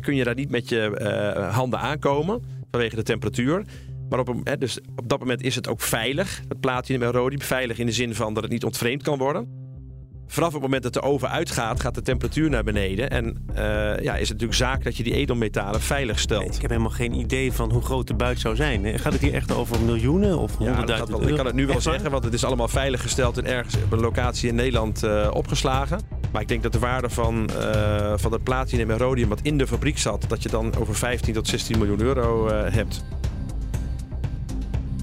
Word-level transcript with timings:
kun 0.00 0.14
je 0.14 0.24
daar 0.24 0.34
niet 0.34 0.50
met 0.50 0.68
je 0.68 0.98
uh, 1.00 1.54
handen 1.54 1.78
aankomen 1.78 2.42
vanwege 2.70 2.96
de 2.96 3.02
temperatuur. 3.02 3.64
Maar 4.08 4.18
op, 4.18 4.56
dus 4.58 4.78
op 4.96 5.08
dat 5.08 5.18
moment 5.18 5.42
is 5.42 5.54
het 5.54 5.68
ook 5.68 5.80
veilig, 5.80 6.42
het 6.48 6.60
platinum 6.60 7.02
en 7.02 7.10
rhodium. 7.10 7.40
Veilig 7.40 7.78
in 7.78 7.86
de 7.86 7.92
zin 7.92 8.14
van 8.14 8.34
dat 8.34 8.42
het 8.42 8.52
niet 8.52 8.64
ontvreemd 8.64 9.02
kan 9.02 9.18
worden. 9.18 9.65
Vanaf 10.26 10.52
het 10.52 10.62
moment 10.62 10.82
dat 10.82 10.92
de 10.92 11.02
oven 11.02 11.30
uitgaat, 11.30 11.80
gaat 11.80 11.94
de 11.94 12.02
temperatuur 12.02 12.50
naar 12.50 12.64
beneden. 12.64 13.10
En 13.10 13.46
uh, 13.50 13.56
ja, 14.02 14.14
is 14.14 14.28
het 14.28 14.40
natuurlijk 14.40 14.54
zaak 14.54 14.84
dat 14.84 14.96
je 14.96 15.02
die 15.02 15.14
edelmetalen 15.14 15.80
veilig 15.80 16.18
stelt. 16.18 16.54
Ik 16.54 16.60
heb 16.60 16.70
helemaal 16.70 16.90
geen 16.90 17.14
idee 17.14 17.52
van 17.52 17.72
hoe 17.72 17.82
groot 17.82 18.06
de 18.06 18.14
buit 18.14 18.40
zou 18.40 18.56
zijn. 18.56 18.98
Gaat 18.98 19.12
het 19.12 19.22
hier 19.22 19.34
echt 19.34 19.54
over 19.54 19.80
miljoenen 19.80 20.38
of 20.38 20.56
honderdduizenden 20.56 21.20
ja, 21.20 21.28
Ik 21.28 21.36
kan 21.36 21.46
het 21.46 21.54
nu 21.54 21.66
wel 21.66 21.80
zeggen, 21.80 22.10
want 22.10 22.24
het 22.24 22.32
is 22.32 22.44
allemaal 22.44 22.68
veilig 22.68 23.02
gesteld 23.02 23.38
en 23.38 23.46
ergens 23.46 23.74
op 23.84 23.92
een 23.92 24.00
locatie 24.00 24.48
in 24.48 24.54
Nederland 24.54 25.04
uh, 25.04 25.30
opgeslagen. 25.32 26.00
Maar 26.32 26.42
ik 26.42 26.48
denk 26.48 26.62
dat 26.62 26.72
de 26.72 26.78
waarde 26.78 27.10
van, 27.10 27.48
uh, 27.58 28.12
van 28.16 28.32
het 28.32 28.42
platinum 28.42 28.90
en 28.90 28.98
rhodium 28.98 29.28
wat 29.28 29.40
in 29.42 29.58
de 29.58 29.66
fabriek 29.66 29.98
zat, 29.98 30.24
dat 30.28 30.42
je 30.42 30.48
dan 30.48 30.76
over 30.78 30.94
15 30.94 31.34
tot 31.34 31.48
16 31.48 31.78
miljoen 31.78 32.00
euro 32.00 32.48
hebt. 32.50 33.04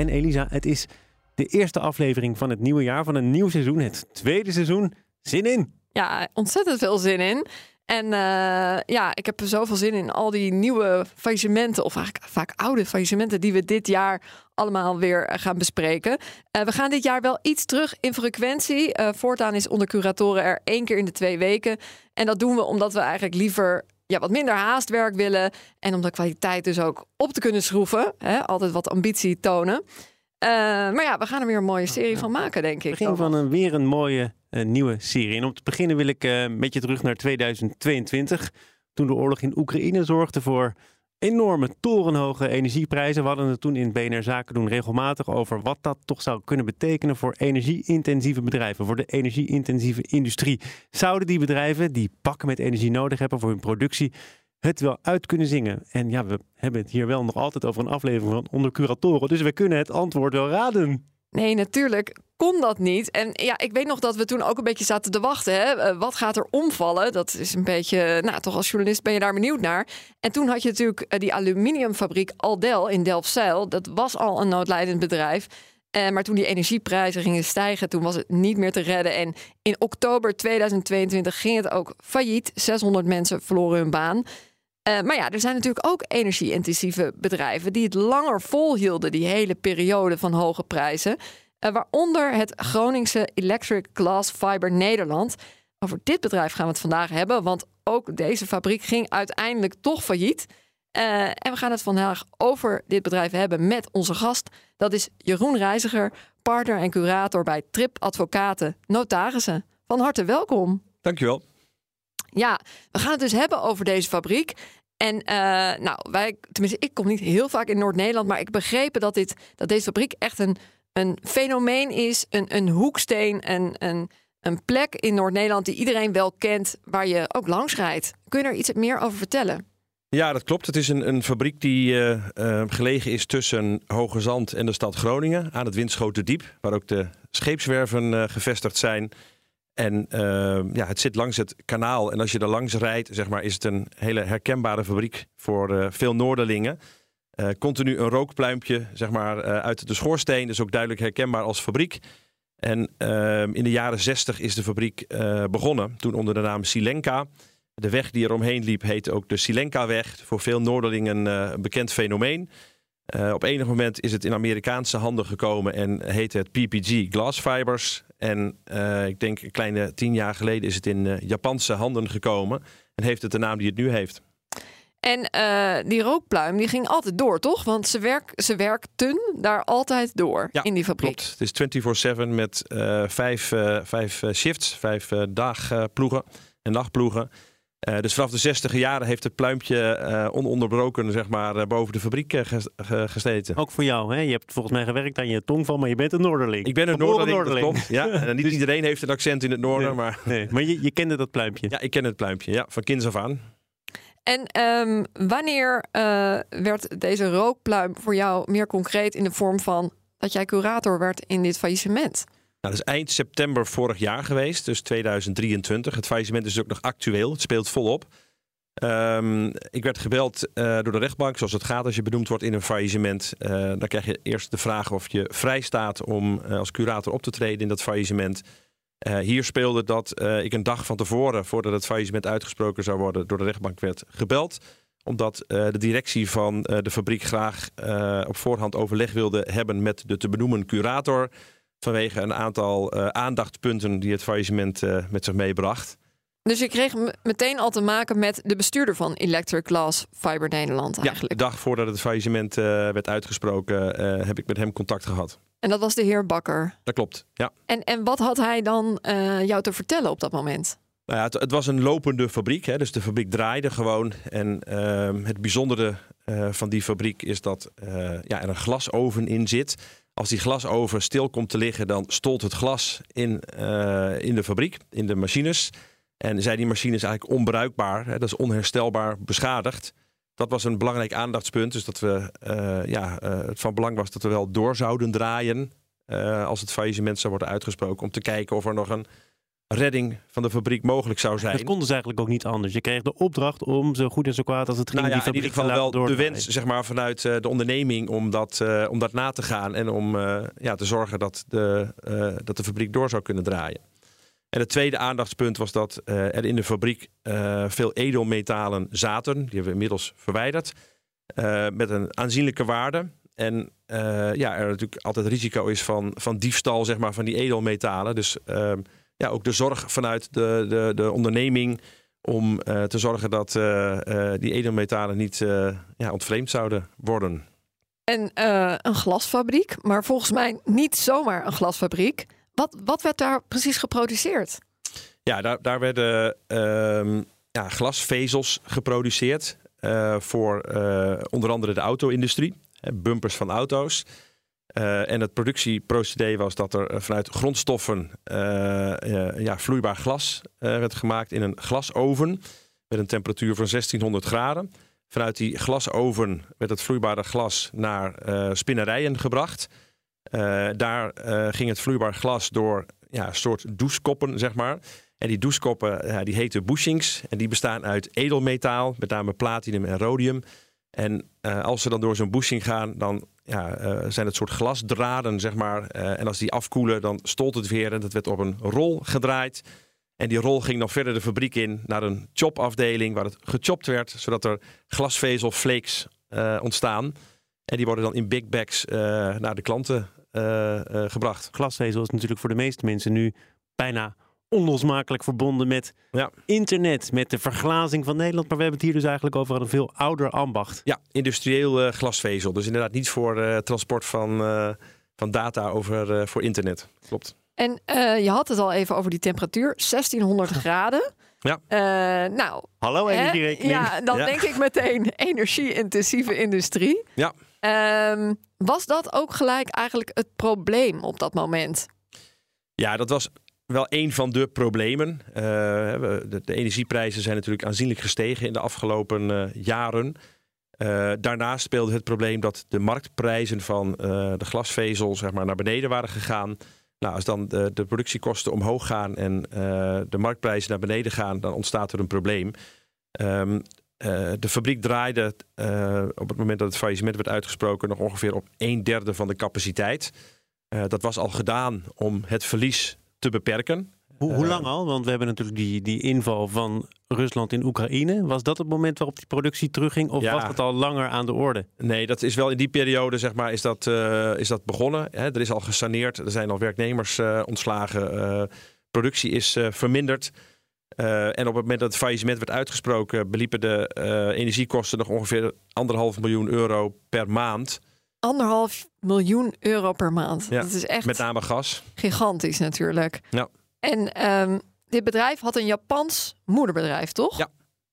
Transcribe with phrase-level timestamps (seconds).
[0.00, 0.86] En Elisa, het is
[1.34, 4.92] de eerste aflevering van het nieuwe jaar, van een nieuw seizoen, het tweede seizoen.
[5.22, 5.72] Zin in!
[5.92, 7.46] Ja, ontzettend veel zin in.
[7.84, 12.24] En uh, ja, ik heb er zoveel zin in al die nieuwe faillissementen, of eigenlijk
[12.24, 14.22] vaak oude faillissementen, die we dit jaar
[14.54, 16.18] allemaal weer gaan bespreken.
[16.56, 18.94] Uh, we gaan dit jaar wel iets terug in frequentie.
[19.16, 21.76] Voortaan is onder curatoren er één keer in de twee weken.
[22.14, 25.50] En dat doen we omdat we eigenlijk liever ja, wat minder haastwerk willen.
[25.78, 28.12] En om de kwaliteit dus ook op te kunnen schroeven.
[28.18, 28.46] Hè?
[28.46, 29.82] Altijd wat ambitie tonen.
[29.84, 30.48] Uh,
[30.92, 32.90] maar ja, we gaan er weer een mooie serie van maken, denk ik.
[32.90, 35.36] Begin van een, weer een mooie uh, nieuwe serie.
[35.36, 38.52] En om te beginnen wil ik uh, met je terug naar 2022.
[38.94, 40.72] Toen de oorlog in Oekraïne zorgde voor
[41.20, 43.22] enorme torenhoge energieprijzen.
[43.22, 46.66] We hadden het toen in BNR Zaken doen regelmatig over wat dat toch zou kunnen
[46.66, 50.60] betekenen voor energie-intensieve bedrijven, voor de energie-intensieve industrie.
[50.90, 54.12] Zouden die bedrijven die pakken met energie nodig hebben voor hun productie
[54.58, 55.82] het wel uit kunnen zingen?
[55.90, 59.28] En ja, we hebben het hier wel nog altijd over een aflevering van onder curatoren,
[59.28, 61.10] dus we kunnen het antwoord wel raden.
[61.30, 63.10] Nee, natuurlijk kon dat niet.
[63.10, 65.54] En ja, ik weet nog dat we toen ook een beetje zaten te wachten.
[65.54, 65.72] Hè?
[65.72, 67.12] Eh, wat gaat er omvallen?
[67.12, 69.86] Dat is een beetje, nou toch als journalist ben je daar benieuwd naar.
[70.20, 73.68] En toen had je natuurlijk eh, die aluminiumfabriek Aldel in Delfzijl.
[73.68, 75.46] Dat was al een noodlijdend bedrijf.
[75.96, 79.14] Uh, maar toen die energieprijzen gingen stijgen, toen was het niet meer te redden.
[79.14, 82.50] En in oktober 2022 ging het ook failliet.
[82.54, 84.22] 600 mensen verloren hun baan.
[84.88, 89.54] Uh, maar ja, er zijn natuurlijk ook energie-intensieve bedrijven die het langer volhielden, die hele
[89.54, 91.16] periode van hoge prijzen.
[91.60, 95.34] Uh, waaronder het Groningse Electric Glass Fiber Nederland.
[95.78, 100.04] Over dit bedrijf gaan we het vandaag hebben, want ook deze fabriek ging uiteindelijk toch
[100.04, 100.46] failliet.
[100.98, 104.50] Uh, en we gaan het vandaag over dit bedrijf hebben met onze gast.
[104.76, 106.12] Dat is Jeroen Reiziger,
[106.42, 109.64] partner en curator bij Trip Advocaten Notarissen.
[109.86, 110.82] Van harte welkom.
[111.00, 111.49] Dankjewel.
[112.30, 112.60] Ja,
[112.90, 114.52] we gaan het dus hebben over deze fabriek.
[114.96, 115.22] En uh,
[115.84, 119.34] nou, wij, tenminste, ik kom niet heel vaak in Noord-Nederland, maar ik begrepen dat, dit,
[119.54, 120.56] dat deze fabriek echt een,
[120.92, 124.10] een fenomeen is, een, een hoeksteen, een, een,
[124.40, 128.12] een plek in Noord-Nederland die iedereen wel kent, waar je ook langs rijdt.
[128.28, 129.66] Kun je er iets meer over vertellen?
[130.08, 130.66] Ja, dat klopt.
[130.66, 134.72] Het is een, een fabriek die uh, uh, gelegen is tussen Hoge Zand en de
[134.72, 139.10] stad Groningen aan het Winschoterdiep, waar ook de scheepswerven gevestigd zijn.
[139.80, 142.12] En uh, ja, het zit langs het kanaal.
[142.12, 145.70] En als je er langs rijdt, zeg maar, is het een hele herkenbare fabriek voor
[145.70, 146.78] uh, veel Noorderlingen.
[147.34, 150.46] Uh, continu een rookpluimpje zeg maar, uit de schoorsteen.
[150.46, 151.98] Dus ook duidelijk herkenbaar als fabriek.
[152.56, 155.04] En ehm, in de jaren zestig is de fabriek
[155.50, 155.94] begonnen.
[155.96, 157.26] Toen onder de naam Silenka.
[157.74, 160.16] De weg die er omheen liep heette ook de Silenka-weg.
[160.24, 162.50] Voor veel Noorderlingen een bekend fenomeen.
[163.32, 168.04] Op enig moment is het in Amerikaanse handen gekomen en heette het PPG Glass Fibers.
[168.20, 172.08] En uh, ik denk een kleine tien jaar geleden is het in uh, Japanse handen
[172.08, 172.62] gekomen
[172.94, 174.22] en heeft het de naam die het nu heeft.
[175.00, 175.20] En
[175.88, 177.64] die rookpluim die ging altijd door, toch?
[177.64, 181.16] Want ze, werk, ze werkten daar altijd door ja, in die fabriek.
[181.16, 181.38] Klopt.
[181.38, 182.62] Het is 24-7 met
[183.06, 183.52] vijf,
[183.82, 186.22] vijf shifts, vijf dagploegen
[186.62, 187.30] en nachtploegen.
[187.88, 191.92] Uh, dus vanaf de 60 jaren heeft het pluimpje uh, ononderbroken zeg maar, uh, boven
[191.92, 192.42] de fabriek
[193.06, 193.56] gesteten.
[193.56, 194.20] Ook voor jou, hè?
[194.20, 196.66] Je hebt volgens mij gewerkt aan je tongval, maar je bent een Noorderling.
[196.66, 197.66] Ik ben een Noorderling, Noorderling.
[197.66, 197.88] klopt.
[197.88, 198.08] Ja.
[198.30, 198.52] En niet dus...
[198.52, 200.18] iedereen heeft een accent in het noorden, nee, maar...
[200.24, 201.66] Nee, maar je, je kende dat pluimpje?
[201.70, 203.40] Ja, ik ken het pluimpje, ja, van kinds af aan.
[204.22, 209.92] En ehm, wanneer uh, werd deze rookpluim voor jou meer concreet in de vorm van
[210.18, 212.24] dat jij curator werd in dit faillissement?
[212.60, 215.94] Nou, dat is eind september vorig jaar geweest, dus 2023.
[215.94, 218.04] Het faillissement is ook nog actueel, het speelt volop.
[218.82, 222.42] Um, ik werd gebeld uh, door de rechtbank, zoals het gaat als je benoemd wordt
[222.42, 223.32] in een faillissement.
[223.38, 227.12] Uh, dan krijg je eerst de vraag of je vrij staat om uh, als curator
[227.12, 228.42] op te treden in dat faillissement.
[229.20, 233.38] hier speelde dat ik een dag van tevoren, voordat het faillissement uitgesproken zou worden, door
[233.38, 234.58] de rechtbank werd gebeld.
[235.04, 237.68] Omdat de directie van de fabriek graag
[238.26, 241.30] op voorhand overleg wilde hebben met de te benoemen curator.
[241.80, 245.98] Vanwege een aantal aandachtspunten die het faillissement met zich meebracht.
[246.42, 250.98] Dus je kreeg meteen al te maken met de bestuurder van Electric Glass Fiber Nederland
[250.98, 251.32] eigenlijk.
[251.32, 255.06] Ja, de dag voordat het faillissement uh, werd uitgesproken uh, heb ik met hem contact
[255.06, 255.38] gehad.
[255.58, 256.78] En dat was de heer Bakker?
[256.84, 257.50] Dat klopt, ja.
[257.66, 260.78] En, en wat had hij dan uh, jou te vertellen op dat moment?
[261.06, 264.12] Nou ja, het, het, was een lopende fabriek, hè, dus de fabriek draaide gewoon.
[264.28, 265.94] En ehm, het bijzondere
[266.50, 267.70] van die fabriek is dat
[268.22, 269.74] ja, er een glasoven in zit.
[270.20, 273.40] Als die glasoven stil komt te liggen, dan stolt het glas in,
[274.18, 275.70] in de fabriek, in de machines.
[276.16, 278.06] En zijn die machines eigenlijk onbruikbaar.
[278.06, 279.92] Hè, dat is onherstelbaar beschadigd.
[280.34, 281.72] Dat was een belangrijk aandachtspunt.
[281.72, 285.10] Dus dat we, uh, ja, uh, het van belang was dat we wel door zouden
[285.10, 285.72] draaien.
[286.46, 288.02] Als het faillissement zou worden uitgesproken.
[288.02, 289.06] Om te kijken of er nog een
[289.74, 291.56] redding van de fabriek mogelijk zou zijn.
[291.56, 292.72] Dat konden ze eigenlijk ook niet anders.
[292.72, 295.02] Je kreeg de opdracht om zo goed en zo kwaad als het ging.
[295.02, 298.30] Nou ja, die in ieder geval wel de wens zeg maar, vanuit de onderneming om
[298.30, 299.74] dat, om dat na te gaan.
[299.74, 300.16] En om
[300.56, 301.94] ja, te zorgen dat de,
[302.44, 303.80] dat de fabriek door zou kunnen draaien.
[304.48, 307.08] En het tweede aandachtspunt was dat er in de fabriek
[307.68, 309.34] veel edelmetalen zaten.
[309.34, 310.72] Die hebben we inmiddels verwijderd.
[311.72, 313.10] Met een aanzienlijke waarde.
[313.34, 313.70] En
[314.34, 318.14] ja, er natuurlijk altijd risico is van, van diefstal zeg maar, van die edelmetalen.
[318.14, 318.80] Dus ehm,
[319.20, 321.80] ja, ook de zorg vanuit de, de, de onderneming
[322.22, 323.52] om te zorgen dat
[324.40, 325.38] die edelmetalen niet
[325.96, 327.44] ja, ontvreemd zouden worden.
[328.04, 328.30] En
[328.82, 332.26] een glasfabriek, maar volgens mij niet zomaar een glasfabriek.
[332.54, 334.58] Wat, wat werd daar precies geproduceerd?
[335.22, 339.56] Ja, daar, daar werden uh, ja, glasvezels geproduceerd
[340.18, 340.60] voor
[341.30, 342.54] onder andere de auto-industrie,
[342.94, 344.04] bumpers van auto's.
[344.74, 348.10] Uh, en het productieprocedé was dat er vanuit grondstoffen
[349.36, 352.42] ja, vloeibaar glas werd gemaakt in een glasoven
[352.88, 354.72] met een temperatuur van 1600 graden.
[355.08, 358.14] Vanuit die glasoven werd het vloeibare glas naar
[358.56, 359.66] spinnerijen gebracht.
[360.76, 361.12] Daar
[361.54, 364.78] ging het vloeibaar glas door ja, een soort douchekoppen, zeg maar.
[365.18, 367.22] En die douchekoppen die heten bushings.
[367.28, 370.42] En die bestaan uit edelmetaal, met name platinum en rhodium.
[370.90, 375.54] En als ze dan door zo'n bushing gaan, dan ja, zijn het soort glasdraden, zeg
[375.54, 375.86] maar.
[375.86, 379.62] en als die afkoelen, dan stolt het weer en dat werd op een rol gedraaid.
[380.16, 383.86] En die rol ging dan verder de fabriek in naar een chopafdeling waar het gechopt
[383.86, 386.06] werd, zodat er glasvezelflakes
[386.60, 387.14] ontstaan.
[387.70, 388.98] En die worden dan in big bags uh,
[389.38, 391.48] naar de klanten uh, uh, gebracht.
[391.52, 393.34] Glasvezel is natuurlijk voor de meeste mensen nu
[393.74, 394.16] bijna
[394.50, 396.30] onlosmakelijk verbonden met ja.
[396.46, 398.48] internet, met de verglazing van Nederland.
[398.48, 400.80] Maar we hebben het hier dus eigenlijk over een veel ouder ambacht.
[400.84, 402.52] Ja, industrieel glasvezel.
[402.52, 404.38] Dus inderdaad niet voor transport van,
[405.16, 406.88] van data over, voor internet.
[407.08, 407.36] Klopt.
[407.54, 407.80] En
[408.22, 411.12] je had het al even over die temperatuur, 1600 graden.
[411.40, 411.58] Ja.
[411.68, 413.72] Uh, nou, Hallo energierekening.
[413.72, 414.24] Ja, dan ja.
[414.24, 417.04] denk ik meteen energie-intensieve industrie.
[417.14, 417.32] Ja.
[418.12, 421.86] Um, was dat ook gelijk eigenlijk het probleem op dat moment?
[422.74, 423.28] Ja, dat was
[423.72, 425.20] wel een van de problemen.
[425.28, 430.14] Uh, de, de, energieprijzen zijn natuurlijk aanzienlijk gestegen in de afgelopen uh, jaren.
[430.78, 435.90] Uh, daarnaast speelde het probleem dat de marktprijzen van de glasvezel zeg maar, naar beneden
[435.90, 436.56] waren gegaan.
[436.98, 439.42] Nou, als dan de, de productiekosten omhoog gaan en
[440.08, 442.50] de marktprijzen naar beneden gaan, dan ontstaat er een probleem.
[443.20, 443.58] Uh,
[444.38, 445.34] de fabriek draaide
[446.14, 449.36] op het moment dat het faillissement werd uitgesproken nog ongeveer op een derde van de
[449.36, 450.12] capaciteit.
[450.68, 453.92] Dat was al gedaan om het verlies te beperken.
[454.18, 454.86] Hoe, hoe, lang al?
[454.86, 458.26] Want we hebben natuurlijk die, die inval van Rusland in Oekraïne.
[458.26, 460.10] Was dat het moment waarop die productie terugging?
[460.10, 460.32] Of ja.
[460.32, 461.66] was het al langer aan de orde?
[461.76, 463.86] Nee, dat is wel in die periode zeg maar, is, dat,
[464.36, 465.08] is dat begonnen.
[465.10, 465.24] Hè?
[465.24, 466.18] Er is al gesaneerd.
[466.18, 468.48] Er zijn al werknemers ontslagen.
[468.90, 470.30] productie is verminderd.
[470.96, 473.90] En op het moment dat het faillissement werd uitgesproken, beliepen de
[474.36, 477.80] energiekosten nog ongeveer anderhalf miljoen euro per maand.
[478.20, 480.46] Anderhalf miljoen euro per maand.
[480.50, 481.06] Ja, dat is echt.
[481.06, 481.82] Met name gas.
[481.94, 483.20] Gigantisch natuurlijk.
[483.30, 483.48] Ja.
[483.80, 487.38] En um, dit bedrijf had een Japans moederbedrijf, toch?
[487.38, 487.48] Ja.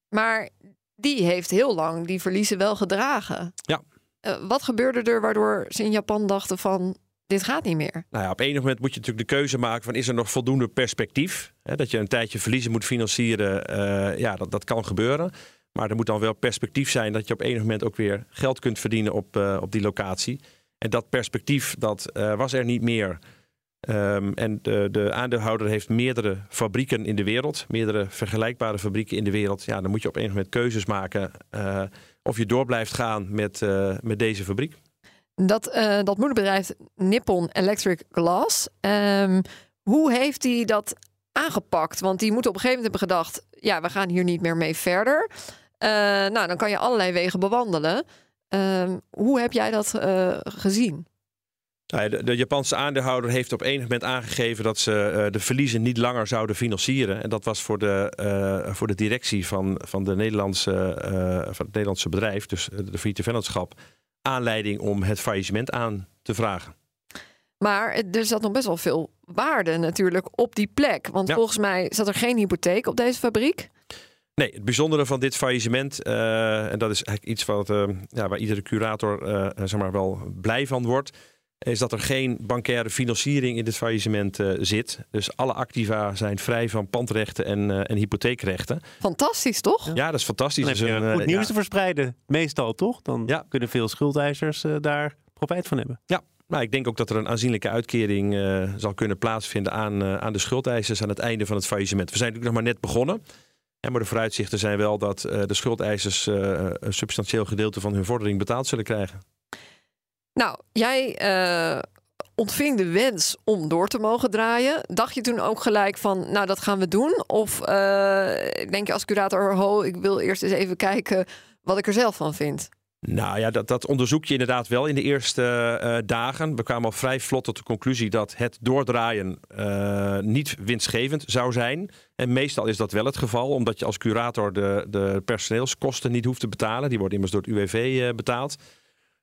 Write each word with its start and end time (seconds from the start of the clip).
Maar 0.09 0.49
die 0.95 1.23
heeft 1.23 1.49
heel 1.49 1.75
lang 1.75 2.07
die 2.07 2.21
verliezen 2.21 2.57
wel 2.57 2.75
gedragen. 2.75 3.53
Ja. 3.55 3.81
Uh, 4.21 4.47
wat 4.47 4.63
gebeurde 4.63 5.11
er 5.11 5.21
waardoor 5.21 5.65
ze 5.69 5.83
in 5.83 5.91
Japan 5.91 6.27
dachten 6.27 6.57
van 6.57 6.97
dit 7.27 7.43
gaat 7.43 7.63
niet 7.63 7.77
meer. 7.77 8.05
Nou 8.09 8.23
ja, 8.23 8.31
op 8.31 8.39
enig 8.39 8.61
moment 8.61 8.79
moet 8.79 8.93
je 8.93 8.99
natuurlijk 8.99 9.29
de 9.29 9.35
keuze 9.35 9.57
maken 9.57 9.83
van 9.83 9.95
is 9.95 10.07
er 10.07 10.13
nog 10.13 10.31
voldoende 10.31 10.67
perspectief? 10.67 11.53
Hè, 11.63 11.75
dat 11.75 11.91
je 11.91 11.97
een 11.97 12.07
tijdje 12.07 12.39
verliezen 12.39 12.71
moet 12.71 12.85
financieren, 12.85 13.71
uh, 13.71 14.17
ja, 14.17 14.35
dat, 14.35 14.51
dat 14.51 14.63
kan 14.63 14.85
gebeuren. 14.85 15.31
Maar 15.77 15.89
er 15.89 15.95
moet 15.95 16.05
dan 16.05 16.19
wel 16.19 16.33
perspectief 16.33 16.89
zijn 16.89 17.13
dat 17.13 17.27
je 17.27 17.33
op 17.33 17.41
enig 17.41 17.61
moment 17.61 17.83
ook 17.83 17.95
weer 17.95 18.25
geld 18.29 18.59
kunt 18.59 18.79
verdienen 18.79 19.13
op, 19.13 19.37
uh, 19.37 19.57
op 19.61 19.71
die 19.71 19.81
locatie. 19.81 20.39
En 20.77 20.89
dat 20.89 21.09
perspectief 21.09 21.75
dat, 21.79 22.09
uh, 22.13 22.35
was 22.35 22.53
er 22.53 22.65
niet 22.65 22.81
meer. 22.81 23.19
Um, 23.89 24.33
en 24.33 24.59
de, 24.61 24.87
de, 24.91 25.13
aandeelhouder 25.13 25.67
heeft 25.67 25.89
meerdere 25.89 26.37
fabrieken 26.49 27.05
in 27.05 27.15
de 27.15 27.23
wereld, 27.23 27.65
meerdere 27.67 28.05
vergelijkbare 28.09 28.79
fabrieken 28.79 29.17
in 29.17 29.23
de 29.23 29.31
wereld. 29.31 29.63
Ja, 29.63 29.81
dan 29.81 29.91
moet 29.91 30.01
je 30.01 30.07
op 30.07 30.15
enig 30.15 30.29
moment 30.29 30.49
keuzes 30.49 30.85
maken 30.85 31.31
uh, 31.55 31.83
of 32.23 32.37
je 32.37 32.45
door 32.45 32.65
blijft 32.65 32.93
gaan 32.93 33.27
met, 33.29 33.61
met 34.01 34.19
deze 34.19 34.43
fabriek. 34.43 34.75
Dat, 35.35 35.63
dat 36.03 36.17
moederbedrijf 36.17 36.71
Nippon 36.95 37.49
Electric 37.51 38.03
Glass, 38.11 38.67
um, 38.81 39.41
hoe 39.81 40.13
heeft 40.13 40.43
hij 40.43 40.65
dat 40.65 40.93
aangepakt? 41.31 41.99
Want 41.99 42.19
die 42.19 42.31
moeten 42.31 42.49
op 42.51 42.55
een 42.55 42.61
gegeven 42.61 42.83
moment 42.83 43.01
hebben 43.01 43.17
gedacht: 43.17 43.47
ja, 43.59 43.81
we 43.81 43.89
gaan 43.89 44.09
hier 44.09 44.23
niet 44.23 44.41
meer 44.41 44.57
mee 44.57 44.75
verder. 44.75 45.29
Uh, 45.83 45.89
nou, 46.33 46.47
dan 46.47 46.57
kan 46.57 46.69
je 46.69 46.77
allerlei 46.77 47.11
wegen 47.11 47.39
bewandelen. 47.39 48.05
Uh, 48.49 48.93
hoe 49.09 49.39
heb 49.39 49.53
jij 49.53 49.71
dat 49.71 49.93
uh, 49.95 50.37
gezien? 50.43 51.07
Nou 51.87 52.23
de, 52.23 52.35
Japanse 52.35 52.75
aandeelhouder 52.75 53.29
heeft 53.29 53.53
op 53.53 53.61
enig 53.61 53.81
moment 53.81 54.03
aangegeven 54.03 54.63
dat 54.63 54.77
ze 54.77 55.13
uh, 55.15 55.31
de 55.31 55.39
verliezen 55.39 55.81
niet 55.81 55.97
langer 55.97 56.27
zouden 56.27 56.55
financieren. 56.55 57.23
En 57.23 57.29
dat 57.29 57.43
was 57.43 57.61
voor 57.61 57.77
de, 57.77 58.63
voor 58.71 58.87
de 58.87 58.95
directie 58.95 59.47
van, 59.47 59.81
van, 59.85 60.03
de 60.03 60.15
Nederlandse, 60.15 60.97
van 61.45 61.65
het 61.65 61.73
Nederlandse 61.73 62.09
bedrijf, 62.09 62.45
dus 62.45 62.69
de 62.71 62.97
failliete 62.97 63.23
vennootschap, 63.23 63.73
aanleiding 64.21 64.79
om 64.79 65.03
het 65.03 65.19
faillissement 65.19 65.71
aan 65.71 66.07
te 66.21 66.33
vragen. 66.33 66.75
Maar 67.57 68.03
er 68.11 68.25
zat 68.25 68.41
nog 68.41 68.51
best 68.51 68.65
wel 68.65 68.77
veel 68.77 69.11
waarde 69.21 69.77
natuurlijk 69.77 70.39
op 70.39 70.55
die 70.55 70.71
plek. 70.73 71.07
Want 71.07 71.27
ja. 71.27 71.35
volgens 71.35 71.57
mij 71.57 71.91
zat 71.93 72.07
er 72.07 72.13
geen 72.13 72.37
hypotheek 72.37 72.87
op 72.87 72.95
deze 72.95 73.19
fabriek. 73.19 73.69
Nee, 74.41 74.51
het 74.53 74.65
bijzondere 74.65 75.05
van 75.05 75.19
dit 75.19 75.35
faillissement, 75.35 76.07
uh, 76.07 76.71
en 76.71 76.79
dat 76.79 76.91
is 76.91 77.03
eigenlijk 77.03 77.37
iets 77.37 77.45
wat, 77.45 77.69
uh, 77.69 77.83
ja, 78.07 78.27
waar 78.27 78.39
iedere 78.39 78.61
curator 78.61 79.27
uh, 79.27 79.49
zeg 79.67 79.79
maar 79.79 79.91
wel 79.91 80.31
blij 80.41 80.67
van 80.67 80.83
wordt, 80.83 81.17
is 81.57 81.79
dat 81.79 81.91
er 81.91 81.99
geen 81.99 82.37
bankaire 82.41 82.89
financiering 82.89 83.57
in 83.57 83.65
dit 83.65 83.75
faillissement 83.75 84.39
zit. 84.59 84.99
Dus 85.11 85.35
alle 85.35 85.53
activa 85.53 86.15
zijn 86.15 86.39
vrij 86.39 86.69
van 86.69 86.89
pandrechten 86.89 87.45
en, 87.45 87.85
en 87.87 87.97
hypotheekrechten. 87.97 88.81
Fantastisch, 88.99 89.61
toch? 89.61 89.91
Ja, 89.93 90.11
dat 90.11 90.19
is 90.19 90.25
fantastisch. 90.25 90.63
Dan 90.63 90.73
heb 90.73 90.87
je 90.87 90.99
dus 90.99 91.13
goed 91.13 91.25
nieuws 91.25 91.41
ja. 91.41 91.47
te 91.47 91.53
verspreiden, 91.53 92.15
meestal 92.27 92.73
toch? 92.73 93.01
Dan 93.01 93.23
ja. 93.25 93.45
kunnen 93.49 93.69
veel 93.69 93.87
schuldeisers 93.87 94.63
daar 94.81 95.15
profijt 95.33 95.67
van 95.67 95.77
hebben. 95.77 96.01
Ja, 96.05 96.21
nou, 96.47 96.63
ik 96.63 96.71
denk 96.71 96.87
ook 96.87 96.97
dat 96.97 97.09
er 97.09 97.15
een 97.15 97.27
aanzienlijke 97.27 97.69
uitkering 97.69 98.33
uh, 98.33 98.73
zal 98.75 98.93
kunnen 98.93 99.17
plaatsvinden 99.17 99.71
aan, 99.71 100.03
uh, 100.03 100.17
aan 100.17 100.33
de 100.33 100.39
schuldeisers 100.39 101.01
aan 101.01 101.09
het 101.09 101.19
einde 101.19 101.45
van 101.45 101.55
het 101.55 101.65
faillissement. 101.65 102.11
We 102.11 102.17
zijn 102.17 102.33
natuurlijk 102.33 102.55
nog 102.55 102.63
maar 102.63 102.73
net 102.73 102.81
begonnen. 102.81 103.21
Maar 103.91 104.01
de 104.01 104.07
vooruitzichten 104.07 104.59
zijn 104.59 104.77
wel 104.77 104.97
dat 104.97 105.23
uh, 105.23 105.43
de 105.45 105.53
schuldeisers 105.53 106.25
een 106.25 106.93
substantieel 106.93 107.45
gedeelte 107.45 107.81
van 107.81 107.93
hun 107.93 108.05
vordering 108.05 108.37
betaald 108.37 108.67
zullen 108.67 108.83
krijgen. 108.83 109.21
Nou, 110.33 110.57
jij 110.71 111.15
ontving 112.35 112.77
de 112.77 112.85
wens 112.85 113.37
om 113.43 113.67
door 113.67 113.87
te 113.87 113.99
mogen 113.99 114.31
draaien. 114.31 114.81
Dacht 114.85 115.15
je 115.15 115.21
toen 115.21 115.39
ook 115.39 115.61
gelijk 115.61 115.97
van, 115.97 116.31
nou 116.31 116.45
dat 116.45 116.59
gaan 116.59 116.79
we 116.79 116.87
doen? 116.87 117.23
Of 117.27 117.59
denk 118.69 118.87
je 118.87 118.93
als 118.93 119.05
curator, 119.05 119.55
ho, 119.55 119.81
ik 119.81 119.95
wil 119.95 120.19
eerst 120.19 120.43
eens 120.43 120.51
even 120.51 120.75
kijken 120.75 121.25
wat 121.61 121.77
ik 121.77 121.87
er 121.87 121.93
zelf 121.93 122.15
van 122.15 122.33
vind? 122.33 122.69
Nou 122.99 123.39
ja, 123.39 123.51
dat, 123.51 123.67
dat 123.67 123.85
onderzoek 123.85 124.25
je 124.25 124.31
inderdaad 124.31 124.67
wel 124.67 124.85
in 124.85 124.95
de 124.95 125.01
eerste 125.01 125.79
uh, 125.83 125.97
dagen. 126.05 126.55
We 126.55 126.63
kwamen 126.63 126.85
al 126.85 126.91
vrij 126.91 127.19
vlot 127.19 127.43
tot 127.43 127.57
de 127.57 127.63
conclusie 127.63 128.09
dat 128.09 128.35
het 128.37 128.57
doordraaien 128.61 129.39
uh, 129.57 130.19
niet 130.19 130.55
winstgevend 130.59 131.23
zou 131.27 131.51
zijn. 131.51 131.89
En 132.15 132.33
meestal 132.33 132.65
is 132.65 132.77
dat 132.77 132.91
wel 132.91 133.05
het 133.05 133.17
geval, 133.17 133.49
omdat 133.49 133.79
je 133.79 133.85
als 133.85 133.97
curator 133.97 134.53
de, 134.53 134.85
de 134.89 135.21
personeelskosten 135.25 136.11
niet 136.11 136.25
hoeft 136.25 136.39
te 136.39 136.47
betalen. 136.47 136.89
Die 136.89 136.97
worden 136.97 137.15
immers 137.15 137.33
door 137.33 137.41
het 137.41 137.51
UWV 137.51 137.73
uh, 137.73 138.07
eh, 138.07 138.15
betaald. 138.15 138.55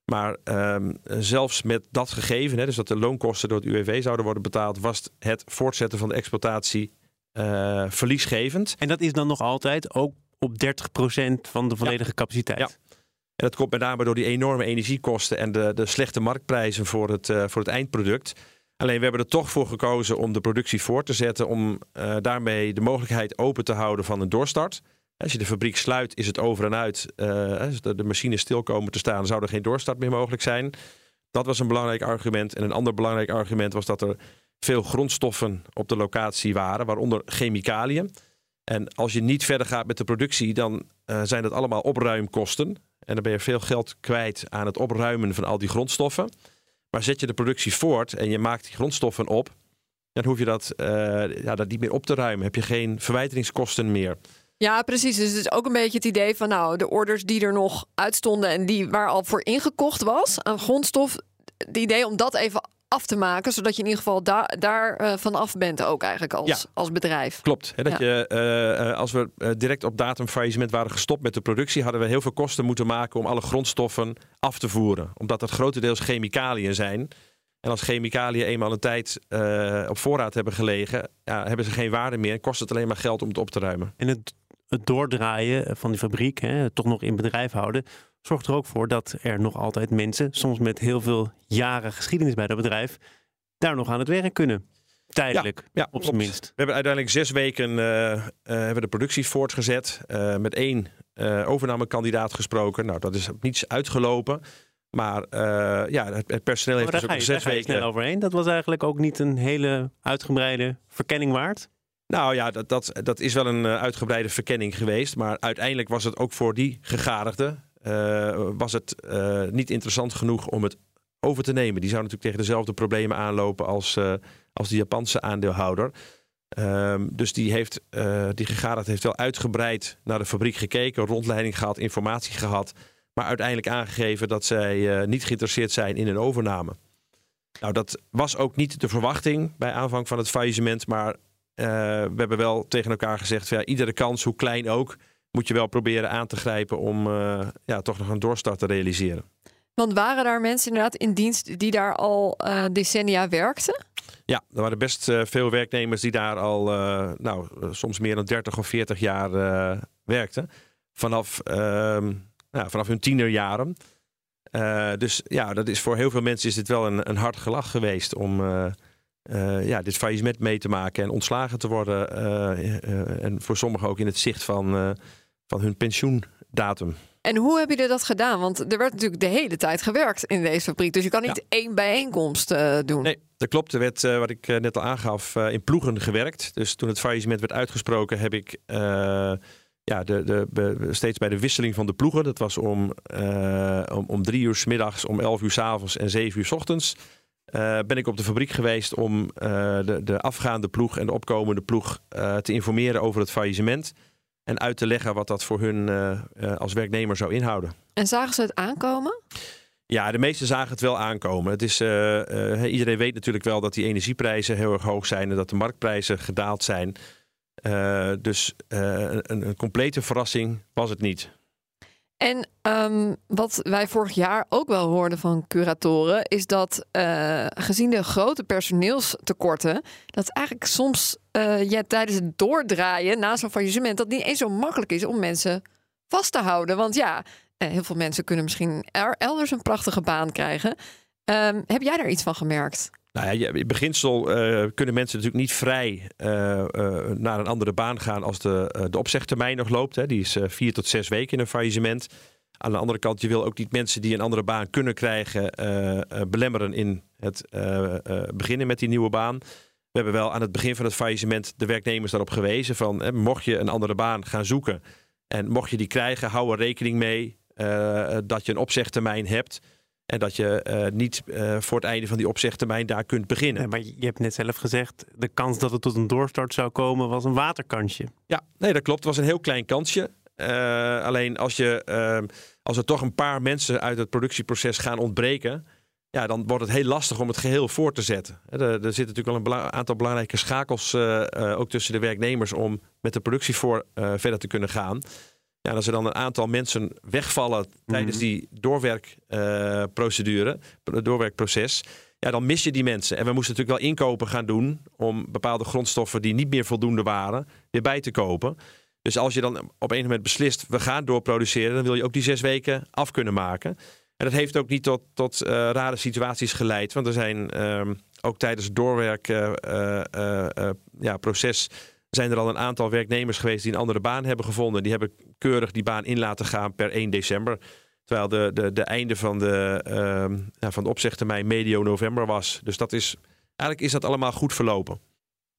Maar 0.04 0.36
um, 0.44 0.98
zelfs 1.02 1.62
met 1.62 1.86
dat 1.90 2.10
gegeven, 2.10 2.58
hè, 2.58 2.66
dus 2.66 2.76
dat 2.76 2.88
de 2.88 2.96
loonkosten 2.96 3.48
door 3.48 3.58
het 3.58 3.66
UWV 3.66 4.02
zouden 4.02 4.24
worden 4.24 4.42
betaald, 4.42 4.78
was 4.78 5.10
het 5.18 5.44
voortzetten 5.46 5.98
van 5.98 6.08
de 6.08 6.14
exploitatie 6.14 6.92
verliesgevend. 7.88 8.74
En 8.78 8.88
dat 8.88 9.00
is 9.00 9.12
dan 9.12 9.26
nog 9.26 9.40
altijd 9.40 9.94
ook 9.94 10.14
op 10.38 10.52
30% 10.64 11.50
van 11.50 11.68
de 11.68 11.76
volledige 11.76 12.08
ja. 12.08 12.14
capaciteit? 12.14 12.58
Ja. 12.58 12.68
En 13.36 13.46
dat 13.46 13.56
komt 13.56 13.70
met 13.70 13.80
name 13.80 14.04
door 14.04 14.14
die 14.14 14.24
enorme 14.24 14.64
energiekosten 14.64 15.38
en 15.38 15.52
de, 15.52 15.72
de 15.74 15.86
slechte 15.86 16.20
marktprijzen 16.20 16.86
voor 16.86 17.10
het, 17.10 17.28
uh, 17.28 17.44
voor 17.46 17.62
het 17.62 17.70
eindproduct. 17.70 18.32
Alleen 18.76 18.96
we 18.96 19.02
hebben 19.02 19.20
er 19.20 19.26
toch 19.26 19.50
voor 19.50 19.66
gekozen 19.66 20.18
om 20.18 20.32
de 20.32 20.40
productie 20.40 20.82
voor 20.82 21.02
te 21.02 21.12
zetten, 21.12 21.48
om 21.48 21.78
uh, 21.92 22.16
daarmee 22.20 22.72
de 22.72 22.80
mogelijkheid 22.80 23.38
open 23.38 23.64
te 23.64 23.72
houden 23.72 24.04
van 24.04 24.20
een 24.20 24.28
doorstart. 24.28 24.82
Als 25.16 25.32
je 25.32 25.38
de 25.38 25.46
fabriek 25.46 25.76
sluit, 25.76 26.16
is 26.16 26.26
het 26.26 26.38
over 26.38 26.64
en 26.64 26.74
uit. 26.74 27.06
Uh, 27.16 27.60
als 27.60 27.80
de, 27.80 28.04
machines 28.04 28.40
stil 28.40 28.62
komen 28.62 28.92
te 28.92 28.98
staan, 28.98 29.26
zou 29.26 29.42
er 29.42 29.48
geen 29.48 29.62
doorstart 29.62 29.98
meer 29.98 30.10
mogelijk 30.10 30.42
zijn. 30.42 30.72
Dat 31.30 31.46
was 31.46 31.58
een 31.58 31.68
belangrijk 31.68 32.02
argument. 32.02 32.54
En 32.54 32.62
een 32.62 32.72
ander 32.72 32.94
belangrijk 32.94 33.30
argument 33.30 33.72
was 33.72 33.84
dat 33.84 34.02
er 34.02 34.16
veel 34.60 34.82
grondstoffen 34.82 35.64
op 35.72 35.88
de 35.88 35.96
locatie 35.96 36.54
waren, 36.54 36.86
waaronder 36.86 37.22
chemicaliën. 37.24 38.10
En 38.64 38.88
als 38.94 39.12
je 39.12 39.22
niet 39.22 39.44
verder 39.44 39.66
gaat 39.66 39.86
met 39.86 39.96
de 39.96 40.04
productie, 40.04 40.54
dan 40.54 40.82
zijn 41.22 41.42
dat 41.42 41.52
allemaal 41.52 41.80
opruimkosten. 41.80 42.76
En 43.04 43.14
dan 43.14 43.22
ben 43.22 43.32
je 43.32 43.40
veel 43.40 43.60
geld 43.60 43.94
kwijt 44.00 44.44
aan 44.48 44.66
het 44.66 44.78
opruimen 44.78 45.34
van 45.34 45.44
al 45.44 45.58
die 45.58 45.68
grondstoffen. 45.68 46.30
Maar 46.90 47.02
zet 47.02 47.20
je 47.20 47.26
de 47.26 47.34
productie 47.34 47.74
voort 47.74 48.12
en 48.12 48.30
je 48.30 48.38
maakt 48.38 48.64
die 48.64 48.74
grondstoffen 48.74 49.28
op, 49.28 49.50
dan 50.12 50.24
hoef 50.24 50.38
je 50.38 50.44
dat, 50.44 50.72
uh, 50.76 50.86
ja, 51.42 51.54
dat 51.54 51.68
niet 51.68 51.80
meer 51.80 51.92
op 51.92 52.06
te 52.06 52.14
ruimen. 52.14 52.44
Heb 52.44 52.54
je 52.54 52.62
geen 52.62 53.00
verwijderingskosten 53.00 53.92
meer. 53.92 54.16
Ja, 54.56 54.82
precies. 54.82 55.16
Dus 55.16 55.28
het 55.28 55.36
is 55.36 55.52
ook 55.52 55.66
een 55.66 55.72
beetje 55.72 55.96
het 55.96 56.04
idee 56.04 56.36
van 56.36 56.48
nou, 56.48 56.76
de 56.76 56.90
orders 56.90 57.22
die 57.22 57.40
er 57.40 57.52
nog 57.52 57.86
uitstonden 57.94 58.50
en 58.50 58.66
die 58.66 58.88
waar 58.88 59.08
al 59.08 59.24
voor 59.24 59.44
ingekocht 59.44 60.02
was 60.02 60.42
aan 60.42 60.58
grondstof. 60.58 61.16
Het 61.56 61.76
idee 61.76 62.06
om 62.06 62.16
dat 62.16 62.34
even 62.34 62.68
af 62.94 63.06
te 63.06 63.16
maken, 63.16 63.52
zodat 63.52 63.72
je 63.76 63.82
in 63.82 63.88
ieder 63.88 64.02
geval 64.02 64.22
da 64.22 64.50
daar 64.58 65.00
uh, 65.00 65.16
vanaf 65.16 65.52
bent 65.52 65.82
ook 65.82 66.02
eigenlijk 66.02 66.34
als, 66.34 66.48
ja. 66.48 66.56
als 66.74 66.92
bedrijf. 66.92 67.40
Klopt. 67.40 67.72
Hè, 67.76 67.82
dat 67.82 67.98
ja. 67.98 68.06
je, 68.06 68.90
uh, 68.92 68.98
als 68.98 69.12
we 69.12 69.54
direct 69.56 69.84
op 69.84 69.96
datum 69.96 70.28
faillissement 70.28 70.70
waren 70.70 70.90
gestopt 70.90 71.22
met 71.22 71.34
de 71.34 71.40
productie, 71.40 71.82
hadden 71.82 72.00
we 72.00 72.06
heel 72.06 72.20
veel 72.20 72.32
kosten 72.32 72.64
moeten 72.64 72.86
maken 72.86 73.20
om 73.20 73.26
alle 73.26 73.40
grondstoffen 73.40 74.14
af 74.38 74.58
te 74.58 74.68
voeren. 74.68 75.10
Omdat 75.14 75.40
dat 75.40 75.50
grotendeels 75.50 76.00
chemicaliën 76.00 76.74
zijn. 76.74 77.08
En 77.60 77.70
als 77.70 77.82
chemicaliën 77.82 78.46
eenmaal 78.46 78.72
een 78.72 78.78
tijd 78.78 79.18
op 79.88 79.98
voorraad 79.98 80.34
hebben 80.34 80.52
gelegen, 80.52 81.08
ja, 81.24 81.46
hebben 81.46 81.64
ze 81.64 81.70
geen 81.70 81.90
waarde 81.90 82.18
meer. 82.18 82.40
Kost 82.40 82.60
het 82.60 82.70
alleen 82.70 82.86
maar 82.88 82.96
geld 82.96 83.22
om 83.22 83.28
het 83.28 83.38
op 83.38 83.50
te 83.50 83.58
ruimen. 83.58 83.94
En 83.96 84.08
het, 84.08 84.34
het 84.68 84.86
doordraaien 84.86 85.76
van 85.76 85.90
die 85.90 85.98
fabriek, 85.98 86.40
hè, 86.40 86.70
toch 86.70 86.86
nog 86.86 87.02
in 87.02 87.16
bedrijf 87.16 87.52
houden, 87.52 87.84
zorgt 88.26 88.46
er 88.46 88.54
ook 88.54 88.66
voor 88.66 88.88
dat 88.88 89.14
er 89.22 89.40
nog 89.40 89.56
altijd 89.56 89.90
mensen, 89.90 90.32
soms 90.32 90.58
met 90.58 90.78
heel 90.78 91.00
veel 91.00 91.32
jaren 91.46 91.92
geschiedenis 91.92 92.34
bij 92.34 92.46
dat 92.46 92.56
bedrijf, 92.56 92.96
daar 93.58 93.76
nog 93.76 93.88
aan 93.88 93.98
het 93.98 94.08
werk 94.08 94.34
kunnen. 94.34 94.68
Tijdelijk, 95.08 95.60
ja, 95.60 95.68
ja, 95.72 95.88
op 95.90 96.04
zijn 96.04 96.16
minst. 96.16 96.42
We 96.44 96.52
hebben 96.54 96.74
uiteindelijk 96.74 97.12
zes 97.12 97.30
weken 97.30 97.70
uh, 97.70 98.12
uh, 98.12 98.22
hebben 98.42 98.82
de 98.82 98.88
productie 98.88 99.26
voortgezet. 99.26 100.00
Uh, 100.06 100.36
met 100.36 100.54
één 100.54 100.86
overnamekandidaat 101.46 102.34
gesproken. 102.34 102.86
Nou, 102.86 102.98
dat 102.98 103.14
is 103.14 103.28
niets 103.40 103.68
uitgelopen. 103.68 104.40
Maar 104.90 105.26
ja, 105.90 106.12
het, 106.12 106.30
het 106.30 106.44
personeel 106.44 106.78
heeft 106.78 106.92
maar 106.92 107.00
dus 107.00 107.10
ook 107.10 107.16
je, 107.16 107.24
zes 107.24 107.44
weken... 107.44 107.64
snel 107.64 107.82
overheen. 107.82 108.18
Dat 108.18 108.32
was 108.32 108.46
eigenlijk 108.46 108.82
ook 108.82 108.98
niet 108.98 109.18
een 109.18 109.36
hele 109.36 109.90
uitgebreide 110.00 110.76
verkenning 110.88 111.32
waard. 111.32 111.68
Nou 112.06 112.34
ja, 112.34 112.50
dat, 112.50 112.68
dat, 112.68 112.90
dat 113.02 113.20
is 113.20 113.34
wel 113.34 113.46
een 113.46 113.66
uitgebreide 113.66 114.28
verkenning 114.28 114.76
geweest. 114.76 115.16
Maar 115.16 115.36
uiteindelijk 115.40 115.88
was 115.88 116.04
het 116.04 116.16
ook 116.16 116.32
voor 116.32 116.54
die 116.54 116.78
gegadigden 116.80 117.63
uh, 117.86 118.48
was 118.56 118.72
het 118.72 118.94
uh, 119.08 119.42
niet 119.50 119.70
interessant 119.70 120.14
genoeg 120.14 120.46
om 120.46 120.62
het 120.62 120.76
over 121.20 121.42
te 121.42 121.52
nemen. 121.52 121.80
Die 121.80 121.90
zou 121.90 122.02
natuurlijk 122.02 122.30
tegen 122.30 122.46
dezelfde 122.46 122.72
problemen 122.72 123.16
aanlopen 123.16 123.66
als, 123.66 123.96
uh, 123.96 124.14
als 124.52 124.68
de 124.68 124.76
Japanse 124.76 125.20
aandeelhouder. 125.20 125.90
Um, 126.58 127.08
dus 127.12 127.32
die, 127.32 127.52
heeft, 127.52 127.80
die 128.34 128.46
gegadigd 128.46 128.86
heeft 128.86 129.02
wel 129.02 129.16
uitgebreid 129.16 129.98
naar 130.04 130.18
de 130.18 130.24
fabriek 130.24 130.54
gekeken, 130.54 131.06
rondleiding 131.06 131.58
gehad, 131.58 131.78
informatie 131.78 132.34
gehad. 132.34 132.72
Maar 133.12 133.24
uiteindelijk 133.24 133.68
aangegeven 133.68 134.28
dat 134.28 134.44
zij 134.44 135.06
niet 135.06 135.24
geïnteresseerd 135.24 135.70
zijn 135.70 135.96
in 135.96 136.06
een 136.06 136.18
overname. 136.18 136.72
Nou, 137.60 137.72
dat 137.72 138.02
was 138.10 138.36
ook 138.36 138.56
niet 138.56 138.80
de 138.80 138.88
verwachting 138.88 139.52
bij 139.56 139.72
aanvang 139.72 140.08
van 140.08 140.18
het 140.18 140.30
faillissement. 140.30 140.86
Maar 140.86 141.16
we 141.54 142.14
hebben 142.16 142.38
wel 142.38 142.68
tegen 142.68 142.90
elkaar 142.90 143.18
gezegd: 143.18 143.48
ja, 143.48 143.64
iedere 143.64 143.92
kans, 143.92 144.22
hoe 144.22 144.36
klein 144.36 144.68
ook, 144.70 144.96
moet 145.34 145.48
je 145.48 145.54
wel 145.54 145.66
proberen 145.66 146.10
aan 146.10 146.26
te 146.26 146.36
grijpen 146.36 146.78
om 146.78 147.06
uh, 147.06 147.48
ja, 147.64 147.80
toch 147.80 147.98
nog 147.98 148.08
een 148.08 148.18
doorstart 148.18 148.58
te 148.58 148.66
realiseren. 148.66 149.24
Want 149.74 149.92
waren 149.92 150.24
daar 150.24 150.40
mensen 150.40 150.68
inderdaad 150.68 150.96
in 150.96 151.14
dienst 151.14 151.58
die 151.58 151.70
daar 151.70 151.94
al 151.94 152.38
uh, 152.46 152.64
decennia 152.72 153.28
werkten? 153.28 153.84
Ja, 154.24 154.42
er 154.54 154.60
waren 154.60 154.78
best 154.78 155.08
uh, 155.08 155.24
veel 155.24 155.50
werknemers 155.50 156.00
die 156.00 156.10
daar 156.10 156.36
al, 156.36 156.64
nou, 157.18 157.46
soms 157.70 157.98
meer 157.98 158.14
dan 158.14 158.24
30 158.24 158.58
of 158.58 158.66
40 158.66 158.98
jaar 158.98 159.30
werkten. 160.04 160.50
Vanaf, 160.92 161.40
ehm, 161.40 162.12
vanaf 162.50 162.86
hun 162.86 162.98
tienerjaren. 162.98 163.76
dus 164.98 165.20
ja, 165.24 165.54
dat 165.54 165.68
is 165.68 165.80
voor 165.80 165.96
heel 165.96 166.10
veel 166.10 166.22
mensen 166.22 166.48
is 166.48 166.54
dit 166.54 166.68
wel 166.68 166.86
een, 166.86 167.08
een 167.08 167.16
hard 167.16 167.36
gelach 167.36 167.70
geweest 167.70 168.14
om 168.14 168.42
ja, 169.62 169.82
dit 169.82 169.96
faillissement 169.96 170.38
mee 170.38 170.58
te 170.58 170.68
maken 170.68 171.02
en 171.02 171.10
ontslagen 171.10 171.58
te 171.58 171.68
worden. 171.68 172.10
en 173.22 173.42
voor 173.42 173.56
sommigen 173.56 173.88
ook 173.88 173.98
in 173.98 174.06
het 174.06 174.18
zicht 174.18 174.44
van 174.44 174.96
van 175.46 175.60
hun 175.60 175.76
pensioen 175.76 176.22
datum. 176.50 176.96
En 177.20 177.36
hoe 177.36 177.58
heb 177.58 177.70
je 177.70 177.88
dat 177.88 178.04
gedaan? 178.04 178.40
Want 178.40 178.72
er 178.72 178.78
werd 178.78 178.92
natuurlijk 178.92 179.20
de 179.20 179.26
hele 179.26 179.56
tijd 179.56 179.82
gewerkt 179.82 180.24
in 180.24 180.42
deze 180.42 180.60
fabriek. 180.60 180.92
Dus 180.92 181.04
je 181.04 181.10
kan 181.10 181.22
niet 181.22 181.44
één 181.48 181.74
bijeenkomst 181.74 182.52
uh, 182.52 182.78
doen. 182.84 183.02
Nee, 183.02 183.18
dat 183.36 183.48
klopt. 183.48 183.72
Er 183.72 183.78
werd, 183.78 184.02
uh, 184.02 184.18
wat 184.18 184.30
ik 184.30 184.48
uh, 184.48 184.56
net 184.56 184.76
al 184.76 184.82
aangaf, 184.82 185.36
in 185.36 185.64
ploegen 185.64 186.00
gewerkt. 186.00 186.54
Dus 186.54 186.74
toen 186.74 186.88
het 186.88 187.00
faillissement 187.00 187.40
werd 187.40 187.52
uitgesproken, 187.52 188.18
heb 188.18 188.34
ik 188.34 188.56
ja, 189.84 190.04
de, 190.04 190.24
de, 190.24 190.46
de, 190.50 190.88
steeds 190.90 191.18
bij 191.18 191.28
de 191.28 191.38
wisseling 191.38 191.74
van 191.74 191.86
de 191.86 191.92
ploegen. 191.92 192.24
Dat 192.24 192.38
was 192.38 192.58
om, 192.58 192.92
om, 193.92 194.04
om 194.06 194.22
drie 194.22 194.42
uur 194.42 194.54
s 194.54 194.64
middags, 194.64 195.06
om 195.06 195.20
elf 195.20 195.42
uur 195.42 195.50
s 195.50 195.58
avonds 195.58 195.96
en 195.96 196.10
zeven 196.10 196.38
uur 196.38 196.46
s 196.46 196.52
ochtends. 196.52 196.96
ben 197.86 197.96
ik 197.96 198.06
op 198.06 198.16
de 198.16 198.24
fabriek 198.24 198.50
geweest 198.50 198.94
om 198.94 199.30
de, 199.34 200.00
de 200.04 200.20
afgaande 200.20 200.68
ploeg 200.68 200.98
en 200.98 201.06
de 201.06 201.12
opkomende 201.12 201.60
ploeg 201.60 201.98
te 202.40 202.52
informeren 202.52 203.02
over 203.02 203.20
het 203.20 203.30
faillissement. 203.30 203.92
En 204.44 204.60
uit 204.60 204.76
te 204.76 204.86
leggen 204.86 205.14
wat 205.14 205.26
dat 205.26 205.44
voor 205.44 205.60
hun 205.60 205.88
uh, 205.88 206.56
als 206.56 206.72
werknemer 206.72 207.16
zou 207.16 207.34
inhouden. 207.34 207.72
En 207.92 208.06
zagen 208.06 208.34
ze 208.34 208.40
het 208.40 208.54
aankomen? 208.54 209.22
Ja, 209.86 210.12
de 210.12 210.18
meesten 210.18 210.46
zagen 210.46 210.70
het 210.70 210.80
wel 210.80 210.98
aankomen. 210.98 211.52
Het 211.52 211.62
is, 211.62 211.80
uh, 211.80 212.62
iedereen 212.72 212.98
weet 212.98 213.14
natuurlijk 213.14 213.44
wel 213.44 213.60
dat 213.60 213.74
die 213.74 213.84
energieprijzen 213.84 214.56
heel 214.56 214.72
erg 214.72 214.82
hoog 214.82 215.06
zijn 215.06 215.30
en 215.30 215.36
dat 215.36 215.48
de 215.50 215.56
marktprijzen 215.56 216.18
gedaald 216.18 216.62
zijn. 216.62 216.94
dus 218.20 218.54
een, 218.68 219.46
een 219.46 219.56
complete 219.56 220.02
verrassing 220.02 220.62
was 220.72 220.90
het 220.90 221.00
niet. 221.00 221.30
En 222.24 222.48
um, 222.62 223.16
wat 223.26 223.60
wij 223.62 223.88
vorig 223.88 224.14
jaar 224.14 224.46
ook 224.48 224.68
wel 224.68 224.88
hoorden 224.88 225.18
van 225.18 225.44
curatoren, 225.48 226.22
is 226.22 226.46
dat 226.46 226.86
uh, 226.92 227.46
gezien 227.54 227.90
de 227.90 228.04
grote 228.04 228.44
personeelstekorten, 228.44 229.82
dat 230.06 230.28
eigenlijk 230.28 230.66
soms 230.66 231.16
uh, 231.32 231.80
tijdens 231.80 232.18
het 232.18 232.38
doordraaien 232.38 233.18
na 233.18 233.36
zo'n 233.36 233.50
faillissement, 233.50 233.96
dat 233.96 234.08
niet 234.08 234.22
eens 234.22 234.38
zo 234.38 234.48
makkelijk 234.48 234.92
is 234.92 235.04
om 235.04 235.18
mensen 235.18 235.62
vast 236.08 236.32
te 236.32 236.38
houden. 236.38 236.76
Want 236.76 236.94
ja, 236.94 237.24
uh, 237.58 237.68
heel 237.68 237.84
veel 237.84 237.96
mensen 237.96 238.24
kunnen 238.24 238.44
misschien 238.44 238.84
elders 239.18 239.50
een 239.50 239.62
prachtige 239.62 240.00
baan 240.00 240.32
krijgen. 240.32 240.76
Um, 241.24 241.64
heb 241.66 241.82
jij 241.82 241.96
daar 241.96 242.08
iets 242.08 242.22
van 242.22 242.34
gemerkt? 242.34 242.90
Nou 243.14 243.38
ja, 243.38 243.52
in 243.52 243.66
beginsel 243.66 244.22
kunnen 244.74 244.94
mensen 244.94 245.18
natuurlijk 245.18 245.34
niet 245.34 245.52
vrij 245.52 246.10
naar 247.16 247.38
een 247.38 247.46
andere 247.46 247.72
baan 247.72 248.00
gaan 248.00 248.22
als 248.22 248.38
de, 248.38 248.86
de 248.90 248.98
opzegtermijn 248.98 249.56
nog 249.56 249.68
loopt. 249.68 249.96
Hè. 249.96 250.06
Die 250.06 250.20
is 250.20 250.36
vier 250.46 250.72
tot 250.72 250.86
zes 250.86 251.08
weken 251.08 251.32
in 251.32 251.40
een 251.40 251.46
faillissement. 251.46 252.06
Aan 252.58 252.70
de 252.70 252.78
andere 252.78 252.98
kant, 252.98 253.20
je 253.20 253.28
wil 253.28 253.44
ook 253.44 253.58
niet 253.58 253.72
mensen 253.72 254.02
die 254.02 254.14
een 254.14 254.20
andere 254.20 254.42
baan 254.42 254.70
kunnen 254.70 254.94
krijgen, 254.94 255.50
belemmeren 256.30 256.72
in 256.72 257.02
het 257.16 257.48
beginnen 258.34 258.66
met 258.66 258.78
die 258.78 258.88
nieuwe 258.88 259.10
baan. 259.10 259.38
We 259.38 260.00
hebben 260.00 260.12
wel 260.12 260.32
aan 260.32 260.40
het 260.40 260.52
begin 260.52 260.76
van 260.76 260.84
het 260.84 260.94
faillissement 260.94 261.54
de 261.56 261.66
werknemers 261.66 262.10
daarop 262.10 262.30
gewezen 262.30 262.76
van 262.76 263.14
mocht 263.14 263.44
je 263.44 263.58
een 263.58 263.68
andere 263.68 263.94
baan 263.94 264.26
gaan 264.26 264.44
zoeken 264.44 264.82
en 265.28 265.48
mocht 265.48 265.70
je 265.70 265.76
die 265.76 265.86
krijgen, 265.86 266.28
hou 266.28 266.52
er 266.52 266.58
rekening 266.58 266.98
mee 266.98 267.38
dat 268.24 268.46
je 268.46 268.52
een 268.52 268.58
opzegtermijn 268.58 269.26
hebt. 269.26 269.60
En 270.06 270.18
dat 270.18 270.36
je 270.36 270.66
uh, 270.68 270.98
niet 270.98 271.22
uh, 271.26 271.60
voor 271.60 271.80
het 271.80 271.86
einde 271.86 272.06
van 272.06 272.16
die 272.16 272.28
opzegtermijn 272.28 272.86
daar 272.86 273.04
kunt 273.04 273.26
beginnen. 273.26 273.62
Nee, 273.62 273.70
maar 273.70 273.80
je 273.80 274.06
hebt 274.06 274.18
net 274.18 274.34
zelf 274.34 274.56
gezegd, 274.56 275.04
de 275.14 275.28
kans 275.28 275.58
dat 275.58 275.70
het 275.70 275.82
tot 275.82 275.94
een 275.94 276.06
doorstart 276.06 276.54
zou 276.54 276.70
komen 276.70 277.08
was 277.08 277.24
een 277.24 277.32
waterkansje. 277.34 278.06
Ja, 278.26 278.40
nee, 278.58 278.72
dat 278.72 278.82
klopt. 278.82 279.04
Het 279.04 279.08
was 279.08 279.16
een 279.16 279.30
heel 279.30 279.40
klein 279.40 279.64
kansje. 279.64 280.10
Uh, 280.36 281.04
alleen 281.04 281.36
als, 281.36 281.56
je, 281.56 281.84
als 282.62 282.76
er 282.76 282.84
toch 282.84 283.00
een 283.00 283.14
paar 283.14 283.42
mensen 283.42 283.80
uit 283.80 283.98
het 283.98 284.10
productieproces 284.10 284.78
gaan 284.78 284.98
ontbreken, 284.98 285.66
ja, 286.10 286.26
dan 286.26 286.46
wordt 286.46 286.64
het 286.64 286.72
heel 286.72 286.84
lastig 286.84 287.20
om 287.20 287.28
het 287.28 287.36
geheel 287.36 287.68
voor 287.68 287.92
te 287.92 288.02
zetten. 288.02 288.40
Er, 288.48 288.60
er 288.60 288.92
zitten 288.92 289.06
natuurlijk 289.06 289.46
wel 289.46 289.56
een 289.56 289.72
aantal 289.72 289.96
belangrijke 289.96 290.36
schakels 290.36 290.94
ook 291.34 291.70
tussen 291.70 291.92
de 291.92 291.98
werknemers 291.98 292.52
om 292.52 292.80
met 293.00 293.12
de 293.12 293.20
productie 293.20 293.56
voor 293.56 293.84
verder 293.94 294.38
te 294.38 294.46
kunnen 294.46 294.68
gaan. 294.68 294.98
Ja, 295.68 295.72
als 295.72 295.86
er 295.86 295.92
dan 295.92 296.06
een 296.06 296.14
aantal 296.14 296.46
mensen 296.46 296.90
wegvallen 297.00 297.66
tijdens 297.86 298.16
mhm. 298.16 298.24
die 298.24 298.48
doorwerkprocedure, 298.50 300.58
uh, 300.92 300.98
doorwerkproces, 301.02 301.84
ja, 302.18 302.30
dan 302.30 302.46
mis 302.46 302.62
je 302.62 302.72
die 302.72 302.84
mensen. 302.84 303.16
En 303.16 303.24
we 303.24 303.32
moesten 303.32 303.56
natuurlijk 303.56 303.80
wel 303.80 303.90
inkopen 303.90 304.28
gaan 304.28 304.46
doen 304.46 304.80
om 304.96 305.26
bepaalde 305.28 305.64
grondstoffen 305.64 306.22
die 306.22 306.34
niet 306.34 306.50
meer 306.50 306.64
voldoende 306.64 307.02
waren, 307.02 307.48
weer 307.70 307.82
bij 307.82 308.00
te 308.00 308.10
kopen. 308.10 308.56
Dus 309.02 309.18
als 309.18 309.34
je 309.34 309.40
dan 309.40 309.70
op 309.78 309.90
een 309.90 310.02
moment 310.02 310.22
beslist, 310.22 310.64
we 310.68 310.80
gaan 310.80 311.04
doorproduceren, 311.04 311.74
dan 311.74 311.84
wil 311.84 311.94
je 311.94 312.04
ook 312.04 312.12
die 312.12 312.22
zes 312.22 312.40
weken 312.40 312.86
af 312.90 313.10
kunnen 313.10 313.34
maken. 313.34 313.70
En 314.16 314.26
dat 314.26 314.32
heeft 314.32 314.56
ook 314.56 314.68
niet 314.68 314.82
tot, 314.82 315.02
tot 315.14 315.42
uh, 315.42 315.48
rare 315.50 315.96
situaties 315.96 316.52
geleid. 316.52 316.92
Want 316.92 317.06
er 317.06 317.12
zijn 317.12 317.62
um, 317.62 318.00
ook 318.20 318.38
tijdens 318.38 318.66
het 318.66 318.76
doorwerkproces 318.76 321.68
uh, 321.70 321.78
ja, 321.78 321.94
zijn 322.14 322.30
er 322.30 322.38
al 322.38 322.48
een 322.48 322.58
aantal 322.58 322.90
werknemers 322.90 323.38
geweest 323.38 323.62
die 323.62 323.72
een 323.72 323.78
andere 323.78 324.00
baan 324.00 324.24
hebben 324.24 324.44
gevonden. 324.44 324.82
Die 324.82 324.92
hebben 324.92 325.12
keurig 325.48 325.70
die 325.70 325.82
baan 325.82 326.04
in 326.04 326.18
laten 326.18 326.46
gaan 326.46 326.74
per 326.74 326.90
1 326.90 327.10
december. 327.10 327.58
Terwijl 328.04 328.28
de, 328.28 328.50
de, 328.52 328.72
de 328.72 328.84
einde 328.84 329.16
van 329.16 329.38
de, 329.38 329.84
uh, 330.60 330.70
van 330.70 330.82
de 330.82 330.90
opzegtermijn 330.90 331.46
medio 331.46 331.82
november 331.82 332.26
was. 332.26 332.60
Dus 332.62 332.76
dat 332.76 332.92
is, 332.92 333.16
eigenlijk 333.56 333.80
is 333.80 333.92
dat 333.92 334.04
allemaal 334.04 334.32
goed 334.32 334.52
verlopen. 334.52 335.00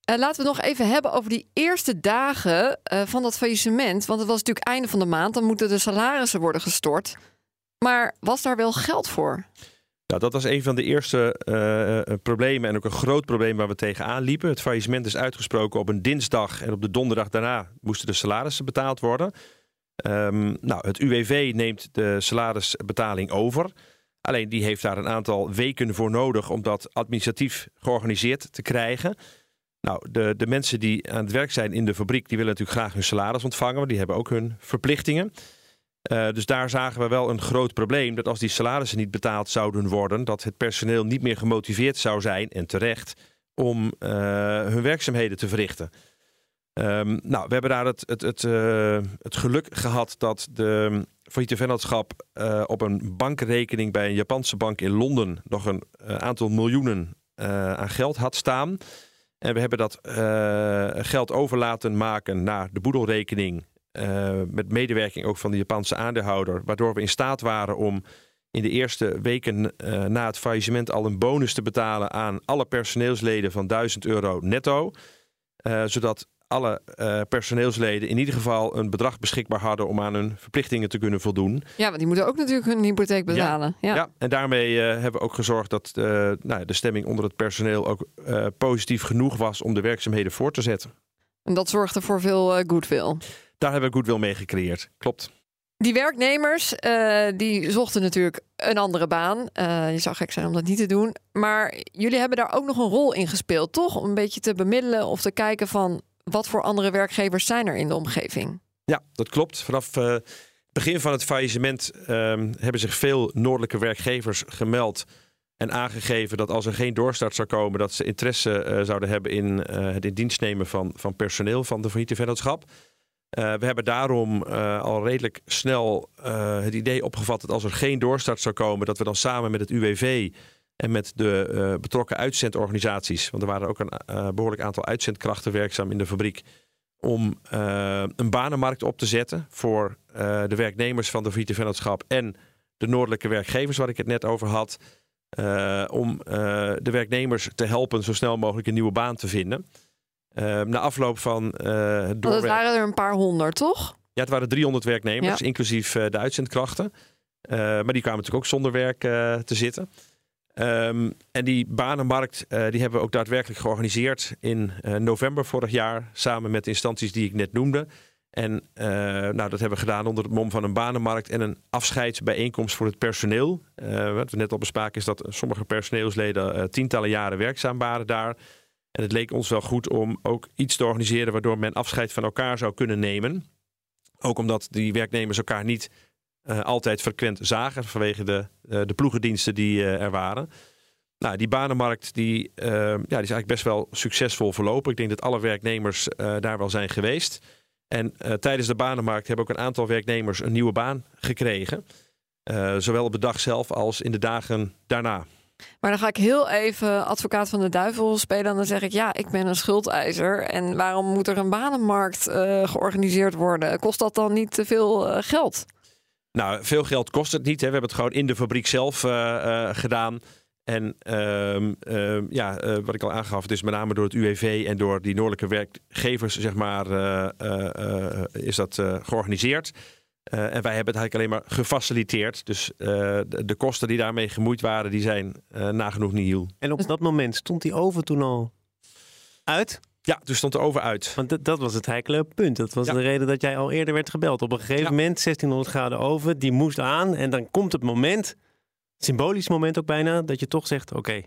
Uh, 0.10 0.17
laten 0.17 0.43
we 0.43 0.48
nog 0.48 0.62
even 0.62 0.89
hebben 0.89 1.12
over 1.12 1.30
die 1.30 1.50
eerste 1.54 2.00
dagen 2.00 2.80
uh, 2.93 3.02
van 3.06 3.21
dat 3.21 3.38
faillissement. 3.38 4.06
Want 4.06 4.19
het 4.19 4.30
was 4.30 4.38
natuurlijk 4.38 4.67
einde 4.67 4.88
van 4.88 5.00
de 5.00 5.06
maand. 5.06 5.34
Dan 5.34 5.43
moeten 5.43 5.69
de 5.69 5.78
salarissen 5.78 6.39
worden 6.39 6.62
gestort. 6.62 7.15
Maar 7.84 8.15
was 8.19 8.41
daar 8.41 8.56
wel 8.56 8.74
geld 8.74 9.08
voor? 9.08 9.45
Nou, 10.08 10.21
dat 10.21 10.34
was 10.34 10.43
een 10.43 10.63
van 10.63 10.76
de 10.76 10.84
eerste 10.84 11.39
uh, 11.50 12.15
problemen 12.24 12.69
en 12.69 12.76
ook 12.76 12.86
een 12.86 12.91
groot 12.91 13.26
probleem 13.26 13.58
waar 13.58 13.67
we 13.67 13.76
tegenaan 13.76 14.24
liepen. 14.24 14.50
Het 14.50 14.62
faillissement 14.62 15.06
is 15.06 15.17
uitgesproken 15.17 15.80
op 15.80 15.89
een 15.89 16.02
dinsdag 16.02 16.62
en 16.62 16.71
op 16.71 16.82
de 16.82 16.91
donderdag 16.91 17.30
daarna 17.30 17.67
moesten 17.82 18.08
de 18.08 18.13
salarissen 18.13 18.65
betaald 18.65 19.00
worden. 19.00 19.32
Um, 20.06 20.58
nou, 20.62 20.88
het 20.88 21.00
UWV 21.00 21.52
neemt 21.56 21.90
de 21.92 22.22
salarisbetaling 22.22 23.32
over. 23.32 23.72
Alleen 24.22 24.50
die 24.50 24.64
heeft 24.64 24.82
daar 24.82 24.98
een 24.98 25.08
aantal 25.08 25.52
weken 25.52 25.94
voor 25.94 26.12
nodig 26.12 26.50
om 26.50 26.62
dat 26.62 26.94
administratief 26.94 27.68
georganiseerd 27.76 28.54
te 28.54 28.62
krijgen. 28.62 29.16
Nou, 29.82 30.12
de, 30.12 30.34
de 30.38 30.48
mensen 30.48 30.80
die 30.80 31.12
aan 31.12 31.24
het 31.24 31.32
werk 31.32 31.52
zijn 31.52 31.74
in 31.74 31.86
de 31.86 31.96
fabriek, 31.96 32.28
die 32.28 32.38
willen 32.38 32.52
natuurlijk 32.54 32.80
graag 32.80 32.94
hun 32.94 33.04
salaris 33.04 33.44
ontvangen, 33.44 33.76
want 33.76 33.90
die 33.90 33.98
hebben 33.98 34.16
ook 34.16 34.30
hun 34.30 34.56
verplichtingen. 34.58 35.34
Uh, 36.12 36.30
dus 36.30 36.46
daar 36.46 36.70
zagen 36.70 37.02
we 37.02 37.08
wel 37.08 37.30
een 37.30 37.42
groot 37.42 37.74
probleem 37.74 38.16
dat 38.16 38.28
als 38.28 38.40
die 38.40 38.50
salarissen 38.50 38.98
niet 38.98 39.12
betaald 39.12 39.50
zouden 39.50 39.88
worden, 39.88 40.24
dat 40.24 40.44
het 40.44 40.58
personeel 40.58 41.04
niet 41.04 41.22
meer 41.22 41.38
gemotiveerd 41.38 41.98
zou 41.98 42.22
zijn, 42.22 42.50
en 42.50 42.66
terecht, 42.66 43.14
om 43.54 43.94
uh, 44.00 44.10
hun 44.68 44.82
werkzaamheden 44.82 45.38
te 45.38 45.48
verrichten. 45.48 45.90
Um, 46.80 47.20
nou, 47.24 47.46
we 47.48 47.54
hebben 47.54 47.70
daar 47.70 47.86
het, 47.86 48.04
het, 48.06 48.22
het, 48.22 48.44
uh, 48.44 49.00
het 49.22 49.36
geluk 49.36 49.76
gehad 49.76 50.16
dat 50.18 50.48
de 50.52 51.06
failliete 51.24 51.58
vennootschap 51.58 52.26
op 52.66 52.82
een 52.82 53.18
bankrekening 53.18 53.92
bij 53.92 54.08
een 54.08 54.14
Japanse 54.14 54.58
bank 54.58 54.82
in 54.82 54.92
Londen 54.92 55.42
nog 55.44 55.66
een 55.66 55.84
aantal 56.06 56.50
miljoenen 56.50 57.16
aan 57.76 57.90
geld 57.90 58.16
had 58.16 58.36
staan. 58.36 58.78
En 59.38 59.54
we 59.54 59.60
hebben 59.60 59.78
dat 59.78 60.00
geld 61.06 61.32
over 61.32 61.58
laten 61.58 61.98
maken 61.98 62.44
naar 62.44 62.70
de 62.72 62.80
boedelrekening 62.80 63.66
met 64.48 64.72
medewerking 64.72 65.26
ook 65.26 65.38
van 65.38 65.52
de 65.52 65.58
Japanse 65.58 65.96
aandeelhouder, 65.96 66.62
waardoor 66.66 66.94
we 66.94 67.02
in 67.02 67.10
staat 67.10 67.42
waren 67.42 67.78
om 67.78 68.04
in 68.52 68.62
de 68.62 68.70
eerste 68.70 69.22
weken 69.22 69.74
na 70.08 70.26
het 70.26 70.38
faillissement 70.38 70.92
al 70.92 71.06
een 71.06 71.20
bonus 71.20 71.54
te 71.54 71.62
betalen 71.62 72.12
aan 72.12 72.40
alle 72.46 72.66
personeelsleden 72.66 73.52
van 73.52 73.68
1000 73.68 74.06
euro 74.06 74.40
netto. 74.42 74.92
Zodat 75.86 76.28
alle 76.48 76.82
personeelsleden 77.30 78.10
in 78.10 78.18
ieder 78.18 78.34
geval 78.34 78.78
een 78.78 78.90
bedrag 78.90 79.20
beschikbaar 79.20 79.60
hadden 79.60 79.88
om 79.88 80.02
aan 80.02 80.14
hun 80.14 80.34
verplichtingen 80.38 80.90
te 80.90 80.98
kunnen 80.98 81.22
voldoen. 81.22 81.64
Ja, 81.78 81.86
want 81.86 81.98
die 81.98 82.08
moeten 82.08 82.28
ook 82.28 82.38
natuurlijk 82.38 82.66
hun 82.66 82.84
hypotheek 82.84 83.26
betalen. 83.26 83.76
Ja, 83.82 83.96
ja. 83.96 84.10
en 84.18 84.30
daarmee 84.30 84.78
hebben 84.78 85.12
we 85.12 85.20
ook 85.20 85.34
gezorgd 85.34 85.70
dat 85.70 85.92
nou, 86.42 86.66
de 86.66 86.74
stemming 86.74 87.06
onder 87.06 87.24
het 87.24 87.36
personeel 87.36 87.88
ook 87.88 88.08
positief 88.58 89.02
genoeg 89.02 89.38
was 89.38 89.62
om 89.62 89.74
de 89.74 89.82
werkzaamheden 89.82 90.32
voor 90.32 90.52
te 90.52 90.62
zetten. 90.62 90.92
En 91.44 91.54
dat 91.54 91.70
zorgde 91.70 92.02
voor 92.02 92.22
veel 92.22 92.64
goodwill 92.68 93.18
daar 93.58 93.72
hebben 93.72 93.90
we 93.90 93.96
goodwill 93.96 94.20
mee 94.20 94.36
gecreëerd. 94.36 94.90
Klopt. 94.98 95.32
Die 95.78 95.94
werknemers 95.94 96.74
die 97.36 97.72
zochten 97.72 98.02
natuurlijk 98.02 98.42
een 98.56 98.78
andere 98.78 99.08
baan. 99.08 99.50
Je 99.92 99.98
zou 100.00 100.16
gek 100.16 100.32
zijn 100.32 100.46
om 100.46 100.54
dat 100.54 100.64
niet 100.64 100.78
te 100.78 100.86
doen. 100.86 101.16
Maar 101.32 101.76
jullie 101.92 102.20
hebben 102.20 102.38
daar 102.38 102.54
ook 102.54 102.66
nog 102.66 102.78
een 102.78 102.90
rol 102.90 103.14
in 103.14 103.28
gespeeld, 103.28 103.74
toch? 103.74 103.96
Om 103.96 104.06
een 104.06 104.14
beetje 104.14 104.40
te 104.40 104.54
bemiddelen 104.54 105.06
of 105.06 105.22
te 105.22 105.32
kijken 105.32 105.68
van 105.68 106.02
wat 106.32 106.48
voor 106.48 106.62
andere 106.62 106.92
werkgevers 106.92 107.46
zijn 107.46 107.68
er 107.68 107.76
in 107.76 107.88
de 107.88 107.96
omgeving. 107.96 108.62
Ja, 108.86 109.02
dat 109.14 109.30
klopt. 109.30 109.62
Vanaf 109.62 109.96
het 109.96 110.24
begin 110.72 111.00
van 111.00 111.12
het 111.12 111.24
faillissement 111.24 111.92
ehm, 111.92 112.54
hebben 112.60 112.80
zich 112.80 112.96
veel 112.96 113.32
noordelijke 113.34 113.78
werkgevers 113.78 114.44
gemeld 114.48 115.06
en 115.58 115.72
aangegeven 115.72 116.38
dat 116.38 116.50
als 116.50 116.66
er 116.66 116.74
geen 116.74 116.94
doorstart 116.94 117.36
zou 117.36 117.48
komen, 117.48 117.80
dat 117.80 117.92
ze 117.92 118.04
interesse 118.04 118.82
zouden 118.84 119.10
hebben 119.10 119.32
in 119.32 119.58
het 119.72 120.06
in 120.06 120.14
dienst 120.14 120.42
nemen 120.42 120.68
van, 120.68 120.94
van 120.96 121.16
personeel 121.16 121.64
van 121.64 121.82
de 121.82 121.90
failliete 121.90 122.16
vennootschap. 122.16 122.64
We 123.30 123.66
hebben 123.66 123.86
daarom 123.86 124.44
al 124.44 125.08
redelijk 125.08 125.42
snel 125.46 126.10
het 126.62 126.74
idee 126.74 127.04
opgevat 127.04 127.42
dat 127.42 127.52
als 127.52 127.64
er 127.64 127.72
geen 127.72 128.00
doorstart 128.00 128.40
zou 128.40 128.56
komen, 128.56 128.86
dat 128.86 128.98
we 128.98 129.04
dan 129.04 129.16
samen 129.16 129.52
met 129.52 129.60
het 129.60 129.70
UWV 129.70 130.32
en 130.76 130.92
met 130.92 131.12
de 131.16 131.78
betrokken 131.82 132.18
uitzendorganisaties, 132.18 133.30
want 133.30 133.44
er 133.44 133.50
waren 133.50 133.68
ook 133.68 133.80
een 133.80 134.36
behoorlijk 134.36 134.62
aantal 134.62 134.86
uitzendkrachten 134.86 135.52
werkzaam 135.52 135.92
in 135.92 135.98
de 135.98 136.06
fabriek, 136.06 136.42
om 137.00 137.40
een 138.16 138.30
banenmarkt 138.30 138.84
op 138.84 138.98
te 138.98 139.06
zetten 139.06 139.46
voor 139.50 139.98
de 140.48 140.56
werknemers 140.56 141.10
van 141.10 141.24
de 141.24 141.32
Vrije 141.32 141.54
Vennootschap 141.54 142.04
en 142.08 142.36
de 142.78 142.88
noordelijke 142.88 143.28
werkgevers, 143.28 143.78
waar 143.78 143.90
ik 143.90 143.98
het 143.98 144.08
net 144.08 144.26
over 144.26 144.48
had. 144.48 144.78
om 145.92 146.18
de 146.24 146.92
werknemers 146.92 147.50
te 147.56 147.66
helpen 147.66 148.04
zo 148.04 148.14
snel 148.14 148.38
mogelijk 148.38 148.68
een 148.68 148.74
nieuwe 148.74 148.92
baan 148.92 149.16
te 149.16 149.28
vinden. 149.28 149.66
na 150.66 150.80
afloop 150.80 151.18
van 151.20 151.44
het. 151.44 152.24
Want 152.24 152.36
het 152.36 152.46
waren 152.46 152.76
er 152.76 152.84
een 152.84 152.94
paar 152.94 153.14
honderd, 153.14 153.56
toch? 153.56 153.98
Ja, 154.14 154.22
het 154.22 154.30
waren 154.30 154.50
300 154.50 154.84
werknemers, 154.84 155.42
inclusief 155.42 155.92
de 155.92 156.18
uitzendkrachten. 156.18 156.92
maar 157.50 157.94
die 157.94 158.02
kwamen 158.02 158.20
natuurlijk 158.20 158.36
ook 158.36 158.46
zonder 158.46 158.72
werk 158.72 159.00
te 159.46 159.56
zitten. 159.56 159.90
Um, 160.62 161.13
en 161.32 161.46
die 161.46 161.65
banenmarkt 161.68 162.46
uh, 162.50 162.70
die 162.70 162.82
hebben 162.82 163.00
we 163.00 163.06
ook 163.06 163.12
daadwerkelijk 163.12 163.60
georganiseerd 163.60 164.36
in 164.39 164.72
uh, 164.82 164.96
november 164.96 165.46
vorig 165.46 165.72
jaar. 165.72 166.10
Samen 166.13 166.52
met 166.52 166.68
instanties 166.68 167.12
die 167.12 167.26
ik 167.26 167.34
net 167.34 167.54
noemde. 167.54 167.88
En 168.30 168.52
uh, 168.52 168.86
nou, 169.30 169.50
dat 169.50 169.60
hebben 169.60 169.70
we 169.70 169.86
gedaan 169.86 170.06
onder 170.06 170.24
het 170.24 170.34
mom 170.34 170.52
van 170.52 170.63
een 170.63 170.74
banenmarkt 170.74 171.30
en 171.30 171.41
een 171.41 171.58
afscheidsbijeenkomst 171.70 172.76
voor 172.76 172.86
het 172.86 172.98
personeel. 172.98 173.63
wat 174.13 174.32
we 174.32 174.38
net 174.38 174.52
al 174.52 174.58
bespraken 174.58 175.00
is 175.00 175.06
dat 175.06 175.26
sommige 175.28 175.65
personeelsleden 175.65 176.72
tientallen 176.72 177.10
jaren 177.10 177.38
werkzaam 177.38 177.78
waren 177.78 178.08
daar. 178.08 178.38
En 178.91 179.04
het 179.04 179.12
leek 179.12 179.32
ons 179.32 179.50
wel 179.50 179.62
goed 179.62 179.89
om 179.89 180.20
ook 180.22 180.48
iets 180.56 180.76
te 180.76 180.86
organiseren 180.86 181.32
waardoor 181.32 181.58
men 181.58 181.74
afscheid 181.74 182.13
van 182.13 182.24
elkaar 182.24 182.58
zou 182.58 182.74
kunnen 182.74 183.00
nemen. 183.00 183.46
Ook 184.20 184.39
omdat 184.39 184.68
die 184.70 184.94
werknemers 184.94 185.38
elkaar 185.38 185.63
niet 185.63 185.89
uh, 186.46 186.60
altijd 186.60 187.02
frequent 187.02 187.40
zagen 187.42 187.84
vanwege 187.84 188.24
de, 188.24 188.46
uh, 188.70 188.82
de 188.86 188.94
ploegendiensten 188.94 189.56
die 189.56 189.80
uh, 189.80 190.02
er 190.02 190.12
waren. 190.12 190.50
Nou, 191.18 191.38
die 191.38 191.48
banenmarkt 191.48 192.14
die, 192.14 192.52
ja, 192.56 192.98
die 192.98 193.02
is 193.08 193.10
eigenlijk 193.10 193.48
best 193.48 193.64
wel 193.64 193.88
succesvol 193.92 194.52
verlopen. 194.52 194.92
Ik 194.92 194.98
denk 194.98 195.10
dat 195.10 195.22
alle 195.22 195.40
werknemers 195.40 196.08
daar 196.18 196.58
wel 196.58 196.70
zijn 196.70 196.90
geweest. 196.90 197.46
En 197.88 198.14
tijdens 198.40 198.68
de 198.68 198.76
banenmarkt 198.76 199.28
hebben 199.28 199.46
ook 199.46 199.58
een 199.58 199.64
aantal 199.64 199.88
werknemers 199.88 200.42
een 200.42 200.52
nieuwe 200.52 200.72
baan 200.72 201.06
gekregen. 201.16 201.86
zowel 202.78 203.04
op 203.04 203.12
de 203.12 203.20
dag 203.20 203.40
zelf 203.40 203.72
als 203.72 204.02
in 204.02 204.12
de 204.12 204.20
dagen 204.20 204.74
daarna. 204.88 205.26
Maar 205.80 205.92
dan 205.92 206.00
ga 206.00 206.08
ik 206.08 206.18
heel 206.18 206.50
even 206.50 207.06
advocaat 207.06 207.50
van 207.50 207.60
de 207.60 207.70
duivel 207.70 208.18
spelen. 208.18 208.46
En 208.46 208.56
dan 208.56 208.66
zeg 208.66 208.82
ik, 208.82 208.92
ja, 208.92 209.14
ik 209.14 209.30
ben 209.30 209.48
een 209.48 209.56
schuldeiser. 209.56 210.42
En 210.42 210.76
waarom 210.76 211.06
moet 211.06 211.28
er 211.28 211.38
een 211.38 211.50
banenmarkt 211.50 212.24
georganiseerd 212.64 213.34
worden? 213.34 213.80
Kost 213.80 214.00
dat 214.00 214.16
dan 214.16 214.34
niet 214.34 214.52
te 214.52 214.66
veel 214.66 215.22
geld? 215.22 215.66
Nou, 216.36 216.63
veel 216.63 216.84
geld 216.84 217.10
kost 217.10 217.32
het 217.32 217.45
niet. 217.45 217.62
Hè. 217.62 217.67
We 217.67 217.71
hebben 217.71 217.89
het 217.89 218.00
gewoon 218.00 218.12
in 218.12 218.26
de 218.26 218.36
fabriek 218.36 218.67
zelf 218.67 219.04
uh, 219.04 219.12
uh, 219.12 219.69
gedaan. 219.74 220.19
En 220.63 220.95
uh, 221.10 222.21
ja, 222.30 222.63
uh, 222.63 222.78
wat 222.84 222.95
ik 222.95 223.04
al 223.04 223.12
aangaf, 223.12 223.41
het 223.41 223.52
is 223.52 223.62
met 223.62 223.74
name 223.74 223.93
door 223.93 224.04
het 224.04 224.13
UWV 224.13 224.65
en 224.67 224.78
door 224.78 225.02
die 225.02 225.15
noordelijke 225.15 225.48
werkgevers, 225.48 226.39
zeg 226.39 226.54
maar, 226.54 226.86
is 228.32 228.56
dat 228.56 228.82
georganiseerd. 229.02 229.71
en 230.24 230.62
wij 230.62 230.76
hebben 230.76 230.93
het 230.93 230.95
eigenlijk 230.95 231.15
alleen 231.15 231.30
maar 231.30 231.43
gefaciliteerd. 231.45 232.45
Dus 232.45 232.71
de, 232.78 233.43
de, 233.45 233.56
kosten 233.56 233.88
die 233.88 233.98
daarmee 233.98 234.30
gemoeid 234.30 234.62
waren, 234.62 234.91
die 234.91 235.02
zijn 235.02 235.36
nagenoeg 235.71 236.12
nihil. 236.12 236.50
En 236.60 236.71
op 236.71 236.88
dat 236.88 237.00
moment 237.00 237.36
stond 237.36 237.62
die 237.62 237.74
oven 237.74 238.04
toen 238.04 238.21
al 238.21 238.52
uit? 239.43 239.80
Ja, 240.06 240.20
toen 240.24 240.36
stond 240.36 240.54
de 240.54 240.60
oven 240.60 240.82
uit. 240.82 241.13
Want 241.15 241.46
dat 241.46 241.60
was 241.60 241.74
het 241.74 241.86
heikele 241.86 242.24
punt. 242.24 242.58
Dat 242.58 242.74
was 242.74 242.88
de 242.88 243.02
reden 243.02 243.28
dat 243.28 243.41
jij 243.41 243.58
al 243.58 243.72
eerder 243.72 243.94
werd 243.94 244.10
gebeld. 244.10 244.41
Op 244.41 244.52
een 244.52 244.60
gegeven 244.60 244.84
moment, 244.84 245.24
1600 245.24 245.70
graden 245.70 246.00
oven, 246.00 246.39
die 246.39 246.52
moest 246.52 246.80
aan. 246.80 247.15
En 247.15 247.30
dan 247.30 247.52
komt 247.52 247.72
het 247.72 247.84
moment, 247.84 248.36
symbolisch 248.98 249.50
moment 249.50 249.80
ook 249.80 249.86
bijna, 249.86 250.22
dat 250.22 250.39
je 250.39 250.48
toch 250.48 250.68
zegt: 250.68 250.94
oké, 250.94 251.22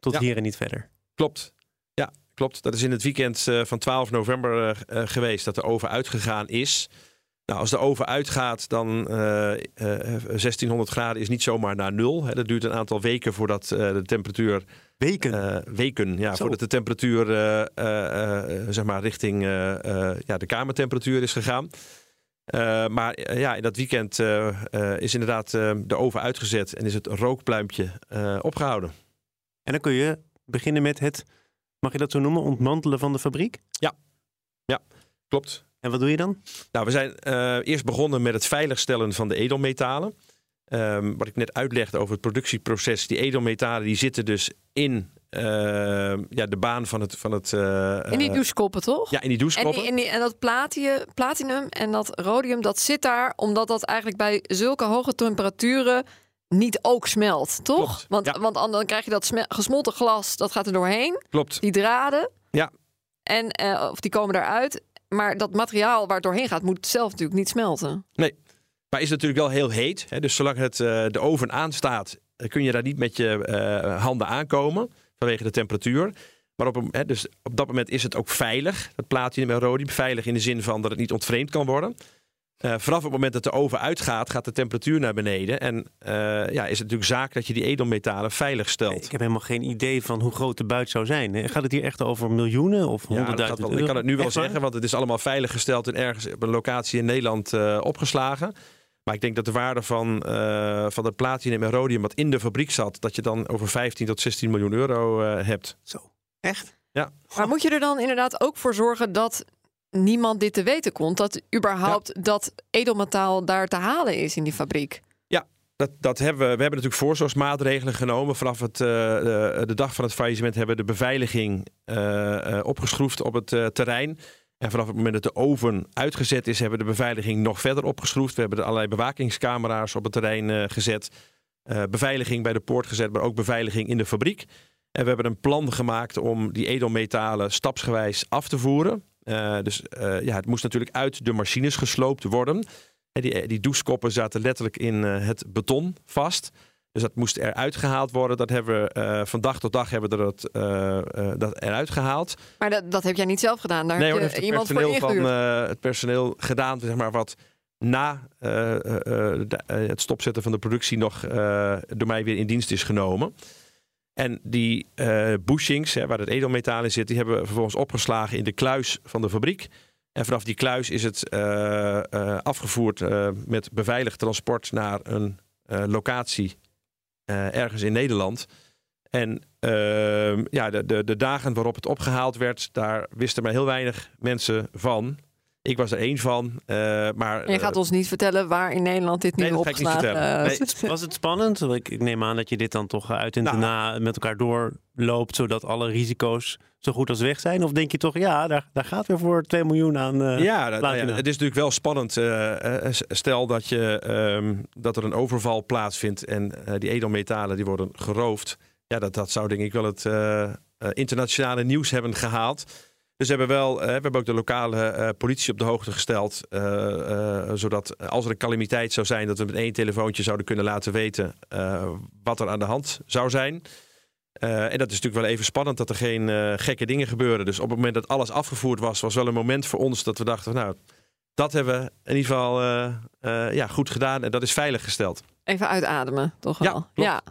tot 0.00 0.18
hier 0.18 0.36
en 0.36 0.42
niet 0.42 0.56
verder. 0.56 0.90
Klopt. 1.14 1.52
Ja, 1.94 2.12
klopt. 2.34 2.62
Dat 2.62 2.74
is 2.74 2.82
in 2.82 2.90
het 2.90 3.02
weekend 3.02 3.46
uh, 3.48 3.64
van 3.64 3.78
12 3.78 4.10
november 4.10 4.84
uh, 4.92 5.02
geweest 5.04 5.44
dat 5.44 5.54
de 5.54 5.62
oven 5.62 5.88
uitgegaan 5.88 6.48
is. 6.48 6.88
Nou, 7.46 7.60
als 7.60 7.70
de 7.70 7.78
oven 7.78 8.06
uitgaat, 8.06 8.68
dan 8.68 8.98
uh, 8.98 9.52
1600 9.74 10.88
graden 10.88 11.22
is 11.22 11.28
niet 11.28 11.42
zomaar 11.42 11.76
naar 11.76 11.92
nul. 11.92 12.24
Hè. 12.24 12.34
Dat 12.34 12.48
duurt 12.48 12.64
een 12.64 12.72
aantal 12.72 13.00
weken 13.00 13.32
voordat 13.32 13.68
de 13.68 14.02
temperatuur 14.04 14.64
Weken? 15.04 15.32
Uh, 15.34 15.74
weken, 15.74 16.18
ja. 16.18 16.30
Zo. 16.30 16.36
Voordat 16.36 16.58
de 16.58 16.66
temperatuur 16.66 17.30
uh, 17.30 17.64
uh, 17.78 18.66
zeg 18.70 18.84
maar 18.84 19.02
richting 19.02 19.42
ja, 20.26 20.36
de 20.36 20.46
kamertemperatuur 20.46 21.22
is 21.22 21.32
gegaan. 21.32 21.70
maar 22.90 23.36
ja, 23.38 23.54
in 23.54 23.62
dat 23.62 23.76
weekend 23.76 24.18
is 24.98 25.14
inderdaad 25.14 25.50
de 25.50 25.96
oven 25.96 26.20
uitgezet 26.20 26.74
en 26.74 26.84
is 26.84 26.94
het 26.94 27.06
rookpluimpje 27.06 27.90
opgehouden. 28.40 28.90
En 29.62 29.72
dan 29.72 29.80
kun 29.80 29.92
je 29.92 30.18
beginnen 30.44 30.82
met 30.82 30.98
het, 30.98 31.24
mag 31.78 31.92
je 31.92 31.98
dat 31.98 32.10
zo 32.10 32.18
noemen, 32.18 32.42
ontmantelen 32.42 32.98
van 32.98 33.12
de 33.12 33.18
fabriek? 33.18 33.58
Ja, 33.70 33.92
ja 34.64 34.80
klopt. 35.28 35.64
En 35.80 35.90
wat 35.90 36.00
doe 36.00 36.10
je 36.10 36.16
dan? 36.16 36.42
Nou, 36.72 36.84
we 36.84 36.90
zijn 36.90 37.12
eerst 37.62 37.84
begonnen 37.84 38.22
met 38.22 38.34
het 38.34 38.46
veiligstellen 38.46 39.12
van 39.12 39.28
de 39.28 39.34
edelmetalen. 39.34 40.14
Um, 40.68 41.18
wat 41.18 41.26
ik 41.26 41.36
net 41.36 41.52
uitlegde 41.52 41.98
over 41.98 42.12
het 42.12 42.20
productieproces. 42.20 43.06
Die 43.06 43.18
edelmetalen 43.18 43.86
die 43.86 43.96
zitten 43.96 44.24
dus 44.24 44.50
in 44.72 45.10
uh, 45.30 45.42
ja, 46.28 46.46
de 46.46 46.56
baan 46.58 46.86
van 46.86 47.00
het... 47.00 47.16
Van 47.16 47.32
het 47.32 47.52
uh, 47.52 48.00
in 48.10 48.18
die 48.18 48.32
douchekoppen, 48.32 48.80
toch? 48.80 49.10
Ja, 49.10 49.20
in 49.20 49.28
die 49.28 49.38
douchekoppen. 49.38 49.84
En, 49.84 49.94
die, 49.94 50.06
en, 50.06 50.12
en 50.12 50.20
dat 50.20 50.38
platinum, 50.38 50.98
platinum 51.14 51.68
en 51.68 51.92
dat 51.92 52.20
rhodium, 52.20 52.62
dat 52.62 52.78
zit 52.78 53.02
daar 53.02 53.32
omdat 53.36 53.68
dat 53.68 53.84
eigenlijk 53.84 54.18
bij 54.18 54.42
zulke 54.42 54.84
hoge 54.84 55.14
temperaturen 55.14 56.04
niet 56.48 56.78
ook 56.82 57.06
smelt, 57.06 57.64
toch? 57.64 57.76
Klopt, 57.76 58.06
want, 58.08 58.26
ja. 58.26 58.40
want 58.40 58.54
dan 58.54 58.86
krijg 58.86 59.04
je 59.04 59.10
dat 59.10 59.30
gesmolten 59.48 59.92
glas, 59.92 60.36
dat 60.36 60.52
gaat 60.52 60.66
er 60.66 60.72
doorheen. 60.72 61.22
Klopt. 61.30 61.60
Die 61.60 61.72
draden. 61.72 62.30
Ja. 62.50 62.70
En, 63.22 63.60
uh, 63.62 63.88
of 63.90 64.00
die 64.00 64.10
komen 64.10 64.34
eruit. 64.34 64.82
Maar 65.08 65.36
dat 65.36 65.54
materiaal 65.54 66.06
waar 66.06 66.14
het 66.14 66.24
doorheen 66.24 66.48
gaat, 66.48 66.62
moet 66.62 66.86
zelf 66.86 67.10
natuurlijk 67.10 67.38
niet 67.38 67.48
smelten. 67.48 68.06
Nee, 68.14 68.34
maar 68.94 69.02
is 69.02 69.10
natuurlijk 69.10 69.40
wel 69.40 69.50
heel 69.50 69.70
heet. 69.70 70.06
Hè? 70.08 70.20
Dus 70.20 70.34
zolang 70.34 70.56
het, 70.56 70.78
uh, 70.78 71.04
de 71.08 71.20
oven 71.20 71.52
aanstaat, 71.52 72.18
kun 72.48 72.62
je 72.62 72.72
daar 72.72 72.82
niet 72.82 72.98
met 72.98 73.16
je 73.16 73.46
uh, 73.48 74.02
handen 74.02 74.26
aankomen. 74.26 74.90
Vanwege 75.18 75.42
de 75.42 75.50
temperatuur. 75.50 76.12
Maar 76.56 76.66
op, 76.66 76.82
hè, 76.90 77.04
dus 77.04 77.26
op 77.42 77.56
dat 77.56 77.66
moment 77.66 77.90
is 77.90 78.02
het 78.02 78.16
ook 78.16 78.28
veilig. 78.28 78.90
Dat 78.94 79.06
platinum 79.06 79.50
en 79.50 79.58
rhodium. 79.58 79.88
Veilig 79.88 80.26
in 80.26 80.34
de 80.34 80.40
zin 80.40 80.62
van 80.62 80.82
dat 80.82 80.90
het 80.90 81.00
niet 81.00 81.12
ontvreemd 81.12 81.50
kan 81.50 81.66
worden. 81.66 81.94
Uh, 82.64 82.74
vanaf 82.78 83.02
het 83.02 83.12
moment 83.12 83.32
dat 83.32 83.42
de 83.42 83.52
oven 83.52 83.80
uitgaat, 83.80 84.30
gaat 84.30 84.44
de 84.44 84.52
temperatuur 84.52 85.00
naar 85.00 85.14
beneden. 85.14 85.60
En 85.60 85.74
uh, 85.76 86.12
ja, 86.52 86.66
is 86.66 86.78
het 86.78 86.90
natuurlijk 86.90 87.04
zaak 87.04 87.32
dat 87.32 87.46
je 87.46 87.52
die 87.52 87.64
edelmetalen 87.64 88.30
veilig 88.30 88.68
stelt. 88.68 89.04
Ik 89.04 89.10
heb 89.10 89.20
helemaal 89.20 89.40
geen 89.40 89.62
idee 89.62 90.02
van 90.02 90.20
hoe 90.20 90.32
groot 90.32 90.56
de 90.56 90.64
buit 90.64 90.90
zou 90.90 91.06
zijn. 91.06 91.48
Gaat 91.48 91.62
het 91.62 91.72
hier 91.72 91.84
echt 91.84 92.02
over 92.02 92.30
miljoenen 92.30 92.88
of 92.88 93.06
honderdduizend 93.06 93.70
ja, 93.70 93.78
Ik 93.78 93.84
kan 93.84 93.96
het 93.96 94.04
nu 94.04 94.16
wel 94.16 94.30
zeggen, 94.30 94.60
want 94.60 94.74
het 94.74 94.84
is 94.84 94.94
allemaal 94.94 95.18
veilig 95.18 95.50
gesteld 95.50 95.86
en 95.86 95.94
ergens 95.94 96.32
op 96.32 96.42
een 96.42 96.48
locatie 96.48 96.98
in 96.98 97.04
Nederland 97.04 97.52
uh, 97.52 97.80
opgeslagen. 97.82 98.54
Maar 99.04 99.14
ik 99.14 99.20
denk 99.20 99.36
dat 99.36 99.44
de 99.44 99.52
waarde 99.52 99.82
van, 99.82 100.22
uh, 100.26 100.86
van 100.88 101.04
het 101.04 101.16
platinum 101.16 101.62
en 101.62 101.70
rhodium 101.70 102.02
wat 102.02 102.14
in 102.14 102.30
de 102.30 102.40
fabriek 102.40 102.70
zat, 102.70 103.00
dat 103.00 103.14
je 103.14 103.22
dan 103.22 103.48
over 103.48 103.68
15 103.68 104.06
tot 104.06 104.20
16 104.20 104.50
miljoen 104.50 104.72
euro 104.72 105.22
uh, 105.22 105.46
hebt. 105.46 105.76
Zo, 105.82 105.98
echt? 106.40 106.76
Ja. 106.92 107.10
Maar 107.36 107.48
moet 107.48 107.62
je 107.62 107.70
er 107.70 107.80
dan 107.80 108.00
inderdaad 108.00 108.40
ook 108.40 108.56
voor 108.56 108.74
zorgen 108.74 109.12
dat 109.12 109.44
niemand 109.90 110.40
dit 110.40 110.52
te 110.52 110.62
weten 110.62 110.92
komt? 110.92 111.16
Dat 111.16 111.42
überhaupt 111.56 112.10
ja. 112.14 112.22
dat 112.22 112.52
edelmetaal 112.70 113.44
daar 113.44 113.66
te 113.66 113.76
halen 113.76 114.16
is 114.16 114.36
in 114.36 114.44
die 114.44 114.52
fabriek? 114.52 115.00
Ja, 115.26 115.46
dat, 115.76 115.90
dat 116.00 116.18
hebben 116.18 116.38
we. 116.38 116.44
We 116.56 116.62
hebben 116.62 116.70
natuurlijk 116.70 117.02
voorzorgsmaatregelen 117.02 117.94
genomen. 117.94 118.36
Vanaf 118.36 118.60
het, 118.60 118.80
uh, 118.80 118.86
de, 118.88 119.62
de, 119.66 119.74
dag 119.74 119.94
van 119.94 120.04
het 120.04 120.14
faillissement 120.14 120.54
hebben 120.54 120.76
we 120.76 120.82
de 120.82 120.92
beveiliging 120.92 121.66
opgeschroefd 122.62 123.22
op 123.22 123.34
het 123.34 123.74
terrein. 123.74 124.18
En 124.64 124.70
vanaf 124.70 124.86
het 124.86 124.96
moment 124.96 125.14
dat 125.14 125.22
de 125.22 125.34
oven 125.34 125.86
uitgezet 125.92 126.46
is, 126.46 126.58
hebben 126.58 126.78
we 126.78 126.84
de 126.84 126.90
beveiliging 126.90 127.42
nog 127.42 127.60
verder 127.60 127.84
opgeschroefd. 127.84 128.34
We 128.34 128.40
hebben 128.40 128.58
er 128.58 128.64
allerlei 128.64 128.88
bewakingscamera's 128.88 129.94
op 129.94 130.04
het 130.04 130.12
terrein 130.12 130.48
uh, 130.48 130.64
gezet. 130.66 131.10
Uh, 131.64 131.82
beveiliging 131.90 132.42
bij 132.42 132.52
de 132.52 132.60
poort 132.60 132.86
gezet, 132.86 133.12
maar 133.12 133.22
ook 133.22 133.34
beveiliging 133.34 133.88
in 133.88 133.98
de 133.98 134.06
fabriek. 134.06 134.44
En 134.92 135.02
we 135.02 135.08
hebben 135.08 135.26
een 135.26 135.40
plan 135.40 135.72
gemaakt 135.72 136.16
om 136.16 136.52
die 136.52 136.66
edelmetalen 136.66 137.52
stapsgewijs 137.52 138.24
af 138.28 138.48
te 138.48 138.58
voeren. 138.58 139.04
Uh, 139.24 139.58
dus 139.62 139.82
ja, 139.98 140.34
het 140.34 140.46
moest 140.46 140.62
natuurlijk 140.62 140.96
uit 140.96 141.24
de 141.24 141.32
machines 141.32 141.76
gesloopt 141.76 142.24
worden. 142.24 142.66
En 143.12 143.22
die, 143.22 143.46
die 143.46 143.60
douchekoppen 143.60 144.12
zaten 144.12 144.40
letterlijk 144.40 144.76
in 144.76 145.02
het 145.02 145.44
beton 145.48 145.96
vast. 146.06 146.50
Dus 146.94 147.02
dat 147.02 147.14
moest 147.14 147.36
eruit 147.36 147.76
gehaald 147.76 148.10
worden. 148.10 148.36
Dat 148.36 148.50
hebben 148.50 148.82
we 148.82 148.90
uh, 148.98 149.24
van 149.24 149.40
dag 149.40 149.58
tot 149.58 149.72
dag 149.72 149.90
hebben 149.90 150.10
we 150.10 150.16
dat, 150.16 150.48
uh, 150.52 150.62
uh, 151.24 151.32
dat 151.36 151.62
eruit 151.62 151.90
gehaald. 151.90 152.34
Maar 152.58 152.70
dat, 152.70 152.90
dat 152.90 153.02
heb 153.02 153.16
jij 153.16 153.24
niet 153.24 153.40
zelf 153.40 153.60
gedaan? 153.60 153.88
Daar 153.88 153.98
nee, 153.98 154.08
heb 154.08 154.16
je 154.16 154.22
heeft 154.22 154.38
iemand 154.38 154.68
het 154.68 154.76
personeel 154.76 155.00
voor 155.00 155.14
van 155.14 155.24
het 155.68 155.80
personeel 155.80 156.34
gedaan, 156.36 156.80
zeg 156.80 156.94
maar, 156.94 157.10
wat 157.10 157.34
na 157.78 158.28
de, 158.38 159.58
het 159.66 160.00
stopzetten 160.00 160.42
van 160.42 160.52
de 160.52 160.58
productie 160.58 160.98
nog 160.98 161.20
door 161.86 162.06
mij 162.06 162.24
weer 162.24 162.36
in 162.36 162.46
dienst 162.46 162.70
is 162.70 162.82
genomen. 162.82 163.34
En 164.12 164.40
die 164.42 164.86
bushings, 165.44 165.94
hè, 165.94 166.06
waar 166.06 166.18
het 166.18 166.28
edelmetaal 166.28 166.84
in 166.84 166.92
zit, 166.92 167.06
die 167.06 167.16
hebben 167.16 167.38
we 167.38 167.44
vervolgens 167.46 167.74
opgeslagen 167.74 168.38
in 168.38 168.44
de 168.44 168.52
kluis 168.52 168.98
van 169.04 169.20
de 169.20 169.30
fabriek. 169.30 169.68
En 170.12 170.24
vanaf 170.24 170.44
die 170.44 170.54
kluis 170.54 170.90
is 170.90 171.02
het 171.02 171.30
afgevoerd 172.42 173.00
met 173.46 173.72
beveiligd 173.72 174.18
transport 174.18 174.72
naar 174.72 175.00
een 175.02 175.38
locatie 175.86 176.56
uh, 177.26 177.54
ergens 177.54 177.82
in 177.82 177.92
Nederland. 177.92 178.46
En 179.10 179.42
ehm, 179.60 180.44
ja, 180.50 180.70
de, 180.70 180.86
de, 180.86 181.04
de 181.04 181.16
dagen 181.16 181.54
waarop 181.54 181.74
het 181.74 181.86
opgehaald 181.86 182.36
werd, 182.36 182.68
daar 182.72 183.06
wisten 183.10 183.42
maar 183.42 183.52
heel 183.52 183.64
weinig 183.64 184.10
mensen 184.18 184.68
van. 184.72 185.18
Ik 185.64 185.76
was 185.76 185.90
er 185.90 185.98
één 185.98 186.18
van. 186.18 186.52
eh, 186.66 186.76
maar, 187.14 187.50
je 187.50 187.58
gaat 187.58 187.72
eh, 187.72 187.78
ons 187.78 187.90
niet 187.90 188.08
vertellen 188.08 188.48
waar 188.48 188.72
in 188.72 188.82
Nederland 188.82 189.22
dit 189.22 189.36
nu 189.36 189.42
Nee, 189.42 189.52
dat 189.52 189.62
ga 189.64 189.70
ik 189.70 189.78
niet 189.78 189.86
opgeslagen 189.86 190.16
vertellen. 190.18 190.50
eh, 190.60 190.80
Nee. 190.80 190.90
Was 190.90 191.00
het 191.00 191.12
spannend? 191.12 191.60
Ik, 191.62 191.88
ik 191.88 192.00
neem 192.02 192.24
aan 192.24 192.36
dat 192.36 192.48
je 192.48 192.56
dit 192.56 192.72
dan 192.72 192.86
toch 192.86 193.10
uit 193.10 193.36
en 193.36 193.42
Nou. 193.42 193.58
na 193.58 193.98
met 193.98 194.14
elkaar 194.14 194.36
doorloopt, 194.36 195.36
zodat 195.36 195.64
alle 195.64 195.88
risico's 195.90 196.58
zo 196.78 196.92
goed 196.92 197.08
als 197.08 197.20
weg 197.20 197.40
zijn? 197.40 197.64
Of 197.64 197.72
denk 197.72 197.90
je 197.92 197.98
toch, 197.98 198.18
ja, 198.18 198.46
daar, 198.46 198.68
daar 198.72 198.84
gaat 198.84 199.06
weer 199.06 199.18
voor 199.18 199.42
2 199.42 199.64
miljoen 199.64 199.98
aan. 199.98 200.22
eh, 200.22 200.38
ja, 200.44 200.68
nou, 200.68 200.80
nou 200.82 200.96
ja, 200.96 201.04
het 201.06 201.26
is 201.26 201.32
natuurlijk 201.32 201.54
wel 201.54 201.70
spannend. 201.70 202.12
stel 203.08 203.46
dat, 203.46 203.66
je, 203.68 203.98
ehm, 203.98 204.54
dat 204.78 204.96
er 204.96 205.04
een 205.04 205.14
overval 205.14 205.64
plaatsvindt 205.64 206.24
en 206.24 206.66
eh, 206.66 206.74
die 206.78 206.90
edelmetalen 206.90 207.56
die 207.56 207.64
worden 207.64 207.88
geroofd. 207.92 208.58
Ja, 208.86 208.98
dat, 208.98 209.14
dat 209.14 209.30
zou 209.30 209.48
denk 209.48 209.60
ik 209.60 209.72
wel 209.72 209.84
het 209.84 210.04
internationale 210.92 211.64
nieuws 211.64 211.90
hebben 211.90 212.14
gehaald. 212.14 212.64
Dus 213.16 213.28
we 213.28 213.34
hebben 213.36 213.56
wel, 213.56 213.80
eh, 213.80 213.86
we 213.86 213.92
hebben 213.92 214.14
ook 214.16 214.26
de 214.26 214.34
lokale 214.34 214.80
eh, 214.86 215.08
politie 215.18 215.52
op 215.52 215.58
de 215.58 215.64
hoogte 215.64 215.92
gesteld. 215.92 216.40
eh, 216.48 217.50
zodat 217.54 218.08
als 218.08 218.24
er 218.24 218.30
een 218.30 218.36
calamiteit 218.36 218.92
zou 218.92 219.06
zijn, 219.06 219.26
dat 219.26 219.38
we 219.38 219.44
met 219.44 219.54
één 219.54 219.72
telefoontje 219.72 220.22
zouden 220.22 220.46
kunnen 220.46 220.64
laten 220.64 220.92
weten 220.92 221.34
wat 222.22 222.40
er 222.40 222.48
aan 222.48 222.58
de 222.58 222.64
hand 222.64 223.00
zou 223.06 223.30
zijn. 223.30 223.62
En 224.32 224.78
dat 224.78 224.90
is 224.90 224.94
natuurlijk 225.00 225.14
wel 225.14 225.24
even 225.24 225.44
spannend 225.44 225.76
dat 225.76 225.88
er 225.88 225.94
geen 225.96 226.28
gekke 226.58 226.86
dingen 226.86 227.06
gebeuren. 227.06 227.44
Dus 227.44 227.58
op 227.60 227.66
het 227.68 227.76
moment 227.76 227.94
dat 227.94 228.08
alles 228.08 228.30
afgevoerd 228.30 228.80
was, 228.80 229.00
was 229.00 229.14
wel 229.14 229.26
een 229.26 229.34
moment 229.34 229.66
voor 229.66 229.78
ons 229.78 230.02
dat 230.02 230.18
we 230.18 230.24
dachten, 230.24 230.54
nou, 230.54 230.74
dat 231.34 231.52
hebben 231.52 231.80
we 231.80 231.90
in 232.10 232.16
ieder 232.16 232.30
geval 232.30 232.62
ja, 233.52 233.66
goed 233.66 233.90
gedaan 233.90 234.24
en 234.24 234.30
dat 234.30 234.42
is 234.42 234.52
veilig 234.52 234.84
gesteld. 234.84 235.20
Even 235.44 235.68
uitademen, 235.68 236.34
toch 236.40 236.58
Ja, 236.58 236.72
wel? 236.72 236.86
klopt. 236.94 237.10
Ja. 237.10 237.22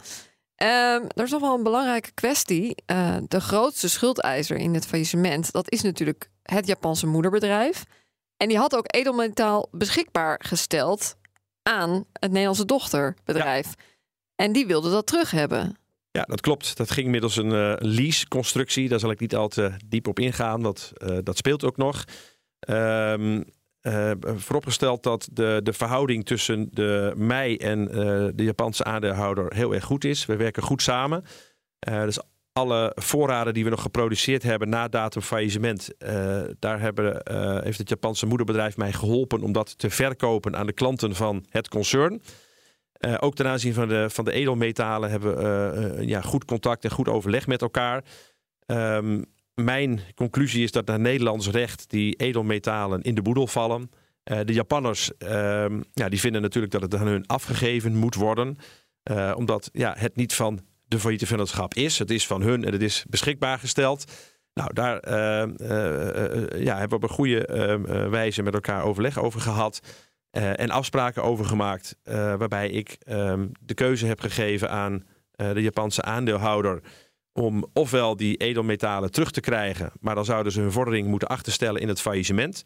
Ehm, 0.54 1.02
er 1.08 1.24
is 1.24 1.30
nog 1.30 1.40
wel 1.40 1.54
een 1.54 1.62
belangrijke 1.62 2.12
kwestie. 2.12 2.74
Eh, 2.86 3.16
de 3.28 3.40
grootste 3.40 3.88
schuldeiser 3.88 4.56
in 4.56 4.74
het 4.74 4.86
faillissement, 4.86 5.52
dat 5.52 5.70
is 5.70 5.82
natuurlijk 5.82 6.30
het 6.42 6.66
Japanse 6.66 7.06
moederbedrijf. 7.06 7.84
En 8.36 8.48
die 8.48 8.58
had 8.58 8.76
ook 8.76 8.94
edelmetaal 8.94 9.68
beschikbaar 9.70 10.40
gesteld 10.44 11.16
aan 11.62 12.04
het 12.12 12.30
Nederlandse 12.30 12.64
dochterbedrijf. 12.64 13.74
En 14.36 14.52
die 14.52 14.66
wilde 14.66 14.90
dat 14.90 15.06
terug 15.06 15.30
hebben. 15.30 15.76
Ja, 16.10 16.22
dat 16.22 16.40
klopt. 16.40 16.76
Dat 16.76 16.90
ging 16.90 17.08
middels 17.08 17.36
een 17.36 17.52
eh, 17.52 17.74
lease-constructie. 17.78 18.88
Daar 18.88 18.98
zal 18.98 19.10
ik 19.10 19.20
niet 19.20 19.34
al 19.34 19.48
te 19.48 19.72
diep 19.86 20.06
op 20.06 20.18
ingaan. 20.18 20.62
Dat, 20.62 20.92
eh, 20.94 21.18
dat 21.22 21.36
speelt 21.36 21.64
ook 21.64 21.76
nog. 21.76 22.04
Ehm, 22.58 23.42
eh, 23.84 24.10
vooropgesteld 24.20 25.02
dat 25.02 25.28
de, 25.32 25.60
de 25.62 25.72
verhouding 25.72 26.24
tussen 26.26 26.68
de, 26.70 27.12
mij 27.16 27.60
en 27.60 27.88
eh, 27.88 27.94
de 28.34 28.44
Japanse 28.44 28.84
aandeelhouder 28.84 29.54
heel 29.54 29.74
erg 29.74 29.84
goed 29.84 30.04
is. 30.04 30.26
We 30.26 30.36
werken 30.36 30.62
goed 30.62 30.82
samen. 30.82 31.24
Eh, 31.78 32.02
dus 32.02 32.18
alle 32.52 32.92
voorraden 32.94 33.54
die 33.54 33.64
we 33.64 33.70
nog 33.70 33.82
geproduceerd 33.82 34.42
hebben 34.42 34.68
na 34.68 34.88
datum 34.88 35.22
faillissement, 35.22 35.96
eh, 35.96 36.42
daar 36.58 36.80
hebben, 36.80 37.22
eh, 37.22 37.62
heeft 37.62 37.78
het 37.78 37.88
Japanse 37.88 38.26
moederbedrijf 38.26 38.76
mij 38.76 38.92
geholpen 38.92 39.42
om 39.42 39.52
dat 39.52 39.78
te 39.78 39.90
verkopen 39.90 40.56
aan 40.56 40.66
de 40.66 40.72
klanten 40.72 41.14
van 41.14 41.44
het 41.48 41.68
concern. 41.68 42.20
Eh, 43.04 43.14
ook 43.20 43.34
ten 43.34 43.46
aanzien 43.46 43.74
van 43.74 43.88
de, 43.88 44.10
van 44.10 44.24
de 44.24 44.32
edelmetalen 44.32 45.10
hebben 45.10 45.36
we 45.36 45.42
eh, 45.42 45.98
eh, 45.98 46.08
ja, 46.08 46.20
goed 46.20 46.44
contact 46.44 46.84
en 46.84 46.90
goed 46.90 47.08
overleg 47.08 47.46
met 47.46 47.62
elkaar. 47.62 48.04
Ehm, 48.66 49.22
mijn 49.54 50.00
conclusie 50.14 50.62
is 50.62 50.72
dat 50.72 50.86
naar 50.86 51.00
Nederlands 51.00 51.48
recht 51.48 51.90
die 51.90 52.14
edelmetalen 52.14 53.02
in 53.02 53.14
de 53.14 53.22
boedel 53.22 53.46
vallen. 53.46 53.90
Eh, 54.24 54.38
de 54.44 54.52
Japanners 54.52 55.16
ehm, 55.16 55.80
ja, 55.92 56.08
die 56.08 56.20
vinden 56.20 56.42
natuurlijk 56.42 56.72
dat 56.72 56.82
het 56.82 56.94
aan 56.94 57.06
hun 57.06 57.26
afgegeven 57.26 57.96
moet 57.96 58.14
worden. 58.14 58.56
Eh, 59.02 59.32
omdat 59.36 59.70
ja, 59.72 59.94
het 59.98 60.16
niet 60.16 60.34
van 60.34 60.60
de 60.86 60.98
failliete 60.98 61.26
vennootschap 61.26 61.74
is. 61.74 61.98
Het 61.98 62.10
is 62.10 62.26
van 62.26 62.42
hun 62.42 62.64
en 62.64 62.72
het 62.72 62.82
is 62.82 63.04
beschikbaar 63.08 63.58
gesteld. 63.58 64.04
Nou, 64.54 64.72
daar 64.72 64.98
eh, 64.98 66.62
ja, 66.62 66.78
hebben 66.78 66.88
we 66.88 67.04
op 67.04 67.10
een 67.10 67.16
goede 67.16 67.46
eh, 67.46 67.72
eh, 67.74 68.10
wijze 68.10 68.42
met 68.42 68.54
elkaar 68.54 68.82
overleg 68.84 69.18
over 69.18 69.40
gehad. 69.40 69.80
eh, 70.30 70.60
en 70.60 70.70
afspraken 70.70 71.22
over 71.22 71.44
gemaakt. 71.44 71.96
waarbij 72.38 72.68
ik 72.70 72.96
ehm, 72.98 73.46
de 73.60 73.74
keuze 73.74 74.06
heb 74.06 74.20
gegeven 74.20 74.70
aan 74.70 75.04
de 75.36 75.62
Japanse 75.62 76.02
aandeelhouder. 76.02 76.80
Om 77.34 77.66
ofwel 77.72 78.16
die 78.16 78.36
edelmetalen 78.36 79.10
terug 79.10 79.30
te 79.30 79.40
krijgen. 79.40 79.90
maar 80.00 80.14
dan 80.14 80.24
zouden 80.24 80.52
ze 80.52 80.60
hun 80.60 80.72
vordering 80.72 81.06
moeten 81.08 81.28
achterstellen 81.28 81.80
in 81.80 81.88
het 81.88 82.00
faillissement. 82.00 82.64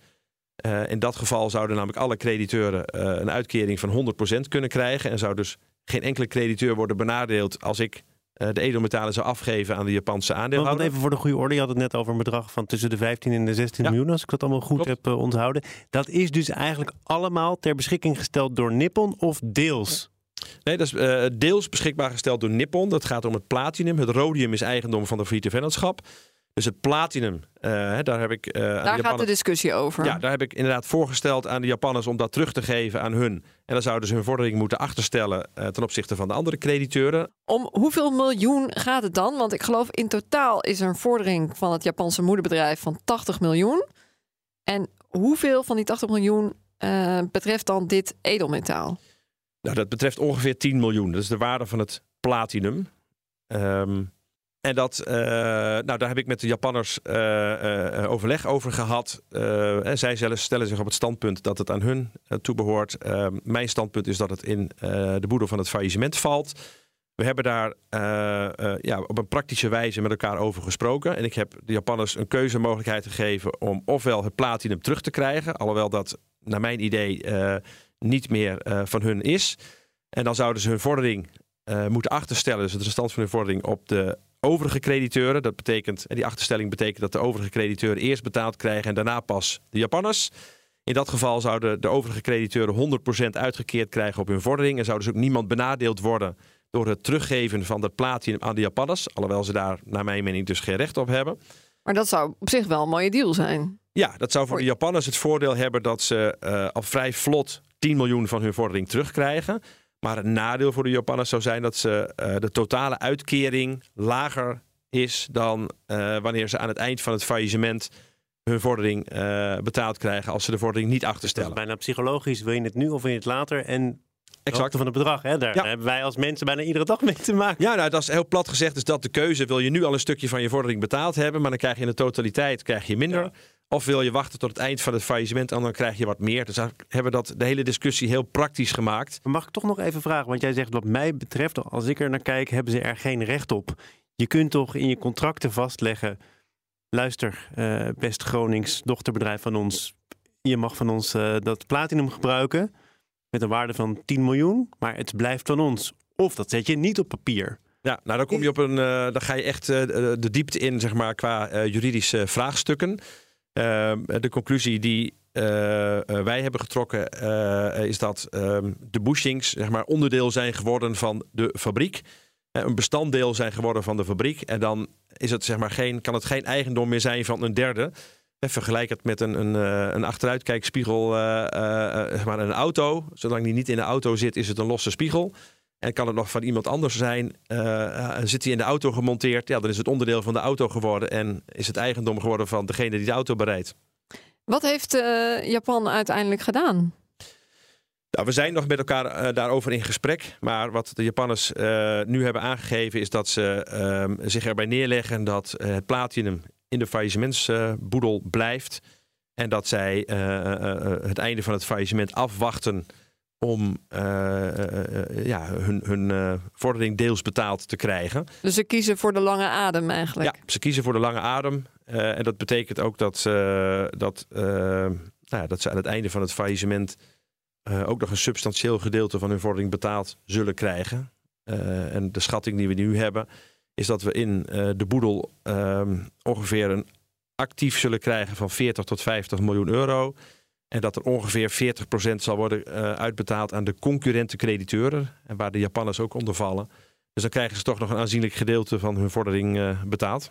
Eh, 0.57 0.91
in 0.91 0.99
dat 0.99 1.17
geval 1.17 1.51
zouden 1.51 1.77
namelijk 1.77 1.99
alle 1.99 2.17
crediteuren 2.17 2.85
eh, 2.85 3.03
een 3.21 3.31
uitkering 3.31 3.81
van 3.81 3.91
100% 3.91 4.49
kunnen 4.49 4.69
krijgen. 4.71 5.11
En 5.11 5.19
zou 5.19 5.35
dus 5.35 5.57
geen 5.85 6.03
enkele 6.03 6.27
crediteur 6.27 6.75
worden 6.75 6.97
benadeeld 6.97 7.63
als 7.63 7.79
ik 7.81 8.03
eh, 8.33 8.49
de 8.53 8.61
edelmetalen 8.61 9.13
zou 9.13 9.27
afgeven 9.27 9.77
aan 9.77 9.85
de 9.85 9.93
Japanse 9.93 10.33
Want 10.33 10.45
aandeelhouder. 10.45 10.87
even 10.87 10.99
voor 11.01 11.11
de 11.11 11.17
goede 11.17 11.37
orde, 11.37 11.55
je 11.55 11.61
had 11.61 11.69
het 11.69 11.79
net 11.79 11.95
over 11.95 12.13
een 12.13 12.19
bedrag 12.19 12.53
van 12.53 12.67
tussen 12.67 12.91
de 12.91 12.97
15 12.97 13.33
en 13.33 13.45
de 13.45 13.55
16 13.55 13.85
Ja. 13.85 13.91
miljoen, 13.91 14.11
als 14.11 14.23
ik 14.23 14.29
dat 14.29 14.41
allemaal 14.43 14.61
goed 14.61 14.83
Klopt. 14.83 15.05
heb 15.05 15.15
onthouden. 15.15 15.63
Dat 15.91 16.09
is 16.09 16.31
dus 16.31 16.49
eigenlijk 16.49 16.93
allemaal 17.03 17.57
ter 17.57 17.75
beschikking 17.75 18.19
gesteld 18.19 18.57
door 18.57 18.73
Nippon 18.73 19.15
of 19.19 19.41
deels? 19.45 20.11
Nee, 20.63 20.77
dat 20.77 20.87
is 20.87 20.93
eh, 20.93 21.25
deels 21.39 21.69
beschikbaar 21.69 22.11
gesteld 22.11 22.41
door 22.41 22.51
Nippon. 22.51 22.89
Dat 22.89 23.05
gaat 23.05 23.25
om 23.25 23.35
het 23.35 23.47
platinum. 23.47 23.99
Het 23.99 24.09
rhodium 24.09 24.53
is 24.53 24.61
eigendom 24.61 25.07
van 25.07 25.19
de 25.19 25.25
Failliete 25.25 25.51
Vennootschap. 25.51 26.01
Dus 26.53 26.65
het 26.65 26.81
platinum, 26.81 27.41
eh, 27.55 27.71
daar 28.03 28.21
heb 28.21 28.31
ik 28.31 28.47
eh, 28.47 28.63
aan 28.63 28.77
de 28.77 28.83
Daar 28.83 28.99
gaat 28.99 29.19
de 29.19 29.27
discussie 29.27 29.75
over. 29.75 30.05
Ja, 30.05 30.19
daar 30.19 30.31
heb 30.31 30.43
ik 30.43 30.55
inderdaad 30.55 30.87
voorgesteld 30.87 31.47
aan 31.47 31.61
de 31.61 31.67
Japanners 31.67 32.07
om 32.07 32.17
dat 32.17 32.33
terug 32.33 32.53
te 32.53 32.63
geven 32.63 33.03
aan 33.03 33.13
hun. 33.13 33.33
En 33.65 33.75
dan 33.75 33.83
zouden 33.83 34.09
ze 34.09 34.15
hun 34.15 34.25
vordering 34.25 34.59
moeten 34.59 34.79
achterstellen 34.79 35.51
ten 35.55 35.83
opzichte 35.83 36.17
van 36.17 36.29
de 36.29 36.35
andere 36.35 36.59
crediteuren. 36.59 37.31
Om 37.45 37.69
hoeveel 37.73 38.11
miljoen 38.11 38.71
gaat 38.75 39.03
het 39.03 39.15
dan? 39.15 39.37
Want 39.37 39.53
ik 39.53 39.63
geloof 39.63 39.91
in 39.91 40.09
totaal 40.09 40.61
is 40.61 40.81
er 40.81 40.89
een 40.89 40.97
vordering 40.97 41.57
van 41.57 41.73
het 41.73 41.83
Japanse 41.83 42.23
moederbedrijf 42.23 42.81
van 42.81 42.99
80 43.05 43.41
miljoen. 43.41 43.85
En 44.65 44.89
hoeveel 44.99 45.63
van 45.63 45.77
die 45.77 45.85
80 45.85 46.09
miljoen 46.09 46.53
betreft 47.31 47.67
dan 47.67 47.87
dit 47.87 48.15
edelmetaal? 48.21 48.99
Nou, 49.61 49.75
dat 49.77 49.89
betreft 49.89 50.19
ongeveer 50.19 50.57
10 50.57 50.81
miljoen. 50.81 51.13
Dat 51.13 51.23
is 51.23 51.29
de 51.29 51.37
waarde 51.37 51.67
van 51.67 51.79
het 51.79 52.03
platinum. 52.21 52.87
Ehm, 53.47 54.03
en 54.61 54.75
dat, 54.75 54.99
eh, 54.99 55.15
nou, 55.15 55.97
daar 55.97 56.09
heb 56.09 56.19
ik 56.19 56.27
met 56.27 56.41
de 56.41 56.47
Japanners 56.47 57.03
eh, 57.03 58.03
eh, 58.03 58.11
overleg 58.11 58.47
over 58.47 58.73
gehad. 58.73 59.23
Eh, 59.29 59.87
en 59.87 59.99
zij 59.99 60.17
zelf 60.17 60.39
stellen 60.39 60.67
zich 60.67 60.79
op 60.79 60.85
het 60.85 60.95
standpunt 60.95 61.43
dat 61.43 61.59
het 61.59 61.71
aan 61.71 61.83
hun 61.83 62.11
eh, 62.27 62.39
toebehoort. 62.39 62.99
Ehm, 62.99 63.37
mijn 63.43 63.69
standpunt 63.69 64.07
is 64.07 64.17
dat 64.17 64.31
het 64.31 64.43
in 64.43 64.71
de 65.21 65.27
boedel 65.29 65.49
van 65.49 65.59
het 65.59 65.69
faillissement 65.69 66.17
valt. 66.17 66.53
We 67.15 67.25
hebben 67.25 67.45
daar 67.45 67.75
ja, 68.81 69.01
op 69.01 69.19
een 69.19 69.29
praktische 69.29 69.69
wijze 69.69 70.01
met 70.01 70.11
elkaar 70.11 70.39
over 70.39 70.63
gesproken. 70.63 71.17
En 71.17 71.25
ik 71.25 71.35
heb 71.35 71.55
de 71.65 71.73
Japanners 71.73 72.17
een 72.17 72.29
keuzemogelijkheid 72.29 73.07
gegeven 73.07 73.61
om 73.61 73.83
ofwel 73.85 74.25
het 74.25 74.35
platinum 74.35 74.81
terug 74.83 75.01
te 75.01 75.11
krijgen. 75.11 75.57
Alhoewel 75.57 75.89
dat 75.89 76.19
naar 76.41 76.61
mijn 76.61 76.85
idee 76.85 77.25
niet 77.99 78.31
meer 78.31 78.59
eh, 78.59 78.81
van 78.85 79.03
hun 79.03 79.21
is. 79.21 79.57
En 80.09 80.25
dan 80.25 80.35
zouden 80.35 80.63
ze 80.63 80.69
hun 80.69 80.81
vordering 80.81 81.29
eh, 81.65 81.87
moeten 81.87 82.11
achterstellen, 82.11 82.63
dus 82.63 82.73
het 82.73 82.83
restant 82.83 83.13
van 83.13 83.23
hun 83.23 83.31
vordering, 83.31 83.65
op 83.65 83.89
de 83.89 84.19
overige 84.41 84.79
crediteuren. 84.79 85.43
Dat 85.43 85.57
betekent, 85.57 86.07
en 86.07 86.17
die 86.17 86.27
achterstelling 86.27 86.71
betekent 86.71 87.01
dat 87.01 87.13
de 87.13 87.19
overige 87.19 87.51
crediteuren 87.51 88.03
eerst 88.03 88.23
betaald 88.23 88.57
krijgen 88.57 88.89
en 88.89 88.95
daarna 88.95 89.21
pas 89.21 89.61
de 89.71 89.79
Japanners. 89.79 90.31
In 90.85 90.95
dat 90.95 91.09
geval 91.09 91.41
zouden 91.41 91.81
de 91.81 91.89
overige 91.89 92.21
crediteuren 92.21 93.01
100% 93.25 93.31
uitgekeerd 93.31 93.89
krijgen 93.89 94.21
op 94.21 94.29
hun 94.29 94.41
vordering. 94.41 94.79
En 94.79 94.85
zou 94.85 94.99
dus 94.99 95.09
ook 95.09 95.15
niemand 95.15 95.49
benadeeld 95.49 96.01
worden 96.01 96.37
door 96.71 96.87
het 96.87 97.03
teruggeven 97.03 97.65
van 97.65 97.81
dat 97.81 97.95
platinum 97.95 98.43
aan 98.43 98.55
de 98.55 98.61
Japanners. 98.61 99.15
Alhoewel 99.15 99.45
ze 99.45 99.53
daar, 99.53 99.81
naar 99.85 100.05
mijn 100.05 100.25
mening, 100.25 100.47
dus 100.47 100.61
geen 100.61 100.77
recht 100.77 100.97
op 100.97 101.09
hebben. 101.09 101.39
Maar 101.83 101.95
dat 101.95 102.09
zou 102.09 102.35
op 102.39 102.49
zich 102.49 102.67
wel 102.67 102.83
een 102.83 102.89
mooie 102.89 103.11
deal 103.11 103.35
zijn. 103.35 103.81
Ja, 103.93 104.15
dat 104.17 104.33
zou 104.33 104.47
voor 104.47 104.59
de 104.59 104.65
Japanners 104.65 105.07
het 105.07 105.17
voordeel 105.17 105.57
hebben 105.57 105.83
dat 105.83 106.03
ze 106.03 106.37
eh, 106.41 106.69
al 106.69 106.83
vrij 106.83 107.13
vlot 107.13 107.61
10 107.79 107.97
miljoen 107.97 108.29
van 108.29 108.43
hun 108.43 108.55
vordering 108.55 108.89
terugkrijgen. 108.89 109.63
Maar 110.01 110.17
het 110.17 110.27
nadeel 110.27 110.73
voor 110.73 110.83
de 110.83 110.91
Japanners 110.91 111.29
zou 111.29 111.43
zijn 111.43 111.63
dat 111.63 111.77
ze 111.77 112.13
eh, 112.17 112.37
de 112.37 112.51
totale 112.51 112.99
uitkering 112.99 113.85
lager 113.95 114.63
is 114.91 115.29
dan 115.31 115.71
eh, 115.87 116.19
wanneer 116.19 116.49
ze 116.49 116.59
aan 116.59 116.69
het 116.69 116.77
eind 116.77 117.01
van 117.01 117.13
het 117.13 117.25
faillissement 117.25 117.89
hun 118.45 118.61
vordering 118.61 119.09
eh, 119.09 119.57
betaald 119.59 119.99
krijgen 119.99 120.33
als 120.33 120.45
ze 120.45 120.51
de 120.51 120.59
vordering 120.59 120.91
niet 120.91 121.05
achterstellen. 121.05 121.55
bijna 121.55 121.75
psychologisch. 121.75 122.43
Wil 122.43 122.53
je 122.53 122.61
het 122.63 122.75
nu 122.75 122.89
of 122.89 123.03
wil 123.03 123.11
je 123.11 123.17
het 123.17 123.27
later? 123.27 123.65
En 123.65 124.03
Exact. 124.43 124.77
van 124.77 124.87
het 124.87 124.95
bedrag, 124.95 125.23
hè? 125.23 125.39
daar 125.39 125.55
Ja. 125.55 125.65
hebben 125.67 125.87
wij 125.87 126.05
als 126.05 126.17
mensen 126.17 126.47
bijna 126.47 126.63
iedere 126.63 126.85
dag 126.85 127.01
mee 127.01 127.15
te 127.15 127.33
maken. 127.33 127.65
Ja, 127.65 127.75
nou, 127.75 127.91
dat 127.91 128.03
is 128.03 128.09
heel 128.09 128.27
plat 128.29 128.49
gezegd. 128.49 128.77
Is 128.77 128.85
dat 128.85 129.03
de 129.03 129.09
keuze? 129.09 129.45
Wil 129.45 129.59
je 129.59 129.71
nu 129.71 129.85
al 129.85 129.93
een 129.93 130.01
stukje 130.01 130.29
van 130.29 130.43
je 130.43 130.49
vordering 130.49 130.81
betaald 130.81 131.15
hebben, 131.15 131.41
maar 131.41 131.51
dan 131.51 131.59
krijg 131.59 131.75
je 131.75 131.81
in 131.83 131.87
de 131.89 131.95
totaliteit 131.95 132.63
krijg 132.63 132.87
je 132.87 132.97
minder. 132.97 133.23
Ja. 133.23 133.31
Of 133.69 133.85
wil 133.85 134.03
je 134.03 134.11
wachten 134.11 134.39
tot 134.39 134.49
het 134.49 134.59
eind 134.59 134.81
van 134.81 134.93
het 134.93 135.03
faillissement 135.03 135.53
en 135.53 135.63
dan 135.63 135.73
krijg 135.73 135.99
je 135.99 136.07
wat 136.07 136.19
meer. 136.19 136.45
Dus 136.45 136.55
daar 136.55 136.73
hebben 136.89 137.13
we 137.13 137.19
dat, 137.19 137.35
de 137.37 137.45
hele 137.45 137.63
discussie 137.63 138.09
heel 138.09 138.23
praktisch 138.23 138.73
gemaakt. 138.73 139.21
Maar 139.23 139.33
mag 139.33 139.45
ik 139.45 139.51
toch 139.51 139.63
nog 139.63 139.79
even 139.79 140.03
vragen? 140.03 140.29
Want 140.29 140.41
jij 140.41 140.53
zegt 140.53 140.73
wat 140.73 140.85
mij 140.85 141.17
betreft, 141.17 141.59
als 141.59 141.87
ik 141.87 142.01
er 142.01 142.11
naar 142.11 142.23
kijk, 142.23 142.49
hebben 142.49 142.73
ze 142.73 142.81
er 142.81 142.97
geen 142.97 143.25
recht 143.25 143.53
op. 143.53 143.83
Je 144.15 144.27
kunt 144.27 144.51
toch 144.51 144.75
in 144.75 144.89
je 144.89 144.99
contracten 144.99 145.53
vastleggen. 145.53 146.19
Luister, 146.91 147.49
eh, 147.55 147.89
best 147.99 148.23
Gronings 148.23 148.83
dochterbedrijf 148.85 149.43
van 149.43 149.55
ons. 149.55 149.95
Je 150.41 150.57
mag 150.57 150.77
van 150.77 150.89
ons 150.89 151.15
eh, 151.15 151.37
dat 151.39 151.67
platinum 151.67 152.11
gebruiken. 152.11 152.75
Met 153.31 153.43
een 153.43 153.49
waarde 153.49 153.75
van 153.75 154.03
10 154.05 154.25
miljoen. 154.25 154.69
Maar 154.79 154.97
het 154.97 155.17
blijft 155.17 155.47
van 155.47 155.61
ons. 155.61 155.93
Of 156.17 156.35
dat 156.35 156.51
zet 156.51 156.67
je 156.67 156.77
niet 156.77 156.99
op 156.99 157.09
papier. 157.09 157.59
Ja, 157.81 158.01
nou 158.05 158.19
dan 158.19 158.27
kom 158.27 158.43
je 158.43 158.49
op 158.49 158.57
een, 158.57 158.71
uh, 158.71 158.77
dan 159.13 159.21
ga 159.21 159.35
je 159.35 159.43
echt 159.43 159.69
uh, 159.69 159.83
de 160.19 160.31
diepte 160.31 160.59
in, 160.59 160.81
zeg 160.81 160.95
maar, 160.95 161.15
qua 161.15 161.53
uh, 161.53 161.73
juridische 161.73 162.27
vraagstukken. 162.27 163.01
Ehm, 163.59 164.21
de 164.21 164.29
conclusie 164.29 164.79
die 164.79 165.17
wij 166.07 166.43
hebben 166.43 166.61
getrokken 166.61 167.09
is 167.87 167.99
dat 167.99 168.27
ehm, 168.31 168.73
de 168.91 169.01
bushings, 169.01 169.53
zeg 169.53 169.69
maar, 169.69 169.85
onderdeel 169.85 170.31
zijn 170.31 170.55
geworden 170.55 170.95
van 170.95 171.25
de 171.33 171.55
fabriek. 171.59 172.01
een 172.53 172.75
bestanddeel 172.75 173.35
zijn 173.35 173.53
geworden 173.53 173.83
van 173.83 173.97
de 173.97 174.05
fabriek. 174.05 174.41
En 174.41 174.61
dan 174.61 174.87
is 175.13 175.31
het, 175.31 175.45
zeg 175.45 175.59
maar, 175.59 175.71
geen, 175.71 176.01
kan 176.01 176.15
het 176.15 176.25
geen 176.25 176.45
eigendom 176.45 176.89
meer 176.89 177.01
zijn 177.01 177.25
van 177.25 177.43
een 177.43 177.55
derde. 177.55 177.93
Vergelijk 178.41 178.89
het 178.89 179.05
met 179.05 179.21
een, 179.21 179.35
een, 179.41 179.55
een 179.95 180.05
achteruitkijkspiegel, 180.05 181.13
zeg 182.11 182.25
maar 182.25 182.39
een 182.39 182.53
auto. 182.53 183.09
Zolang 183.13 183.45
die 183.45 183.53
niet 183.53 183.69
in 183.69 183.77
de 183.77 183.83
auto 183.83 184.17
zit, 184.17 184.37
is 184.37 184.49
het 184.49 184.59
een 184.59 184.67
losse 184.67 184.91
spiegel. 184.91 185.35
En 185.79 185.93
kan 185.93 186.07
het 186.07 186.17
nog 186.17 186.31
van 186.31 186.43
iemand 186.43 186.67
anders 186.67 186.97
zijn? 186.97 187.37
Uh, 187.47 188.19
zit 188.23 188.43
hij 188.43 188.53
in 188.53 188.59
de 188.59 188.65
auto 188.65 188.93
gemonteerd? 188.93 189.49
Ja, 189.49 189.61
dan 189.61 189.71
is 189.71 189.77
het 189.77 189.89
onderdeel 189.89 190.23
van 190.23 190.33
de 190.33 190.39
auto 190.39 190.69
geworden 190.69 191.11
en 191.11 191.43
is 191.49 191.67
het 191.67 191.77
eigendom 191.77 192.21
geworden 192.21 192.49
van 192.49 192.67
degene 192.67 192.97
die 192.97 193.05
de 193.05 193.13
auto 193.13 193.35
bereidt. 193.35 193.75
Wat 194.45 194.63
heeft 194.63 194.95
uh, 194.95 195.51
Japan 195.51 195.89
uiteindelijk 195.89 196.41
gedaan? 196.41 196.95
Nou, 198.11 198.27
we 198.27 198.33
zijn 198.33 198.53
nog 198.53 198.67
met 198.67 198.79
elkaar 198.79 199.25
uh, 199.25 199.35
daarover 199.35 199.73
in 199.73 199.83
gesprek. 199.83 200.37
Maar 200.41 200.71
wat 200.71 200.91
de 200.93 201.05
Japanners 201.05 201.53
nu 202.07 202.25
hebben 202.25 202.43
aangegeven 202.43 203.01
is 203.01 203.11
dat 203.11 203.29
ze 203.29 203.65
ehm, 203.65 204.29
zich 204.29 204.47
erbij 204.47 204.67
neerleggen 204.67 205.25
dat 205.25 205.55
het 205.57 205.87
platinum 205.87 206.43
in 206.69 206.79
de 206.79 206.87
faillissementsboedel 206.87 208.23
blijft. 208.31 208.81
En 209.35 209.49
dat 209.49 209.67
zij 209.67 209.97
het 211.03 211.19
einde 211.19 211.43
van 211.43 211.53
het 211.53 211.65
faillissement 211.65 212.13
afwachten 212.13 212.87
om 213.39 213.77
uh, 213.89 213.99
ja, 215.25 215.47
hun, 215.47 215.83
hun 215.85 216.41
vordering 216.53 216.97
deels 216.97 217.23
betaald 217.23 217.69
te 217.69 217.77
krijgen. 217.77 218.27
Dus 218.43 218.55
ze 218.55 218.65
kiezen 218.65 218.99
voor 218.99 219.13
de 219.13 219.21
lange 219.21 219.47
adem 219.47 219.91
eigenlijk? 219.91 220.37
Ja, 220.37 220.43
ze 220.47 220.59
kiezen 220.59 220.83
voor 220.83 220.93
de 220.93 220.99
lange 220.99 221.21
adem. 221.21 221.67
en 221.85 222.23
dat 222.23 222.37
betekent 222.37 222.81
ook 222.81 222.99
dat, 222.99 223.23
dat, 223.91 224.27
nou, 225.29 225.47
dat 225.47 225.61
ze 225.61 225.71
aan 225.71 225.77
het 225.77 225.87
einde 225.87 226.11
van 226.11 226.21
het 226.21 226.33
faillissement 226.33 226.97
ook 227.85 228.01
nog 228.01 228.11
een 228.11 228.17
substantieel 228.17 228.79
gedeelte 228.79 229.19
van 229.19 229.31
hun 229.31 229.41
vordering 229.41 229.71
betaald 229.71 230.17
zullen 230.25 230.55
krijgen. 230.55 231.13
en 231.45 232.13
de 232.13 232.21
schatting 232.21 232.57
die 232.57 232.69
we 232.69 232.75
nu 232.75 232.97
hebben, 232.97 233.29
is 233.75 233.87
dat 233.87 234.03
we 234.03 234.13
in 234.13 234.43
de 234.77 234.85
boedel 234.89 235.33
ehm, 235.43 235.99
ongeveer 236.23 236.71
een 236.71 236.87
actief 237.35 237.79
zullen 237.79 237.99
krijgen 237.99 238.37
van 238.37 238.51
40 238.51 238.85
tot 238.85 239.01
50 239.01 239.41
miljoen 239.41 239.69
euro. 239.69 240.15
En 240.69 240.81
dat 240.81 240.97
er 240.97 241.03
ongeveer 241.03 241.75
40% 242.11 242.15
zal 242.15 242.37
worden 242.37 242.63
uh, 242.69 242.93
uitbetaald 242.93 243.53
aan 243.53 243.65
de 243.65 243.75
concurrente 243.79 244.37
crediteuren. 244.37 245.09
En 245.27 245.37
waar 245.37 245.51
de 245.51 245.59
Japanners 245.59 246.01
ook 246.01 246.15
onder 246.15 246.35
vallen. 246.35 246.71
Dus 247.13 247.23
dan 247.23 247.31
krijgen 247.31 247.57
ze 247.57 247.63
toch 247.63 247.79
nog 247.79 247.91
een 247.91 247.97
aanzienlijk 247.97 248.33
gedeelte 248.33 248.79
van 248.79 248.97
hun 248.97 249.11
vordering 249.11 249.57
uh, 249.57 249.83
betaald. 249.83 250.31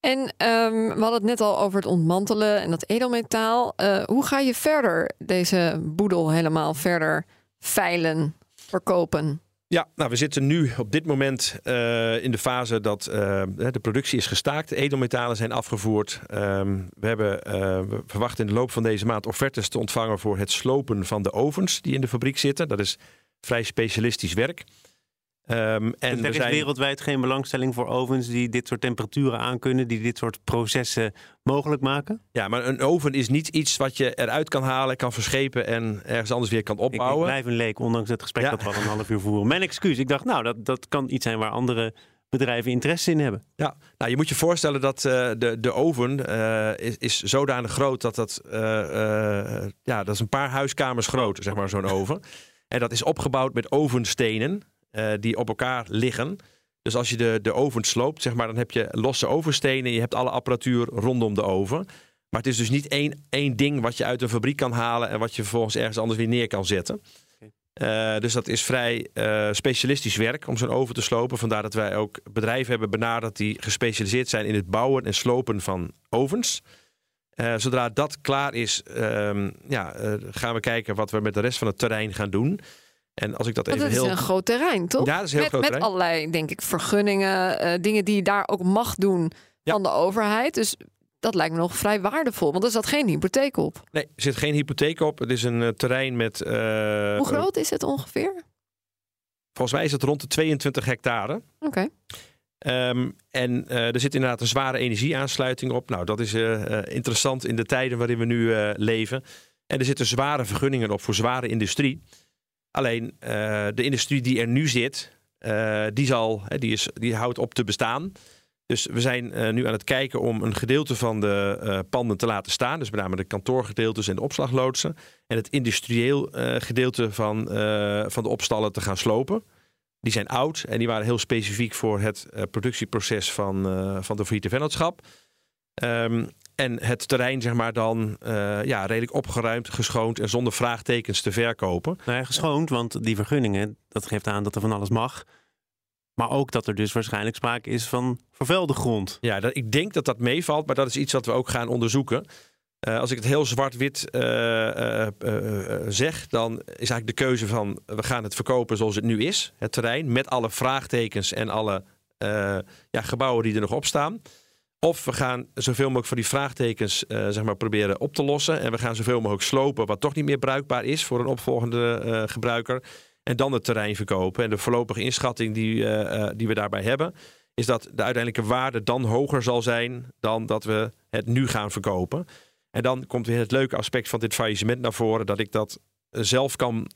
En 0.00 0.18
um, 0.18 0.86
we 0.86 1.00
hadden 1.00 1.12
het 1.12 1.22
net 1.22 1.40
al 1.40 1.58
over 1.58 1.78
het 1.78 1.88
ontmantelen 1.88 2.60
en 2.60 2.70
dat 2.70 2.88
edelmetaal. 2.88 3.74
Hoe 4.06 4.26
ga 4.26 4.38
je 4.38 4.54
verder 4.54 5.10
deze 5.18 5.80
boedel 5.82 6.30
helemaal 6.30 6.74
verder 6.74 7.24
veilen, 7.58 8.34
verkopen? 8.54 9.40
Ja, 9.70 9.88
nou, 9.94 10.10
we 10.10 10.16
zitten 10.16 10.46
nu 10.46 10.70
op 10.78 10.92
dit 10.92 11.06
moment 11.06 11.58
uh, 11.64 12.24
in 12.24 12.30
de 12.30 12.38
fase 12.38 12.80
dat 12.80 13.08
uh, 13.08 13.42
de 13.56 13.80
productie 13.80 14.18
is 14.18 14.26
gestaakt. 14.26 14.68
De 14.68 14.76
edelmetalen 14.76 15.36
zijn 15.36 15.52
afgevoerd. 15.52 16.20
Um, 16.34 16.88
we, 16.90 17.06
hebben, 17.06 17.40
uh, 17.46 17.52
we 17.80 18.02
verwachten 18.06 18.46
in 18.46 18.52
de 18.52 18.58
loop 18.58 18.70
van 18.70 18.82
deze 18.82 19.06
maand 19.06 19.26
offertes 19.26 19.68
te 19.68 19.78
ontvangen 19.78 20.18
voor 20.18 20.38
het 20.38 20.50
slopen 20.50 21.06
van 21.06 21.22
de 21.22 21.32
ovens 21.32 21.80
die 21.80 21.94
in 21.94 22.00
de 22.00 22.08
fabriek 22.08 22.38
zitten. 22.38 22.68
Dat 22.68 22.80
is 22.80 22.98
vrij 23.40 23.62
specialistisch 23.62 24.32
werk. 24.32 24.64
Um, 25.50 25.94
en 25.98 26.16
dus 26.16 26.24
er 26.24 26.28
is 26.28 26.36
zijn... 26.36 26.50
wereldwijd 26.50 27.00
geen 27.00 27.20
belangstelling 27.20 27.74
voor 27.74 27.86
ovens 27.86 28.28
die 28.28 28.48
dit 28.48 28.68
soort 28.68 28.80
temperaturen 28.80 29.38
aankunnen, 29.38 29.88
die 29.88 30.00
dit 30.00 30.18
soort 30.18 30.38
processen 30.44 31.12
mogelijk 31.42 31.82
maken? 31.82 32.22
Ja, 32.32 32.48
maar 32.48 32.66
een 32.66 32.80
oven 32.80 33.12
is 33.12 33.28
niet 33.28 33.48
iets 33.48 33.76
wat 33.76 33.96
je 33.96 34.14
eruit 34.14 34.48
kan 34.48 34.62
halen, 34.62 34.96
kan 34.96 35.12
verschepen 35.12 35.66
en 35.66 36.00
ergens 36.04 36.30
anders 36.30 36.50
weer 36.50 36.62
kan 36.62 36.78
opbouwen. 36.78 37.28
Ik, 37.28 37.36
ik 37.36 37.42
blijf 37.42 37.46
een 37.46 37.66
leek, 37.66 37.78
ondanks 37.78 38.10
het 38.10 38.22
gesprek 38.22 38.44
ja. 38.44 38.50
dat 38.50 38.62
we 38.62 38.68
al 38.68 38.74
een 38.74 38.88
half 38.88 39.10
uur 39.10 39.20
voeren. 39.20 39.46
Mijn 39.46 39.62
excuus, 39.62 39.98
ik 39.98 40.08
dacht, 40.08 40.24
nou, 40.24 40.42
dat, 40.42 40.64
dat 40.64 40.88
kan 40.88 41.10
iets 41.10 41.24
zijn 41.24 41.38
waar 41.38 41.50
andere 41.50 41.94
bedrijven 42.28 42.70
interesse 42.70 43.10
in 43.10 43.18
hebben. 43.18 43.42
Ja, 43.56 43.76
nou, 43.98 44.10
je 44.10 44.16
moet 44.16 44.28
je 44.28 44.34
voorstellen 44.34 44.80
dat 44.80 45.04
uh, 45.04 45.30
de, 45.38 45.56
de 45.60 45.72
oven 45.72 46.22
uh, 46.28 46.76
is, 46.76 46.96
is 46.98 47.22
zodanig 47.22 47.70
groot 47.70 48.00
dat 48.00 48.14
dat, 48.14 48.40
uh, 48.46 48.52
ja, 49.82 50.04
dat 50.04 50.14
is 50.14 50.20
een 50.20 50.28
paar 50.28 50.48
huiskamers 50.48 51.06
groot, 51.06 51.38
zeg 51.42 51.54
maar, 51.54 51.68
zo'n 51.68 51.84
oven. 51.84 52.20
En 52.68 52.80
dat 52.80 52.92
is 52.92 53.02
opgebouwd 53.02 53.54
met 53.54 53.72
ovenstenen. 53.72 54.62
Uh, 54.92 55.12
die 55.20 55.36
op 55.36 55.48
elkaar 55.48 55.86
liggen. 55.88 56.36
Dus 56.82 56.96
als 56.96 57.10
je 57.10 57.16
de, 57.16 57.38
de 57.42 57.52
oven 57.52 57.84
sloopt, 57.84 58.22
zeg 58.22 58.34
maar, 58.34 58.46
dan 58.46 58.56
heb 58.56 58.70
je 58.70 58.88
losse 58.90 59.26
ovenstenen. 59.26 59.92
Je 59.92 60.00
hebt 60.00 60.14
alle 60.14 60.30
apparatuur 60.30 60.86
rondom 60.86 61.34
de 61.34 61.42
oven. 61.42 61.86
Maar 62.28 62.40
het 62.40 62.46
is 62.46 62.56
dus 62.56 62.70
niet 62.70 62.88
één, 62.88 63.26
één 63.30 63.56
ding 63.56 63.80
wat 63.80 63.96
je 63.96 64.04
uit 64.04 64.22
een 64.22 64.28
fabriek 64.28 64.56
kan 64.56 64.72
halen 64.72 65.08
en 65.08 65.18
wat 65.18 65.34
je 65.34 65.42
vervolgens 65.42 65.76
ergens 65.76 65.98
anders 65.98 66.18
weer 66.18 66.28
neer 66.28 66.46
kan 66.46 66.66
zetten. 66.66 67.00
Uh, 67.82 68.18
dus 68.18 68.32
dat 68.32 68.48
is 68.48 68.62
vrij 68.62 69.08
uh, 69.14 69.48
specialistisch 69.52 70.16
werk 70.16 70.46
om 70.46 70.56
zo'n 70.56 70.70
oven 70.70 70.94
te 70.94 71.02
slopen. 71.02 71.38
Vandaar 71.38 71.62
dat 71.62 71.74
wij 71.74 71.96
ook 71.96 72.20
bedrijven 72.32 72.70
hebben 72.70 72.90
benaderd 72.90 73.36
die 73.36 73.56
gespecialiseerd 73.62 74.28
zijn 74.28 74.46
in 74.46 74.54
het 74.54 74.66
bouwen 74.66 75.04
en 75.04 75.14
slopen 75.14 75.60
van 75.60 75.92
ovens. 76.08 76.62
Uh, 77.34 77.54
zodra 77.56 77.88
dat 77.88 78.20
klaar 78.20 78.54
is, 78.54 78.82
um, 78.96 79.52
ja, 79.68 79.94
gaan 80.30 80.54
we 80.54 80.60
kijken 80.60 80.94
wat 80.94 81.10
we 81.10 81.20
met 81.20 81.34
de 81.34 81.40
rest 81.40 81.58
van 81.58 81.66
het 81.66 81.78
terrein 81.78 82.14
gaan 82.14 82.30
doen. 82.30 82.60
En 83.18 83.36
als 83.36 83.46
ik 83.46 83.54
dat 83.54 83.66
even 83.68 83.80
dat 83.80 83.90
heel... 83.90 84.04
is 84.04 84.10
een 84.10 84.16
groot 84.16 84.44
terrein, 84.44 84.88
toch? 84.88 85.06
Ja, 85.06 85.16
dat 85.16 85.26
is 85.26 85.32
heel 85.32 85.40
met, 85.40 85.48
groot 85.48 85.60
met 85.60 85.70
terrein. 85.70 85.92
allerlei, 85.92 86.30
denk 86.30 86.50
ik, 86.50 86.62
vergunningen, 86.62 87.66
uh, 87.66 87.72
dingen 87.80 88.04
die 88.04 88.16
je 88.16 88.22
daar 88.22 88.48
ook 88.48 88.62
mag 88.62 88.94
doen 88.94 89.32
ja. 89.62 89.72
van 89.72 89.82
de 89.82 89.90
overheid. 89.90 90.54
Dus 90.54 90.76
dat 91.20 91.34
lijkt 91.34 91.54
me 91.54 91.60
nog 91.60 91.76
vrij 91.76 92.00
waardevol, 92.00 92.52
want 92.52 92.64
er 92.64 92.70
zat 92.70 92.86
geen 92.86 93.08
hypotheek 93.08 93.56
op. 93.56 93.82
Nee, 93.90 94.02
er 94.02 94.22
zit 94.22 94.36
geen 94.36 94.54
hypotheek 94.54 95.00
op. 95.00 95.18
Het 95.18 95.30
is 95.30 95.42
een 95.42 95.60
uh, 95.60 95.68
terrein 95.68 96.16
met... 96.16 96.40
Uh, 96.40 96.52
Hoe 97.16 97.26
groot 97.26 97.56
is 97.56 97.70
het 97.70 97.82
ongeveer? 97.82 98.42
Volgens 99.52 99.78
mij 99.78 99.84
is 99.84 99.92
het 99.92 100.02
rond 100.02 100.20
de 100.20 100.26
22 100.26 100.84
hectare. 100.84 101.42
Oké. 101.60 101.66
Okay. 101.66 101.90
Um, 102.90 103.16
en 103.30 103.68
er 103.68 104.00
zit 104.00 104.14
inderdaad 104.14 104.40
een 104.40 104.46
zware 104.46 104.78
energieaansluiting 104.78 105.72
op. 105.72 105.90
Nou, 105.90 106.04
dat 106.04 106.20
is 106.20 106.34
interessant 106.84 107.46
in 107.46 107.56
de 107.56 107.64
tijden 107.64 107.98
waarin 107.98 108.18
we 108.18 108.24
nu 108.24 108.54
leven. 108.76 109.24
En 109.66 109.78
er 109.78 109.84
zitten 109.84 110.06
zware 110.06 110.44
vergunningen 110.44 110.90
op 110.90 111.00
voor 111.00 111.14
zware 111.14 111.46
industrie. 111.46 112.02
Alleen 112.70 113.04
uh, 113.04 113.28
de 113.74 113.82
industrie 113.82 114.20
die 114.20 114.40
er 114.40 114.48
nu 114.48 114.68
zit, 114.68 115.18
uh, 115.40 115.86
die, 115.92 116.06
zal, 116.06 116.42
die, 116.48 116.72
is, 116.72 116.88
die 116.94 117.14
houdt 117.14 117.38
op 117.38 117.54
te 117.54 117.64
bestaan. 117.64 118.12
Dus 118.66 118.86
we 118.86 119.00
zijn 119.00 119.38
uh, 119.38 119.50
nu 119.50 119.66
aan 119.66 119.72
het 119.72 119.84
kijken 119.84 120.20
om 120.20 120.42
een 120.42 120.54
gedeelte 120.54 120.96
van 120.96 121.20
de 121.20 121.84
panden 121.90 122.16
te 122.16 122.26
laten 122.26 122.52
staan. 122.52 122.78
Dus 122.78 122.90
met 122.90 123.00
name 123.00 123.16
de 123.16 123.24
kantoorgedeeltes 123.24 124.08
en 124.08 124.16
de 124.16 124.22
opslagloodsen. 124.22 124.96
En 125.26 125.36
het 125.36 125.48
industrieel 125.48 126.28
gedeelte 126.58 127.12
van, 127.12 127.46
van 128.10 128.22
de 128.22 128.28
opstallen 128.28 128.72
te 128.72 128.80
gaan 128.80 128.96
slopen. 128.96 129.44
Die 130.00 130.12
zijn 130.12 130.26
oud 130.26 130.64
en 130.68 130.78
die 130.78 130.86
waren 130.86 131.04
heel 131.04 131.18
specifiek 131.18 131.74
voor 131.74 132.00
het 132.00 132.26
productieproces 132.50 133.32
van, 133.32 133.62
van 134.04 134.16
de 134.16 134.26
Friete 134.26 134.48
Vennootschap. 134.48 135.06
Um, 135.82 136.28
en 136.60 136.84
het 136.84 137.08
terrein, 137.08 137.42
zeg 137.42 137.52
maar, 137.52 137.72
dan 137.72 138.16
uh, 138.26 138.64
ja, 138.64 138.86
redelijk 138.86 139.14
opgeruimd, 139.14 139.70
geschoond 139.70 140.20
en 140.20 140.28
zonder 140.28 140.52
vraagtekens 140.52 141.20
te 141.20 141.32
verkopen. 141.32 141.98
Nou 142.04 142.18
ja, 142.18 142.24
geschoond, 142.24 142.70
want 142.70 143.04
die 143.04 143.16
vergunningen, 143.16 143.76
dat 143.88 144.06
geeft 144.06 144.26
aan 144.26 144.42
dat 144.42 144.54
er 144.54 144.60
van 144.60 144.72
alles 144.72 144.88
mag. 144.88 145.24
Maar 146.14 146.30
ook 146.30 146.50
dat 146.50 146.66
er 146.66 146.74
dus 146.74 146.92
waarschijnlijk 146.92 147.36
sprake 147.36 147.70
is 147.70 147.86
van 147.86 148.20
vervuilde 148.32 148.72
grond. 148.72 149.18
Ja, 149.20 149.40
dat, 149.40 149.56
ik 149.56 149.72
denk 149.72 149.92
dat 149.92 150.04
dat 150.04 150.18
meevalt, 150.18 150.66
maar 150.66 150.74
dat 150.74 150.86
is 150.86 150.96
iets 150.96 151.12
wat 151.12 151.26
we 151.26 151.32
ook 151.32 151.48
gaan 151.48 151.68
onderzoeken. 151.68 152.24
Uh, 152.88 152.98
als 152.98 153.10
ik 153.10 153.16
het 153.16 153.26
heel 153.26 153.46
zwart-wit 153.46 154.08
uh, 154.10 155.06
zeg, 155.88 156.26
dan 156.26 156.52
is 156.58 156.90
eigenlijk 156.90 157.06
de 157.06 157.24
keuze 157.24 157.46
van 157.46 157.80
we 157.86 158.02
gaan 158.02 158.22
het 158.22 158.34
verkopen 158.34 158.76
zoals 158.76 158.94
het 158.94 159.04
nu 159.04 159.18
is, 159.18 159.52
het 159.56 159.72
terrein, 159.72 160.12
met 160.12 160.28
alle 160.28 160.50
vraagtekens 160.50 161.32
en 161.32 161.48
alle 161.48 161.84
ja, 162.90 163.02
gebouwen 163.02 163.44
die 163.44 163.54
er 163.54 163.60
nog 163.60 163.72
op 163.72 163.84
staan. 163.84 164.20
Of 164.80 165.04
we 165.04 165.12
gaan 165.12 165.46
zoveel 165.54 165.84
mogelijk 165.84 166.06
van 166.06 166.16
die 166.16 166.26
vraagtekens 166.26 167.04
uh, 167.08 167.28
zeg 167.28 167.44
maar 167.44 167.56
proberen 167.56 168.00
op 168.00 168.14
te 168.14 168.22
lossen. 168.22 168.60
En 168.60 168.70
we 168.70 168.78
gaan 168.78 168.96
zoveel 168.96 169.20
mogelijk 169.20 169.42
slopen 169.42 169.86
wat 169.86 170.00
toch 170.00 170.14
niet 170.14 170.24
meer 170.24 170.38
bruikbaar 170.38 170.84
is 170.84 171.04
voor 171.04 171.20
een 171.20 171.26
opvolgende 171.26 172.02
uh, 172.04 172.22
gebruiker. 172.26 172.82
En 173.22 173.36
dan 173.36 173.52
het 173.52 173.64
terrein 173.64 173.96
verkopen. 173.96 174.44
En 174.44 174.50
de 174.50 174.58
voorlopige 174.58 175.02
inschatting 175.02 175.54
die, 175.54 175.74
uh, 175.74 176.28
die 176.36 176.46
we 176.46 176.54
daarbij 176.54 176.82
hebben, 176.82 177.14
is 177.54 177.66
dat 177.66 177.82
de 177.82 178.02
uiteindelijke 178.02 178.42
waarde 178.48 178.82
dan 178.82 179.04
hoger 179.04 179.42
zal 179.42 179.62
zijn 179.62 180.12
dan 180.20 180.46
dat 180.46 180.64
we 180.64 180.92
het 181.10 181.26
nu 181.26 181.48
gaan 181.48 181.70
verkopen. 181.70 182.24
En 182.70 182.82
dan 182.82 183.06
komt 183.06 183.26
weer 183.26 183.38
het 183.38 183.52
leuke 183.52 183.76
aspect 183.76 184.08
van 184.08 184.20
dit 184.20 184.34
faillissement 184.34 184.80
naar 184.80 184.92
voren, 184.92 185.26
dat 185.26 185.38
ik 185.38 185.52
dat 185.52 185.80
zelf 186.10 186.56
kan 186.56 186.90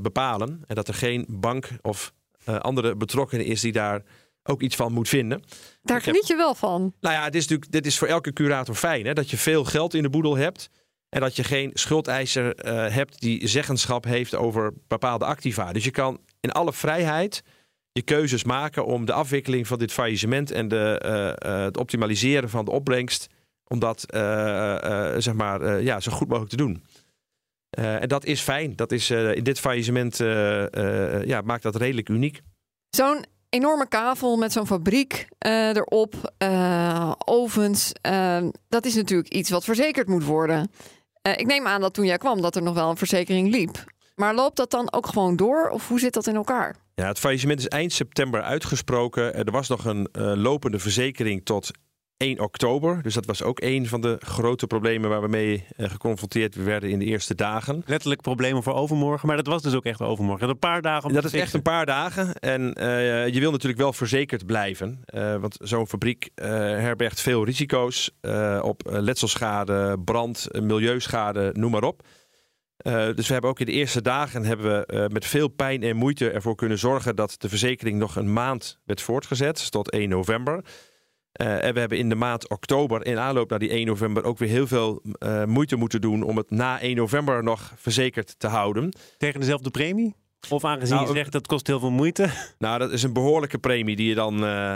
bepalen. 0.00 0.62
En 0.66 0.74
dat 0.74 0.88
er 0.88 0.94
geen 0.94 1.26
bank 1.28 1.68
of 1.82 2.12
andere 2.44 2.96
betrokkenen 2.96 3.46
is 3.46 3.60
die 3.60 3.72
daar 3.72 4.02
ook 4.44 4.62
iets 4.62 4.76
van 4.76 4.92
moet 4.92 5.08
vinden. 5.08 5.42
Daar 5.82 6.00
geniet 6.00 6.26
je 6.26 6.36
wel 6.36 6.54
van. 6.54 6.94
Nou 7.00 7.14
ja, 7.14 7.24
dit 7.24 7.34
is 7.34 7.40
natuurlijk 7.40 7.72
dit 7.72 7.86
is 7.86 7.98
voor 7.98 8.08
elke 8.08 8.32
curator 8.32 8.74
fijn. 8.74 9.06
Hè? 9.06 9.12
Dat 9.12 9.30
je 9.30 9.36
veel 9.36 9.64
geld 9.64 9.94
in 9.94 10.02
de 10.02 10.10
boedel 10.10 10.36
hebt. 10.36 10.70
En 11.08 11.20
dat 11.20 11.36
je 11.36 11.44
geen 11.44 11.70
schuldeiser 11.74 12.66
uh, 12.66 12.94
hebt 12.94 13.20
die 13.20 13.46
zeggenschap 13.46 14.04
heeft 14.04 14.34
over 14.34 14.72
bepaalde 14.88 15.24
activa. 15.24 15.72
Dus 15.72 15.84
je 15.84 15.90
kan 15.90 16.20
in 16.40 16.52
alle 16.52 16.72
vrijheid 16.72 17.42
je 17.92 18.02
keuzes 18.02 18.44
maken 18.44 18.86
om 18.86 19.04
de 19.04 19.12
afwikkeling 19.12 19.66
van 19.66 19.78
dit 19.78 19.92
faillissement 19.92 20.50
en 20.50 20.68
de, 20.68 21.02
uh, 21.46 21.64
het 21.64 21.76
optimaliseren 21.76 22.50
van 22.50 22.64
de 22.64 22.70
opbrengst, 22.70 23.26
om 23.64 23.78
dat 23.78 24.04
zeg 25.18 25.34
maar, 25.34 25.82
ja, 25.82 26.00
zo 26.00 26.12
goed 26.12 26.28
mogelijk 26.28 26.50
te 26.50 26.56
doen. 26.56 26.84
en 27.70 28.08
dat 28.08 28.24
is 28.24 28.40
fijn. 28.40 28.76
Dat 28.76 28.92
is 28.92 29.10
in 29.10 29.44
dit 29.44 29.60
faillissement 29.60 30.16
ja, 31.26 31.40
maakt 31.44 31.62
dat 31.62 31.76
redelijk 31.76 32.08
uniek. 32.08 32.42
Zo'n 32.90 33.24
enorme 33.54 33.88
kavel 33.88 34.36
met 34.36 34.52
zo'n 34.52 34.66
fabriek 34.66 35.26
erop, 35.38 36.34
ovens. 37.24 37.92
dat 38.68 38.84
is 38.84 38.94
natuurlijk 38.94 39.32
iets 39.32 39.50
wat 39.50 39.64
verzekerd 39.64 40.08
moet 40.08 40.24
worden. 40.24 40.70
ik 41.22 41.46
neem 41.46 41.66
aan 41.66 41.80
dat 41.80 41.94
toen 41.94 42.06
jij 42.06 42.18
kwam 42.18 42.40
dat 42.40 42.56
er 42.56 42.62
nog 42.62 42.74
wel 42.74 42.90
een 42.90 42.96
verzekering 42.96 43.50
liep. 43.50 43.84
Maar 44.14 44.34
loopt 44.34 44.56
dat 44.56 44.70
dan 44.70 44.92
ook 44.92 45.06
gewoon 45.06 45.36
door 45.36 45.68
of 45.68 45.88
hoe 45.88 45.98
zit 45.98 46.12
dat 46.12 46.26
in 46.26 46.34
elkaar? 46.34 46.76
Ja, 46.94 47.06
het 47.06 47.18
faillissement 47.18 47.58
is 47.58 47.68
eind 47.68 47.92
september 47.92 48.42
uitgesproken. 48.42 49.34
Er 49.34 49.52
was 49.52 49.68
nog 49.68 49.84
een 49.84 50.08
lopende 50.40 50.78
verzekering 50.78 51.44
tot 51.44 51.70
1 52.16 52.40
oktober. 52.40 53.02
Dus 53.02 53.14
dat 53.14 53.26
was 53.26 53.42
ook 53.42 53.60
een 53.60 53.88
van 53.88 54.00
de 54.00 54.16
grote 54.20 54.66
problemen 54.66 55.10
waar 55.10 55.22
we 55.22 55.28
mee 55.28 55.66
uh, 55.76 55.90
geconfronteerd 55.90 56.54
werden 56.54 56.90
in 56.90 56.98
de 56.98 57.04
eerste 57.04 57.34
dagen. 57.34 57.82
Letterlijk 57.86 58.20
problemen 58.20 58.62
voor 58.62 58.74
overmorgen, 58.74 59.28
maar 59.28 59.36
dat 59.36 59.46
was 59.46 59.62
dus 59.62 59.74
ook 59.74 59.84
echt 59.84 60.00
overmorgen. 60.00 60.48
Een 60.48 60.58
paar 60.58 60.82
dagen. 60.82 61.08
Om 61.08 61.14
dat 61.14 61.24
is 61.24 61.32
echt 61.32 61.54
een 61.54 61.62
paar 61.62 61.86
dagen. 61.86 62.34
En 62.34 62.60
uh, 62.80 63.28
je 63.28 63.40
wil 63.40 63.50
natuurlijk 63.50 63.80
wel 63.80 63.92
verzekerd 63.92 64.46
blijven. 64.46 65.00
want 65.40 65.56
zo'n 65.60 65.88
fabriek 65.88 66.30
herbergt 66.34 67.20
veel 67.20 67.44
risico's 67.44 68.10
op 68.60 68.82
letselschade, 68.84 69.98
brand, 70.04 70.48
milieuschade, 70.60 71.50
noem 71.52 71.70
maar 71.70 71.82
op. 71.82 72.02
Dus 73.14 73.26
we 73.26 73.32
hebben 73.32 73.50
ook 73.50 73.60
in 73.60 73.66
de 73.66 73.72
eerste 73.72 74.02
dagen 74.02 74.44
hebben 74.44 74.86
we 74.86 75.08
met 75.12 75.24
veel 75.24 75.48
pijn 75.48 75.82
en 75.82 75.96
moeite 75.96 76.30
ervoor 76.30 76.54
kunnen 76.54 76.78
zorgen 76.78 77.16
dat 77.16 77.34
de 77.38 77.48
verzekering 77.48 77.98
nog 77.98 78.16
een 78.16 78.32
maand 78.32 78.78
werd 78.84 79.00
voortgezet, 79.00 79.56
dus 79.56 79.70
tot 79.70 79.90
1 79.90 80.08
november. 80.08 80.64
Uh, 81.40 81.64
en 81.64 81.74
we 81.74 81.80
hebben 81.80 81.98
in 81.98 82.08
de 82.08 82.14
maand 82.14 82.48
oktober, 82.48 83.06
in 83.06 83.18
aanloop 83.18 83.50
naar 83.50 83.58
die 83.58 83.70
1 83.70 83.86
november, 83.86 84.24
ook 84.24 84.38
weer 84.38 84.48
heel 84.48 84.66
veel 84.66 85.02
moeite 85.46 85.76
moeten 85.76 86.00
doen 86.00 86.22
om 86.22 86.36
het 86.36 86.50
na 86.50 86.80
1 86.80 86.96
november 86.96 87.42
nog 87.42 87.72
verzekerd 87.76 88.34
te 88.38 88.46
houden. 88.46 88.92
Tegen 89.16 89.40
dezelfde 89.40 89.70
premie? 89.70 90.14
Of 90.48 90.64
aangezien 90.64 90.96
nou, 90.96 91.08
je 91.08 91.14
zegt 91.14 91.32
dat 91.32 91.46
kost 91.46 91.66
heel 91.66 91.80
veel 91.80 91.90
moeite? 91.90 92.28
Nou, 92.58 92.78
dat 92.78 92.90
is 92.90 93.02
een 93.02 93.12
behoorlijke 93.12 93.58
premie 93.58 93.96
die 93.96 94.08
je 94.08 94.14
dan 94.14 94.34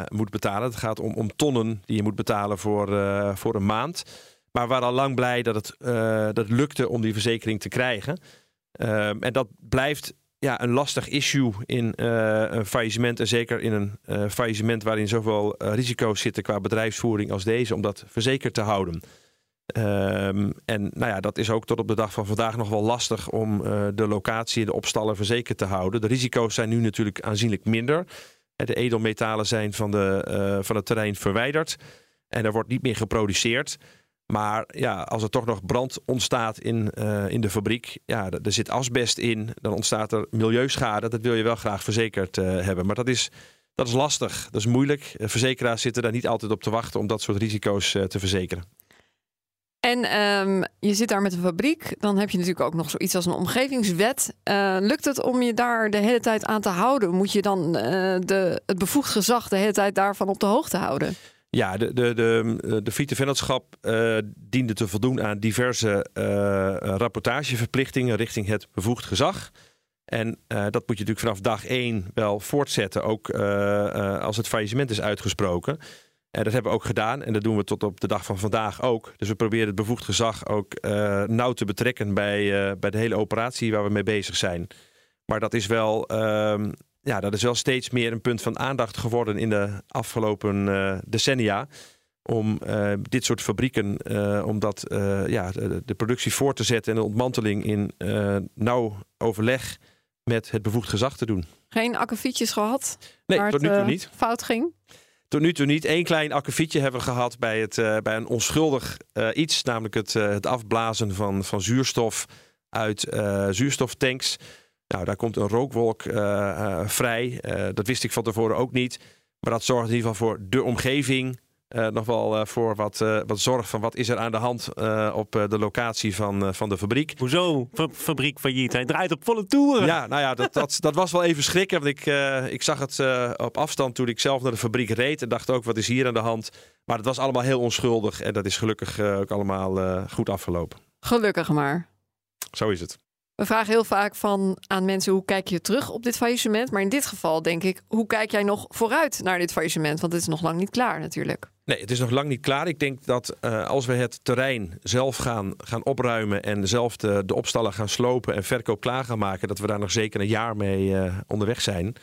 moet 0.09 0.30
betalen. 0.30 0.68
Het 0.68 0.76
gaat 0.76 1.00
om, 1.00 1.14
om 1.14 1.36
tonnen 1.36 1.82
die 1.84 1.96
je 1.96 2.02
moet 2.02 2.14
betalen 2.14 2.59
voor, 2.59 2.86
voor 3.36 3.54
een 3.54 3.66
maand. 3.66 4.02
Maar 4.52 4.62
we 4.62 4.68
waren 4.68 4.88
al 4.88 4.94
lang 4.94 5.14
blij 5.14 5.42
dat 5.42 5.54
het, 5.54 5.76
dat 6.34 6.48
lukte 6.48 6.88
om 6.88 7.00
die 7.00 7.12
verzekering 7.12 7.61
te 7.61 7.68
krijgen. 7.68 8.18
Uh, 8.78 9.09
en 9.09 9.32
dat 9.32 9.48
blijft 9.59 10.14
ja, 10.39 10.62
een 10.62 10.70
lastig 10.70 11.09
issue 11.09 11.53
in 11.64 11.95
uh, 11.97 12.45
een 12.49 12.66
faillissement. 12.66 13.20
En 13.20 13.26
zeker 13.26 13.61
in 13.61 13.72
een 13.72 13.99
uh, 14.07 14.28
faillissement 14.28 14.82
waarin 14.82 15.09
zoveel 15.09 15.55
risico's 15.59 16.20
zitten 16.20 16.43
qua 16.43 16.61
bedrijfsvoering 16.61 17.30
als 17.30 17.45
deze, 17.45 17.74
om 17.74 17.80
dat 17.80 18.05
verzekerd 18.07 18.55
te 18.55 18.61
houden. 18.61 19.03
Um, 19.76 20.53
en 20.64 20.91
nou 20.95 21.12
ja, 21.12 21.20
dat 21.20 21.39
is 21.39 21.51
ook 21.51 21.66
tot 21.66 21.78
op 21.78 21.89
de 21.89 21.95
dag 21.95 22.12
van 22.12 22.26
vandaag 22.26 22.57
nog 22.57 22.68
wel 22.68 22.82
lastig 22.82 23.30
om 23.30 23.62
de 23.95 24.07
locatie 24.09 24.61
en 24.61 24.66
de 24.66 24.74
opstallen 24.74 25.16
verzekerd 25.16 25.59
te 25.59 25.64
houden. 25.64 26.01
De 26.01 26.07
risico's 26.07 26.55
zijn 26.55 26.68
nu 26.68 26.76
natuurlijk 26.76 27.20
aanzienlijk 27.20 27.64
minder. 27.64 28.05
De 28.57 28.74
edelmetalen 28.74 29.47
zijn 29.47 29.72
van, 29.72 29.91
de, 29.91 30.59
van 30.62 30.76
het 30.76 30.86
terrein 30.86 31.14
verwijderd. 31.14 31.76
En 32.28 32.45
er 32.45 32.53
wordt 32.53 32.68
niet 32.68 32.82
meer 32.82 32.97
geproduceerd. 32.97 33.78
Maar 34.32 34.64
ja, 34.66 35.02
als 35.02 35.22
er 35.22 35.30
toch 35.30 35.46
nog 35.46 35.64
brand 35.64 35.98
ontstaat 36.04 36.58
in, 36.58 36.92
uh, 36.98 37.28
in 37.28 37.40
de 37.40 37.50
fabriek, 37.50 37.98
ja, 38.04 38.30
er 38.30 38.52
zit 38.52 38.70
asbest 38.70 39.18
in, 39.18 39.50
dan 39.54 39.72
ontstaat 39.72 40.12
er 40.12 40.26
milieuschade. 40.30 41.08
Dat 41.08 41.22
wil 41.22 41.34
je 41.34 41.42
wel 41.42 41.56
graag 41.56 41.82
verzekerd 41.82 42.36
uh, 42.36 42.44
hebben. 42.60 42.86
Maar 42.86 42.94
dat 42.94 43.08
is, 43.08 43.30
dat 43.74 43.86
is 43.86 43.92
lastig, 43.92 44.48
dat 44.50 44.60
is 44.60 44.66
moeilijk. 44.66 45.14
Verzekeraars 45.18 45.82
zitten 45.82 46.02
daar 46.02 46.12
niet 46.12 46.26
altijd 46.26 46.52
op 46.52 46.62
te 46.62 46.70
wachten 46.70 47.00
om 47.00 47.06
dat 47.06 47.22
soort 47.22 47.38
risico's 47.38 47.90
te 47.90 48.18
verzekeren. 48.18 48.64
En 49.80 50.20
um, 50.20 50.64
je 50.78 50.94
zit 50.94 51.08
daar 51.08 51.22
met 51.22 51.32
een 51.32 51.42
fabriek, 51.42 51.94
dan 51.98 52.18
heb 52.18 52.30
je 52.30 52.38
natuurlijk 52.38 52.66
ook 52.66 52.74
nog 52.74 52.90
zoiets 52.90 53.14
als 53.14 53.26
een 53.26 53.32
omgevingswet. 53.32 54.34
lukt 54.80 55.04
het 55.04 55.22
om 55.22 55.42
je 55.42 55.54
daar 55.54 55.90
de 55.90 55.96
hele 55.96 56.20
tijd 56.20 56.44
aan 56.44 56.60
te 56.60 56.68
houden? 56.68 57.14
Moet 57.14 57.32
je 57.32 57.42
dan 57.42 57.72
de, 57.72 58.62
het 58.66 58.78
bevoegd 58.78 59.10
gezag 59.10 59.48
de 59.48 59.56
hele 59.56 59.72
tijd 59.72 59.94
daarvan 59.94 60.28
op 60.28 60.40
de 60.40 60.46
hoogte 60.46 60.76
houden? 60.76 61.16
Ja, 61.51 61.76
de, 61.76 61.92
de, 61.92 62.14
de, 62.14 62.80
de 62.82 62.92
Friete 62.92 63.14
Vennootschap 63.14 63.76
uh, 63.82 64.18
diende 64.36 64.72
te 64.72 64.88
voldoen 64.88 65.22
aan 65.22 65.38
diverse 65.38 66.07
uh, 66.14 66.76
rapportageverplichtingen 66.76 68.16
richting 68.16 68.46
het 68.46 68.68
bevoegd 68.72 69.05
gezag. 69.05 69.51
En 70.05 70.38
dat 70.46 70.72
moet 70.72 70.99
je 70.99 71.05
natuurlijk 71.05 71.18
vanaf 71.18 71.40
dag 71.40 71.66
één 71.66 72.11
wel 72.14 72.40
voortzetten, 72.40 73.03
ook 73.03 73.30
als 74.20 74.36
het 74.36 74.49
faillissement 74.49 74.90
is 74.90 75.01
uitgesproken. 75.01 75.78
En 76.30 76.44
dat 76.44 76.53
hebben 76.53 76.72
we 76.72 76.78
ook 76.78 76.84
gedaan 76.84 77.22
en 77.22 77.32
dat 77.32 77.42
doen 77.42 77.57
we 77.57 77.64
tot 77.64 77.82
op 77.82 78.01
de 78.01 78.07
dag 78.07 78.24
van 78.24 78.38
vandaag 78.38 78.82
ook. 78.82 79.12
Dus 79.16 79.28
we 79.28 79.34
proberen 79.34 79.66
het 79.66 79.74
bevoegd 79.74 80.05
gezag 80.05 80.46
ook 80.46 80.80
nauw 81.26 81.53
te 81.53 81.64
betrekken 81.64 82.14
bij, 82.14 82.78
bij 82.78 82.90
de 82.90 82.99
hele 82.99 83.16
operatie 83.16 83.72
waar 83.72 83.84
we 83.84 83.90
mee 83.90 84.03
bezig 84.03 84.36
zijn. 84.36 84.66
Maar 85.24 85.40
dat 85.40 85.55
is 85.55 85.66
wel 85.66 86.07
ehm, 86.07 86.70
ja, 87.03 87.20
dat 87.20 87.34
is 87.34 87.42
wel 87.42 87.55
steeds 87.55 87.90
meer 87.90 88.12
een 88.12 88.20
punt 88.20 88.42
van 88.42 88.59
aandacht 88.59 88.96
geworden 88.96 89.38
in 89.38 89.51
de 89.51 89.82
afgelopen 89.88 90.66
uh, 90.66 90.99
decennia. 91.07 91.68
Om 92.22 92.59
uh, 92.66 92.92
dit 93.03 93.24
soort 93.24 93.40
fabrieken, 93.40 93.96
uh, 94.03 94.46
om 94.46 94.59
dat, 94.59 94.84
ja, 95.26 95.51
de, 95.51 95.82
de, 95.84 95.94
productie 95.94 96.34
voor 96.34 96.55
te 96.55 96.62
zetten 96.64 96.92
en 96.92 96.99
de 96.99 97.05
ontmanteling 97.05 97.64
in 97.64 97.92
nauw 98.55 98.96
overleg 99.18 99.78
met 100.24 100.51
het 100.51 100.62
bevoegd 100.62 100.88
gezag 100.88 101.16
te 101.16 101.26
doen. 101.26 101.44
Geen 101.68 101.96
akkefietjes 101.96 102.53
gehad? 102.53 102.99
Nee, 103.26 103.51
tot 103.51 103.61
nu 103.61 103.68
toe 103.68 103.84
niet. 103.84 104.11
Fout 104.16 104.42
ging? 104.42 104.74
Tot 105.28 105.40
nu 105.40 105.53
toe 105.53 105.66
niet. 105.66 105.84
Eén 105.84 106.05
klein 106.05 106.32
akkefietje 106.32 106.80
hebben 106.80 107.01
we 107.01 107.07
gehad 107.07 107.38
bij, 107.38 107.61
het, 107.61 107.74
bij 108.03 108.16
een 108.16 108.26
onschuldig 108.26 108.96
iets, 109.32 109.62
namelijk 109.62 109.94
het, 109.94 110.12
het 110.12 110.46
afblazen 110.46 111.14
van, 111.14 111.44
van 111.44 111.62
zuurstof 111.62 112.26
uit 112.68 113.07
zuurstoftanks. 113.51 114.36
Nou, 114.89 115.05
daar 115.05 115.16
komt 115.16 115.36
een 115.36 115.49
rookwolk 115.49 116.03
eh, 116.03 116.80
eh, 116.80 116.89
vrij. 116.89 117.41
Eh, 117.41 117.68
dat 117.74 117.86
wist 117.86 118.05
ik 118.05 118.12
van 118.12 118.22
tevoren 118.22 118.57
ook 118.57 118.72
niet. 118.72 118.99
Maar 119.41 119.53
dat 119.53 119.62
zorgt 119.62 119.89
in 119.89 119.95
ieder 119.95 120.11
geval 120.11 120.28
voor 120.28 120.39
de 120.41 120.62
omgeving. 120.62 121.41
nog 121.68 122.07
wel 122.07 122.47
voor 122.47 122.74
wat, 122.74 122.99
wat 123.26 123.39
zorg 123.39 123.68
van 123.68 123.80
wat 123.80 123.97
is 123.97 124.09
er 124.09 124.16
aan 124.16 124.30
de 124.30 124.36
hand 124.36 124.68
op 125.14 125.32
de 125.49 125.59
locatie 125.59 126.14
van, 126.14 126.55
van 126.55 126.68
de 126.68 126.78
fabriek. 126.78 127.14
Hoezo 127.18 127.68
fabriek 127.93 128.39
failliet? 128.39 128.72
Hij 128.72 128.84
draait 128.84 129.12
op 129.12 129.24
volle 129.24 129.47
toeren. 129.47 129.86
Ja, 129.86 130.07
nou 130.07 130.20
ja, 130.20 130.34
dat, 130.34 130.53
dat, 130.53 130.76
dat 130.80 130.95
was 130.95 131.12
wel 131.12 131.22
even 131.22 131.43
schrikken. 131.43 131.82
Want 131.82 131.99
ik, 131.99 132.07
ik 132.53 132.62
zag 132.62 132.78
het 132.78 132.99
op 133.36 133.57
afstand 133.57 133.95
toen 133.95 134.09
ik 134.09 134.20
zelf 134.20 134.43
naar 134.43 134.51
de 134.51 134.59
fabriek 134.59 134.91
reed. 134.91 135.22
En 135.22 135.28
dacht 135.28 135.51
ook, 135.51 135.64
wat 135.64 135.76
is 135.76 135.86
hier 135.86 136.07
aan 136.07 136.14
de 136.14 136.20
hand? 136.20 136.51
Maar 136.84 136.97
het 136.97 137.07
was 137.07 137.18
allemaal 137.18 137.43
heel 137.43 137.61
onschuldig. 137.61 138.20
En 138.20 138.32
dat 138.32 138.47
is 138.47 138.57
gelukkig 138.57 139.01
ook 139.01 139.30
allemaal 139.30 140.07
goed 140.09 140.28
afgelopen. 140.28 140.78
Gelukkig 141.01 141.49
maar. 141.49 141.89
Zo 142.53 142.68
is 142.68 142.80
het. 142.80 142.99
We 143.39 143.47
vragen 143.47 143.72
heel 143.72 143.84
vaak 143.84 144.14
van 144.14 144.59
aan 144.66 144.84
mensen 144.84 145.12
hoe 145.12 145.24
kijk 145.24 145.49
je 145.49 145.61
terug 145.61 145.91
op 145.91 146.03
dit 146.03 146.16
faillissement. 146.16 146.70
Maar 146.70 146.82
in 146.82 146.89
dit 146.89 147.07
geval 147.07 147.43
denk 147.43 147.62
ik, 147.62 147.80
hoe 147.89 148.07
kijk 148.07 148.30
jij 148.30 148.43
nog 148.43 148.66
vooruit 148.68 149.20
naar 149.22 149.39
dit 149.39 149.53
faillissement? 149.53 150.01
Want 150.01 150.12
het 150.12 150.22
is 150.22 150.28
nog 150.28 150.43
lang 150.43 150.59
niet 150.59 150.70
klaar 150.70 151.01
natuurlijk. 151.01 151.51
Nee, 151.64 151.80
het 151.80 151.91
is 151.91 151.99
nog 151.99 152.11
lang 152.11 152.28
niet 152.28 152.41
klaar. 152.41 152.68
Ik 152.68 152.78
denk 152.78 153.05
dat 153.05 153.36
uh, 153.41 153.66
als 153.66 153.86
we 153.86 153.93
het 153.93 154.24
terrein 154.24 154.78
zelf 154.82 155.16
gaan, 155.16 155.55
gaan 155.57 155.84
opruimen 155.84 156.43
en 156.43 156.68
zelf 156.68 156.97
de, 156.97 157.22
de 157.26 157.34
opstallen 157.34 157.72
gaan 157.72 157.89
slopen 157.89 158.34
en 158.34 158.45
verkoop 158.45 158.80
klaar 158.80 159.05
gaan 159.05 159.18
maken, 159.18 159.49
dat 159.49 159.59
we 159.59 159.66
daar 159.66 159.78
nog 159.78 159.91
zeker 159.91 160.20
een 160.20 160.26
jaar 160.26 160.57
mee 160.57 160.89
uh, 160.89 161.18
onderweg 161.26 161.61
zijn. 161.61 161.95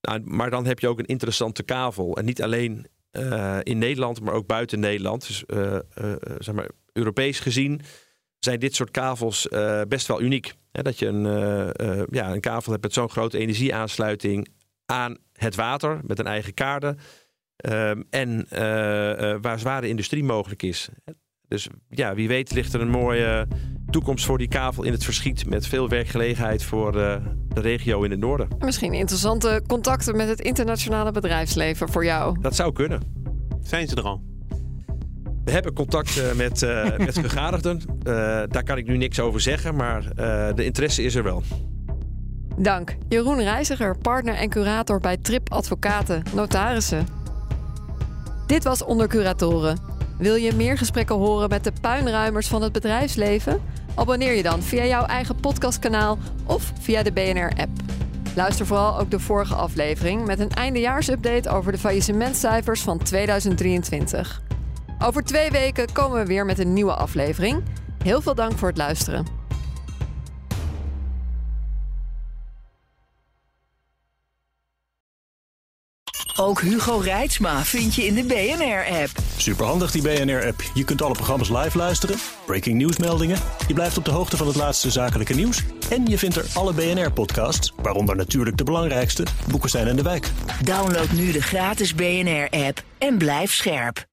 Nou, 0.00 0.20
maar 0.24 0.50
dan 0.50 0.66
heb 0.66 0.78
je 0.78 0.88
ook 0.88 0.98
een 0.98 1.06
interessante 1.06 1.62
kavel. 1.62 2.16
En 2.16 2.24
niet 2.24 2.42
alleen 2.42 2.86
uh, 3.12 3.58
in 3.62 3.78
Nederland, 3.78 4.20
maar 4.20 4.34
ook 4.34 4.46
buiten 4.46 4.80
Nederland. 4.80 5.26
Dus 5.26 5.44
zeg 6.38 6.54
maar, 6.54 6.70
Europees 6.92 7.40
gezien 7.40 7.80
zijn 8.40 8.58
dit 8.58 8.74
soort 8.74 8.90
kavels 8.90 9.46
uh, 9.50 9.80
best 9.88 10.06
wel 10.06 10.20
uniek. 10.20 10.54
dat 10.72 10.98
je 10.98 11.06
een, 11.06 11.24
uh, 11.24 11.96
uh, 11.96 12.02
ja, 12.10 12.32
een 12.32 12.40
kavel 12.40 12.72
hebt 12.72 12.84
met 12.84 12.92
zo'n 12.92 13.10
grote 13.10 13.38
energieaansluiting 13.38 14.48
aan 14.86 15.16
het 15.32 15.54
water 15.54 16.00
met 16.02 16.18
een 16.18 16.26
eigen 16.26 16.54
kaarde. 16.54 16.96
Ehm, 17.56 18.02
en 18.10 18.46
waar 19.40 19.58
zware 19.58 19.88
industrie 19.88 20.24
mogelijk 20.24 20.62
is. 20.62 20.88
Dus 21.48 21.68
ja, 21.88 22.14
wie 22.14 22.28
weet 22.28 22.52
ligt 22.52 22.72
er 22.72 22.80
een 22.80 22.90
mooie 22.90 23.46
toekomst 23.90 24.24
voor 24.24 24.38
die 24.38 24.48
kavel 24.48 24.82
in 24.82 24.92
het 24.92 25.04
verschiet. 25.04 25.46
Met 25.46 25.66
veel 25.66 25.88
werkgelegenheid 25.88 26.62
voor 26.62 26.92
de 26.92 27.60
regio 27.60 28.02
in 28.02 28.10
het 28.10 28.20
noorden. 28.20 28.48
Misschien 28.58 28.92
interessante 28.92 29.62
contacten 29.66 30.16
met 30.16 30.28
het 30.28 30.40
internationale 30.40 31.12
bedrijfsleven 31.12 31.88
voor 31.88 32.04
jou. 32.04 32.40
Dat 32.40 32.56
zou 32.56 32.72
kunnen. 32.72 33.00
Zijn 33.62 33.88
ze 33.88 33.96
er 33.96 34.02
al? 34.02 34.29
We 35.50 35.56
hebben 35.56 35.74
contact 35.74 36.36
met, 36.36 36.62
uh, 36.62 36.96
met 37.06 37.18
gegadigden. 37.18 37.82
Uh, 37.86 38.12
daar 38.48 38.62
kan 38.64 38.76
ik 38.76 38.86
nu 38.86 38.96
niks 38.96 39.20
over 39.20 39.40
zeggen, 39.40 39.74
maar 39.74 40.02
uh, 40.02 40.46
de 40.54 40.64
interesse 40.64 41.02
is 41.02 41.14
er 41.14 41.22
wel. 41.22 41.42
Dank. 42.56 42.96
Jeroen 43.08 43.42
Reiziger, 43.42 43.98
partner 43.98 44.34
en 44.34 44.48
curator 44.48 45.00
bij 45.00 45.16
Trip 45.16 45.52
Advocaten, 45.52 46.22
notarissen. 46.34 47.06
Dit 48.46 48.64
was 48.64 48.84
Onder 48.84 49.08
Curatoren. 49.08 49.78
Wil 50.18 50.34
je 50.34 50.54
meer 50.54 50.78
gesprekken 50.78 51.16
horen 51.16 51.48
met 51.48 51.64
de 51.64 51.72
puinruimers 51.80 52.46
van 52.46 52.62
het 52.62 52.72
bedrijfsleven? 52.72 53.60
Abonneer 53.94 54.34
je 54.34 54.42
dan 54.42 54.62
via 54.62 54.84
jouw 54.84 55.04
eigen 55.04 55.36
podcastkanaal 55.36 56.18
of 56.46 56.72
via 56.80 57.02
de 57.02 57.12
BNR-app. 57.12 57.70
Luister 58.34 58.66
vooral 58.66 58.98
ook 58.98 59.10
de 59.10 59.20
vorige 59.20 59.54
aflevering 59.54 60.26
met 60.26 60.38
een 60.38 60.50
eindejaarsupdate 60.50 61.48
over 61.48 61.72
de 61.72 61.78
faillissementcijfers 61.78 62.80
van 62.80 62.98
2023. 62.98 64.48
Over 65.02 65.22
twee 65.22 65.50
weken 65.50 65.92
komen 65.92 66.18
we 66.18 66.26
weer 66.26 66.46
met 66.46 66.58
een 66.58 66.72
nieuwe 66.72 66.94
aflevering. 66.94 67.62
Heel 68.02 68.20
veel 68.20 68.34
dank 68.34 68.58
voor 68.58 68.68
het 68.68 68.76
luisteren. 68.76 69.38
Ook 76.36 76.60
Hugo 76.60 76.96
Reitsma 76.96 77.64
vind 77.64 77.94
je 77.94 78.06
in 78.06 78.14
de 78.14 78.24
BNR-app. 78.24 79.10
Superhandig 79.36 79.90
die 79.90 80.02
BNR-app. 80.02 80.62
Je 80.74 80.84
kunt 80.84 81.02
alle 81.02 81.14
programma's 81.14 81.48
live 81.48 81.78
luisteren, 81.78 82.16
breaking 82.46 82.76
nieuwsmeldingen. 82.76 83.38
Je 83.68 83.74
blijft 83.74 83.98
op 83.98 84.04
de 84.04 84.10
hoogte 84.10 84.36
van 84.36 84.46
het 84.46 84.56
laatste 84.56 84.90
zakelijke 84.90 85.34
nieuws. 85.34 85.62
En 85.90 86.06
je 86.06 86.18
vindt 86.18 86.36
er 86.36 86.46
alle 86.54 86.72
BNR-podcasts, 86.72 87.72
waaronder 87.82 88.16
natuurlijk 88.16 88.56
de 88.56 88.64
belangrijkste, 88.64 89.26
Boeken 89.48 89.70
zijn 89.70 89.86
in 89.86 89.96
de 89.96 90.02
wijk. 90.02 90.30
Download 90.64 91.10
nu 91.10 91.32
de 91.32 91.42
gratis 91.42 91.94
BNR-app 91.94 92.82
en 92.98 93.18
blijf 93.18 93.52
scherp. 93.52 94.08